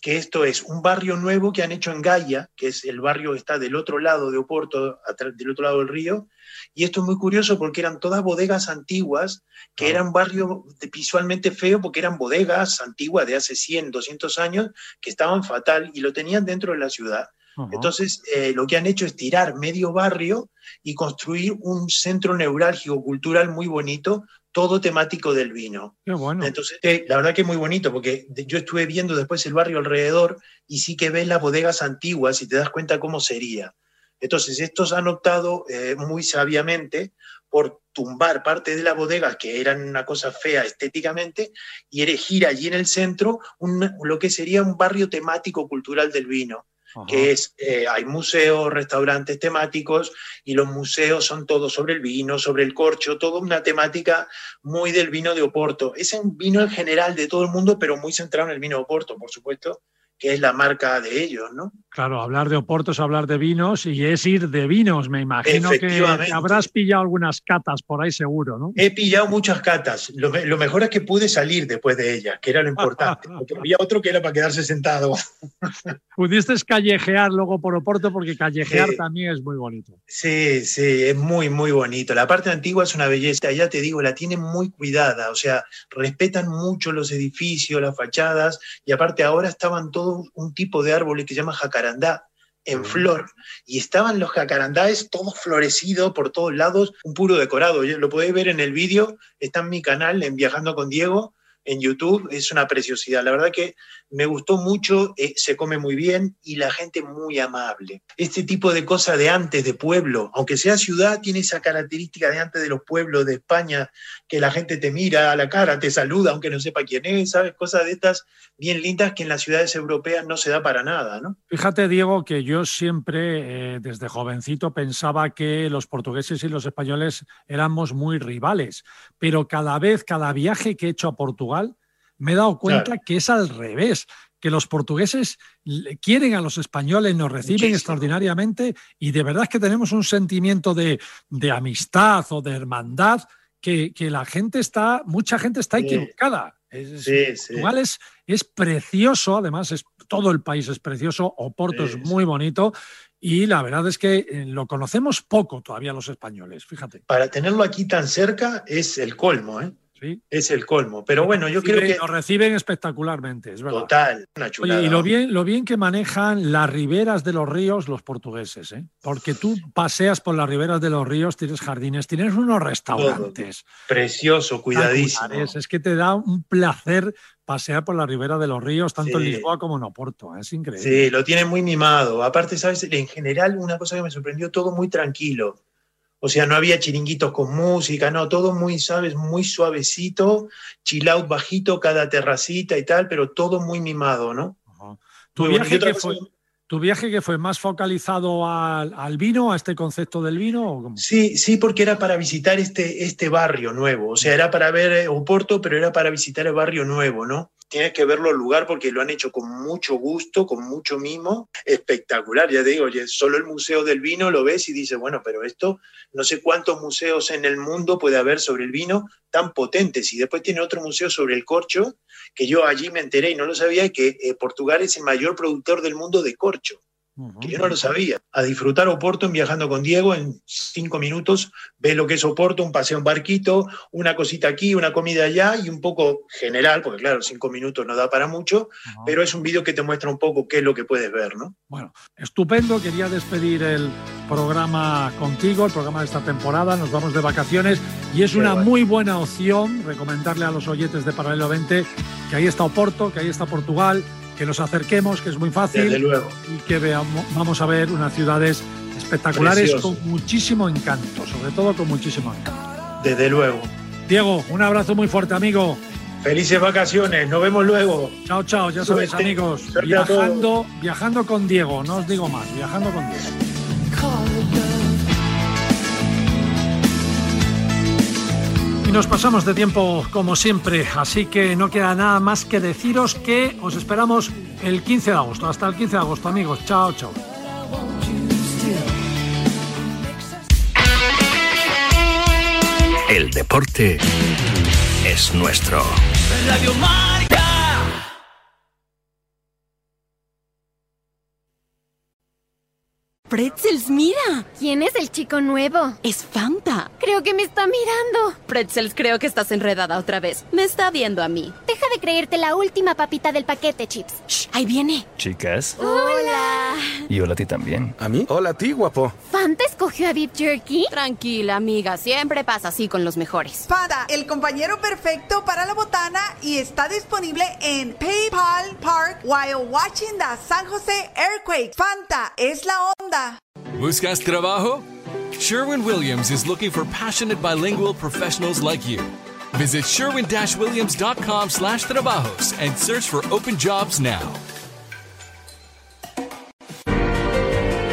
que 0.00 0.16
esto 0.16 0.44
es 0.44 0.62
un 0.62 0.82
barrio 0.82 1.16
nuevo 1.16 1.52
que 1.52 1.62
han 1.62 1.72
hecho 1.72 1.90
en 1.90 2.02
Gaia, 2.02 2.50
que 2.56 2.68
es 2.68 2.84
el 2.84 3.00
barrio 3.00 3.32
que 3.32 3.38
está 3.38 3.58
del 3.58 3.74
otro 3.74 3.98
lado 3.98 4.30
de 4.30 4.38
Oporto, 4.38 5.00
del 5.36 5.50
otro 5.50 5.64
lado 5.64 5.78
del 5.78 5.88
río, 5.88 6.28
y 6.74 6.84
esto 6.84 7.00
es 7.00 7.06
muy 7.06 7.16
curioso 7.16 7.58
porque 7.58 7.80
eran 7.80 7.98
todas 8.00 8.22
bodegas 8.22 8.68
antiguas, 8.68 9.44
que 9.74 9.88
eran 9.88 10.12
barrio 10.12 10.64
visualmente 10.92 11.50
feo 11.50 11.80
porque 11.80 12.00
eran 12.00 12.18
bodegas 12.18 12.80
antiguas 12.80 13.26
de 13.26 13.36
hace 13.36 13.54
100, 13.54 13.90
200 13.90 14.38
años, 14.38 14.70
que 15.00 15.10
estaban 15.10 15.42
fatal 15.42 15.90
y 15.94 16.00
lo 16.00 16.12
tenían 16.12 16.44
dentro 16.44 16.72
de 16.72 16.78
la 16.78 16.90
ciudad. 16.90 17.28
Entonces, 17.72 18.22
eh, 18.34 18.52
lo 18.54 18.66
que 18.66 18.76
han 18.76 18.84
hecho 18.84 19.06
es 19.06 19.16
tirar 19.16 19.54
medio 19.54 19.90
barrio 19.90 20.50
y 20.82 20.94
construir 20.94 21.54
un 21.60 21.88
centro 21.88 22.36
neurálgico 22.36 23.02
cultural 23.02 23.50
muy 23.50 23.66
bonito 23.66 24.24
todo 24.56 24.80
temático 24.80 25.34
del 25.34 25.52
vino. 25.52 25.98
bueno. 26.06 26.46
Entonces, 26.46 26.78
eh, 26.80 27.04
la 27.08 27.16
verdad 27.16 27.34
que 27.34 27.42
es 27.42 27.46
muy 27.46 27.58
bonito, 27.58 27.92
porque 27.92 28.26
yo 28.30 28.56
estuve 28.56 28.86
viendo 28.86 29.14
después 29.14 29.44
el 29.44 29.52
barrio 29.52 29.76
alrededor 29.76 30.38
y 30.66 30.78
sí 30.78 30.96
que 30.96 31.10
ves 31.10 31.28
las 31.28 31.42
bodegas 31.42 31.82
antiguas 31.82 32.40
y 32.40 32.48
te 32.48 32.56
das 32.56 32.70
cuenta 32.70 32.98
cómo 32.98 33.20
sería. 33.20 33.74
Entonces, 34.18 34.58
estos 34.60 34.94
han 34.94 35.08
optado 35.08 35.66
eh, 35.68 35.94
muy 35.98 36.22
sabiamente 36.22 37.12
por 37.50 37.82
tumbar 37.92 38.42
parte 38.42 38.74
de 38.74 38.82
las 38.82 38.96
bodegas 38.96 39.36
que 39.36 39.60
eran 39.60 39.86
una 39.86 40.06
cosa 40.06 40.32
fea 40.32 40.62
estéticamente 40.62 41.52
y 41.90 42.00
erigir 42.00 42.46
allí 42.46 42.68
en 42.68 42.74
el 42.74 42.86
centro 42.86 43.40
lo 43.60 44.18
que 44.18 44.30
sería 44.30 44.62
un 44.62 44.78
barrio 44.78 45.10
temático 45.10 45.68
cultural 45.68 46.10
del 46.10 46.24
vino 46.24 46.64
que 47.04 47.32
es, 47.32 47.54
eh, 47.58 47.86
hay 47.88 48.04
museos, 48.04 48.72
restaurantes 48.72 49.38
temáticos 49.38 50.12
y 50.44 50.54
los 50.54 50.66
museos 50.68 51.24
son 51.24 51.46
todos 51.46 51.72
sobre 51.72 51.94
el 51.94 52.00
vino, 52.00 52.38
sobre 52.38 52.62
el 52.62 52.74
corcho, 52.74 53.18
toda 53.18 53.40
una 53.40 53.62
temática 53.62 54.28
muy 54.62 54.92
del 54.92 55.10
vino 55.10 55.34
de 55.34 55.42
Oporto. 55.42 55.94
Es 55.96 56.12
un 56.12 56.36
vino 56.36 56.60
en 56.60 56.70
general 56.70 57.14
de 57.14 57.26
todo 57.26 57.42
el 57.42 57.50
mundo, 57.50 57.78
pero 57.78 57.96
muy 57.96 58.12
centrado 58.12 58.48
en 58.48 58.54
el 58.54 58.60
vino 58.60 58.76
de 58.76 58.82
Oporto, 58.84 59.16
por 59.16 59.30
supuesto, 59.30 59.82
que 60.18 60.32
es 60.32 60.40
la 60.40 60.52
marca 60.52 61.00
de 61.00 61.22
ellos, 61.22 61.50
¿no? 61.54 61.72
Claro, 61.90 62.20
hablar 62.20 62.48
de 62.48 62.56
Oporto 62.56 62.90
es 62.90 63.00
hablar 63.00 63.26
de 63.26 63.38
vinos 63.38 63.86
y 63.86 64.04
es 64.04 64.26
ir 64.26 64.50
de 64.50 64.66
vinos. 64.66 65.08
Me 65.08 65.20
imagino 65.20 65.70
que 65.70 66.04
habrás 66.32 66.68
pillado 66.68 67.02
algunas 67.02 67.40
catas 67.40 67.82
por 67.82 68.02
ahí 68.02 68.12
seguro, 68.12 68.58
¿no? 68.58 68.72
He 68.76 68.90
pillado 68.90 69.28
muchas 69.28 69.60
catas. 69.60 70.12
Lo, 70.14 70.30
mejor 70.30 70.82
es 70.82 70.90
que 70.90 71.00
pude 71.00 71.28
salir 71.28 71.66
después 71.66 71.96
de 71.96 72.14
ellas, 72.14 72.38
que 72.40 72.50
era 72.50 72.62
lo 72.62 72.68
importante. 72.68 73.28
porque 73.28 73.54
había 73.58 73.76
otro 73.78 74.02
que 74.02 74.10
era 74.10 74.20
para 74.20 74.32
quedarse 74.32 74.62
sentado. 74.62 75.14
Pudiste 76.14 76.54
callejear 76.66 77.30
luego 77.30 77.60
por 77.60 77.74
Oporto 77.74 78.12
porque 78.12 78.36
callejear 78.36 78.90
también 78.96 79.32
es 79.32 79.42
muy 79.42 79.56
bonito. 79.56 79.98
Sí, 80.06 80.64
sí, 80.64 81.04
es 81.04 81.16
muy, 81.16 81.48
muy 81.48 81.72
bonito. 81.72 82.14
La 82.14 82.26
parte 82.26 82.50
antigua 82.50 82.84
es 82.84 82.94
una 82.94 83.06
belleza, 83.06 83.52
ya 83.52 83.68
te 83.68 83.80
digo, 83.80 84.02
la 84.02 84.14
tienen 84.14 84.40
muy 84.40 84.70
cuidada. 84.70 85.30
O 85.30 85.34
sea, 85.34 85.64
respetan 85.90 86.48
mucho 86.48 86.92
los 86.92 87.10
edificios, 87.10 87.80
las 87.80 87.96
fachadas 87.96 88.60
y 88.84 88.92
aparte 88.92 89.24
ahora 89.24 89.48
estaban 89.48 89.90
todos 89.90 90.05
un 90.34 90.54
tipo 90.54 90.82
de 90.82 90.92
árboles 90.92 91.26
que 91.26 91.34
se 91.34 91.40
llama 91.40 91.52
jacarandá, 91.52 92.26
en 92.66 92.84
flor 92.84 93.30
y 93.64 93.78
estaban 93.78 94.18
los 94.18 94.30
jacarandáes 94.30 95.08
todos 95.08 95.38
florecidos 95.38 96.12
por 96.12 96.30
todos 96.30 96.52
lados, 96.52 96.92
un 97.04 97.14
puro 97.14 97.36
decorado. 97.36 97.84
Lo 97.84 98.08
podéis 98.08 98.34
ver 98.34 98.48
en 98.48 98.60
el 98.60 98.72
vídeo, 98.72 99.16
está 99.38 99.60
en 99.60 99.70
mi 99.70 99.80
canal 99.80 100.22
en 100.22 100.34
Viajando 100.34 100.74
con 100.74 100.90
Diego 100.90 101.35
en 101.66 101.80
YouTube, 101.80 102.28
es 102.30 102.50
una 102.52 102.66
preciosidad. 102.66 103.22
La 103.22 103.32
verdad 103.32 103.50
que 103.52 103.74
me 104.10 104.24
gustó 104.24 104.56
mucho, 104.56 105.14
eh, 105.16 105.34
se 105.36 105.56
come 105.56 105.78
muy 105.78 105.96
bien 105.96 106.36
y 106.42 106.56
la 106.56 106.70
gente 106.70 107.02
muy 107.02 107.38
amable. 107.38 108.02
Este 108.16 108.44
tipo 108.44 108.72
de 108.72 108.84
cosas 108.84 109.18
de 109.18 109.28
antes, 109.28 109.64
de 109.64 109.74
pueblo, 109.74 110.30
aunque 110.34 110.56
sea 110.56 110.78
ciudad, 110.78 111.20
tiene 111.20 111.40
esa 111.40 111.60
característica 111.60 112.30
de 112.30 112.38
antes 112.38 112.62
de 112.62 112.68
los 112.68 112.80
pueblos 112.86 113.26
de 113.26 113.34
España, 113.34 113.90
que 114.28 114.40
la 114.40 114.50
gente 114.50 114.76
te 114.76 114.92
mira 114.92 115.32
a 115.32 115.36
la 115.36 115.48
cara, 115.48 115.78
te 115.78 115.90
saluda, 115.90 116.30
aunque 116.30 116.50
no 116.50 116.60
sepa 116.60 116.84
quién 116.84 117.04
es, 117.04 117.30
¿sabes? 117.32 117.54
Cosas 117.54 117.84
de 117.84 117.92
estas 117.92 118.24
bien 118.56 118.80
lindas 118.80 119.12
que 119.12 119.24
en 119.24 119.28
las 119.28 119.42
ciudades 119.42 119.74
europeas 119.74 120.26
no 120.26 120.36
se 120.36 120.50
da 120.50 120.62
para 120.62 120.82
nada, 120.82 121.20
¿no? 121.20 121.36
Fíjate, 121.48 121.88
Diego, 121.88 122.24
que 122.24 122.44
yo 122.44 122.64
siempre, 122.64 123.74
eh, 123.74 123.80
desde 123.80 124.08
jovencito, 124.08 124.72
pensaba 124.72 125.30
que 125.30 125.68
los 125.68 125.86
portugueses 125.86 126.42
y 126.44 126.48
los 126.48 126.64
españoles 126.64 127.24
éramos 127.48 127.92
muy 127.92 128.18
rivales, 128.18 128.84
pero 129.18 129.48
cada 129.48 129.78
vez, 129.78 130.04
cada 130.04 130.32
viaje 130.32 130.76
que 130.76 130.86
he 130.86 130.90
hecho 130.90 131.08
a 131.08 131.16
Portugal, 131.16 131.55
me 132.18 132.32
he 132.32 132.34
dado 132.34 132.58
cuenta 132.58 132.98
que 132.98 133.16
es 133.16 133.30
al 133.30 133.48
revés, 133.48 134.06
que 134.40 134.50
los 134.50 134.66
portugueses 134.66 135.38
quieren 136.00 136.34
a 136.34 136.40
los 136.40 136.58
españoles, 136.58 137.14
nos 137.14 137.32
reciben 137.32 137.72
extraordinariamente 137.72 138.74
y 138.98 139.10
de 139.10 139.22
verdad 139.22 139.44
es 139.44 139.48
que 139.48 139.60
tenemos 139.60 139.92
un 139.92 140.04
sentimiento 140.04 140.74
de, 140.74 140.98
amistad 141.52 142.24
o 142.30 142.42
de 142.42 142.52
hermandad 142.52 143.22
que, 143.60 143.92
la 143.98 144.24
gente 144.24 144.60
está, 144.60 145.02
mucha 145.06 145.38
gente 145.38 145.60
está 145.60 145.78
equivocada. 145.78 146.56
Portugal 146.70 147.78
es, 148.26 148.44
precioso, 148.44 149.36
además 149.36 149.72
es, 149.72 149.84
todo 150.08 150.30
el 150.30 150.42
país 150.42 150.68
es 150.68 150.78
precioso, 150.78 151.32
Oporto 151.36 151.84
es 151.84 151.96
muy 151.96 152.24
bonito 152.24 152.72
y 153.18 153.46
la 153.46 153.62
verdad 153.62 153.86
es 153.88 153.98
que 153.98 154.26
eh, 154.28 154.44
lo 154.46 154.66
conocemos 154.66 155.22
poco 155.22 155.62
todavía 155.62 155.92
los 155.92 156.08
españoles, 156.08 156.66
fíjate. 156.66 157.02
Para 157.06 157.28
tenerlo 157.28 157.62
aquí 157.62 157.86
tan 157.86 158.06
cerca 158.06 158.62
es 158.66 158.98
el 158.98 159.16
colmo, 159.16 159.60
¿eh? 159.60 159.72
Es 160.30 160.50
el 160.50 160.66
colmo. 160.66 161.04
Pero 161.04 161.24
bueno, 161.24 161.48
yo 161.48 161.62
creo 161.62 161.80
que. 161.80 161.96
Lo 161.96 162.06
reciben 162.06 162.54
espectacularmente, 162.54 163.52
es 163.52 163.62
verdad. 163.62 163.80
Total, 163.80 164.28
una 164.36 164.50
chulada. 164.50 164.82
y 164.82 164.88
lo 164.88 165.02
bien, 165.02 165.32
lo 165.32 165.44
bien 165.44 165.64
que 165.64 165.76
manejan 165.76 166.52
las 166.52 166.70
riberas 166.70 167.24
de 167.24 167.32
los 167.32 167.48
ríos 167.48 167.88
los 167.88 168.02
portugueses, 168.02 168.72
¿eh? 168.72 168.84
Porque 169.02 169.34
tú 169.34 169.56
paseas 169.74 170.20
por 170.20 170.34
las 170.34 170.48
riberas 170.48 170.80
de 170.80 170.90
los 170.90 171.06
ríos, 171.06 171.36
tienes 171.36 171.60
jardines, 171.60 172.06
tienes 172.06 172.34
unos 172.34 172.62
restaurantes. 172.62 173.64
Precioso, 173.88 174.62
cuidadísimo. 174.62 175.44
Es 175.54 175.68
que 175.68 175.80
te 175.80 175.94
da 175.94 176.14
un 176.14 176.42
placer 176.42 177.14
pasear 177.44 177.84
por 177.84 177.94
la 177.94 178.04
ribera 178.04 178.36
de 178.38 178.48
los 178.48 178.62
ríos, 178.62 178.92
tanto 178.92 179.18
en 179.18 179.24
Lisboa 179.24 179.58
como 179.58 179.76
en 179.76 179.84
Oporto. 179.84 180.36
¿eh? 180.36 180.40
Es 180.40 180.52
increíble. 180.52 180.82
Sí, 180.82 181.10
lo 181.10 181.24
tienen 181.24 181.48
muy 181.48 181.62
mimado. 181.62 182.22
Aparte, 182.22 182.58
¿sabes? 182.58 182.82
En 182.90 183.06
general, 183.06 183.56
una 183.56 183.78
cosa 183.78 183.96
que 183.96 184.02
me 184.02 184.10
sorprendió, 184.10 184.50
todo 184.50 184.72
muy 184.72 184.88
tranquilo. 184.88 185.62
O 186.18 186.28
sea, 186.28 186.46
no 186.46 186.56
había 186.56 186.78
chiringuitos 186.78 187.32
con 187.32 187.54
música, 187.54 188.10
no, 188.10 188.28
todo 188.28 188.54
muy, 188.54 188.78
¿sabes? 188.78 189.14
Muy 189.14 189.44
suavecito, 189.44 190.48
chill 190.84 191.08
out 191.08 191.28
bajito, 191.28 191.78
cada 191.78 192.08
terracita 192.08 192.78
y 192.78 192.84
tal, 192.84 193.06
pero 193.08 193.30
todo 193.30 193.60
muy 193.60 193.80
mimado, 193.80 194.32
¿no? 194.32 194.56
¿Tu, 195.34 195.48
viaje 195.48 195.78
que 195.78 195.92
fue, 195.92 196.16
¿Tu 196.66 196.80
viaje 196.80 197.10
que 197.12 197.20
fue 197.20 197.38
más 197.38 197.60
focalizado 197.60 198.44
al, 198.44 199.16
vino, 199.18 199.52
a 199.52 199.56
este 199.56 199.76
concepto 199.76 200.20
del 200.20 200.38
vino? 200.38 200.94
Sí, 200.96 201.36
sí, 201.36 201.58
porque 201.58 201.82
era 201.82 201.96
para 201.96 202.16
visitar 202.16 202.58
este, 202.58 203.04
este 203.04 203.28
barrio 203.28 203.72
nuevo. 203.72 204.10
O 204.10 204.16
sea, 204.16 204.34
era 204.34 204.50
para 204.50 204.72
ver 204.72 204.92
eh, 204.92 205.08
Oporto, 205.08 205.60
pero 205.60 205.76
era 205.76 205.92
para 205.92 206.10
visitar 206.10 206.46
el 206.46 206.54
barrio 206.54 206.84
nuevo, 206.84 207.24
¿no? 207.24 207.52
Tienes 207.68 207.92
que 207.92 208.04
verlo 208.04 208.30
al 208.30 208.36
lugar 208.36 208.66
porque 208.66 208.92
lo 208.92 209.00
han 209.00 209.10
hecho 209.10 209.32
con 209.32 209.48
mucho 209.48 209.94
gusto, 209.94 210.46
con 210.46 210.64
mucho 210.64 210.98
mimo, 210.98 211.50
espectacular. 211.64 212.50
Ya 212.50 212.62
te 212.62 212.70
digo, 212.70 212.86
solo 213.06 213.36
el 213.36 213.44
Museo 213.44 213.84
del 213.84 214.00
Vino 214.00 214.30
lo 214.30 214.44
ves 214.44 214.68
y 214.68 214.72
dices, 214.72 214.98
bueno, 214.98 215.22
pero 215.24 215.42
esto, 215.42 215.80
no 216.12 216.24
sé 216.24 216.40
cuántos 216.40 216.80
museos 216.80 217.30
en 217.30 217.44
el 217.44 217.56
mundo 217.56 217.98
puede 217.98 218.16
haber 218.16 218.40
sobre 218.40 218.64
el 218.64 218.70
vino 218.70 219.08
tan 219.30 219.52
potentes. 219.52 220.12
Y 220.12 220.18
después 220.18 220.42
tiene 220.42 220.60
otro 220.60 220.80
museo 220.80 221.10
sobre 221.10 221.34
el 221.34 221.44
corcho, 221.44 221.96
que 222.34 222.46
yo 222.46 222.64
allí 222.64 222.90
me 222.90 223.00
enteré 223.00 223.30
y 223.30 223.34
no 223.34 223.46
lo 223.46 223.54
sabía, 223.54 223.88
que 223.90 224.16
eh, 224.20 224.34
Portugal 224.34 224.82
es 224.82 224.96
el 224.96 225.02
mayor 225.02 225.34
productor 225.34 225.82
del 225.82 225.94
mundo 225.94 226.22
de 226.22 226.36
corcho 226.36 226.80
que 227.40 227.48
yo 227.48 227.58
no 227.58 227.68
lo 227.68 227.76
sabía. 227.76 228.18
A 228.32 228.42
disfrutar 228.42 228.88
Oporto 228.88 229.26
en 229.26 229.32
Viajando 229.32 229.68
con 229.68 229.82
Diego 229.82 230.14
en 230.14 230.40
cinco 230.44 230.98
minutos, 230.98 231.50
ves 231.78 231.96
lo 231.96 232.06
que 232.06 232.14
es 232.14 232.24
Oporto, 232.24 232.62
un 232.62 232.72
paseo 232.72 232.98
en 232.98 233.04
barquito, 233.04 233.66
una 233.90 234.14
cosita 234.14 234.48
aquí, 234.48 234.74
una 234.74 234.92
comida 234.92 235.24
allá 235.24 235.56
y 235.56 235.68
un 235.68 235.80
poco 235.80 236.26
general, 236.28 236.82
porque 236.82 237.02
claro, 237.02 237.22
cinco 237.22 237.48
minutos 237.50 237.86
no 237.86 237.96
da 237.96 238.10
para 238.10 238.26
mucho, 238.26 238.68
pero 239.06 239.22
es 239.22 239.34
un 239.34 239.42
vídeo 239.42 239.64
que 239.64 239.72
te 239.72 239.82
muestra 239.82 240.10
un 240.10 240.18
poco 240.18 240.46
qué 240.46 240.58
es 240.58 240.62
lo 240.62 240.74
que 240.74 240.84
puedes 240.84 241.10
ver, 241.10 241.36
¿no? 241.36 241.54
Bueno, 241.68 241.92
estupendo, 242.16 242.80
quería 242.82 243.08
despedir 243.08 243.62
el 243.62 243.90
programa 244.28 245.12
contigo, 245.18 245.66
el 245.66 245.72
programa 245.72 246.00
de 246.00 246.06
esta 246.06 246.20
temporada, 246.20 246.76
nos 246.76 246.90
vamos 246.90 247.14
de 247.14 247.20
vacaciones 247.20 247.80
y 248.14 248.22
es 248.22 248.34
una 248.34 248.54
muy 248.54 248.82
buena 248.82 249.18
opción 249.18 249.84
recomendarle 249.84 250.44
a 250.44 250.50
los 250.50 250.68
oyentes 250.68 251.04
de 251.04 251.12
Paralelo 251.12 251.48
20 251.48 251.86
que 252.30 252.36
ahí 252.36 252.46
está 252.46 252.64
Oporto, 252.64 253.12
que 253.12 253.20
ahí 253.20 253.28
está 253.28 253.46
Portugal, 253.46 254.02
que 254.36 254.46
nos 254.46 254.60
acerquemos, 254.60 255.20
que 255.20 255.30
es 255.30 255.38
muy 255.38 255.50
fácil. 255.50 256.06
Y 256.48 256.58
que 256.66 256.78
veamos, 256.78 257.24
vamos 257.34 257.60
a 257.60 257.66
ver 257.66 257.90
unas 257.90 258.14
ciudades 258.14 258.62
espectaculares 258.96 259.74
con 259.76 259.96
muchísimo 260.04 260.68
encanto, 260.68 261.26
sobre 261.26 261.50
todo 261.52 261.74
con 261.74 261.88
muchísimo 261.88 262.34
encanto. 262.34 263.00
Desde 263.02 263.28
luego. 263.28 263.60
Diego, 264.08 264.44
un 264.48 264.62
abrazo 264.62 264.94
muy 264.94 265.08
fuerte, 265.08 265.34
amigo. 265.34 265.76
Felices 266.22 266.60
vacaciones, 266.60 267.28
nos 267.28 267.40
vemos 267.40 267.64
luego. 267.64 268.10
Chao, 268.24 268.42
chao, 268.42 268.70
ya 268.70 268.84
sabéis, 268.84 269.14
amigos. 269.14 269.62
Viajando, 269.84 270.66
viajando 270.80 271.24
con 271.24 271.46
Diego, 271.46 271.84
no 271.84 271.96
os 271.96 272.08
digo 272.08 272.28
más, 272.28 272.52
viajando 272.54 272.90
con 272.90 273.04
Diego. 273.10 274.25
Nos 278.96 279.06
pasamos 279.06 279.44
de 279.44 279.52
tiempo 279.52 280.06
como 280.10 280.34
siempre, 280.36 280.88
así 280.96 281.26
que 281.26 281.54
no 281.54 281.68
queda 281.68 281.94
nada 281.94 282.18
más 282.18 282.46
que 282.46 282.60
deciros 282.60 283.14
que 283.14 283.54
os 283.60 283.76
esperamos 283.76 284.30
el 284.62 284.82
15 284.82 285.10
de 285.10 285.16
agosto. 285.18 285.46
Hasta 285.50 285.66
el 285.66 285.74
15 285.74 285.96
de 285.96 285.98
agosto, 285.98 286.28
amigos. 286.30 286.60
Chao, 286.64 286.94
chao. 286.94 287.12
El 293.10 293.30
deporte 293.32 293.98
es 295.04 295.34
nuestro. 295.34 295.82
Pretzels, 303.28 303.90
mira. 303.90 304.44
¿Quién 304.58 304.82
es 304.84 304.94
el 304.94 305.10
chico 305.10 305.40
nuevo? 305.40 305.94
Es 306.04 306.24
Fanta. 306.24 306.90
Creo 307.00 307.24
que 307.24 307.34
me 307.34 307.42
está 307.42 307.66
mirando. 307.66 308.38
Pretzels, 308.46 308.94
creo 308.94 309.18
que 309.18 309.26
estás 309.26 309.50
enredada 309.50 309.98
otra 309.98 310.20
vez. 310.20 310.44
Me 310.52 310.62
está 310.62 310.90
viendo 310.92 311.22
a 311.24 311.28
mí. 311.28 311.52
Deja 311.66 311.86
de 311.92 312.00
creerte 312.00 312.38
la 312.38 312.54
última 312.54 312.94
papita 312.94 313.32
del 313.32 313.44
paquete, 313.44 313.88
Chips. 313.88 314.14
Shh, 314.28 314.48
ahí 314.52 314.64
viene. 314.64 315.06
Chicas. 315.18 315.76
Hola. 315.80 316.45
Y 317.08 317.20
hola 317.20 317.32
a 317.34 317.36
ti 317.36 317.46
también. 317.46 317.94
¿A 317.98 318.08
mí? 318.08 318.26
Hola 318.28 318.50
a 318.50 318.54
ti, 318.54 318.72
guapo. 318.72 319.12
¿Fanta 319.30 319.64
escogió 319.64 320.08
a 320.08 320.12
Beef 320.12 320.30
Jerky? 320.34 320.86
Tranquila, 320.90 321.56
amiga. 321.56 321.96
Siempre 321.96 322.44
pasa 322.44 322.68
así 322.68 322.88
con 322.88 323.04
los 323.04 323.16
mejores. 323.16 323.66
Fanta, 323.68 324.06
el 324.08 324.26
compañero 324.26 324.80
perfecto 324.80 325.44
para 325.44 325.66
la 325.66 325.74
botana 325.74 326.20
y 326.42 326.58
está 326.58 326.88
disponible 326.88 327.44
en 327.60 327.94
PayPal 327.94 328.76
Park 328.80 329.20
while 329.24 329.66
watching 329.70 330.18
the 330.18 330.36
San 330.48 330.66
Jose 330.66 331.10
Earthquake. 331.16 331.74
Fanta 331.74 332.32
es 332.36 332.64
la 332.64 332.74
onda. 333.00 333.38
¿Buscas 333.78 334.20
trabajo? 334.20 334.82
Sherwin 335.38 335.84
Williams 335.84 336.30
is 336.30 336.46
looking 336.46 336.70
for 336.70 336.84
passionate 336.86 337.40
bilingual 337.42 337.92
professionals 337.94 338.62
like 338.62 338.88
you. 338.88 339.00
Visit 339.54 339.84
sherwin-williams.com 339.84 341.50
slash 341.50 341.84
trabajos 341.84 342.52
and 342.58 342.76
search 342.76 343.08
for 343.08 343.22
open 343.32 343.56
jobs 343.56 344.00
now. 344.00 344.32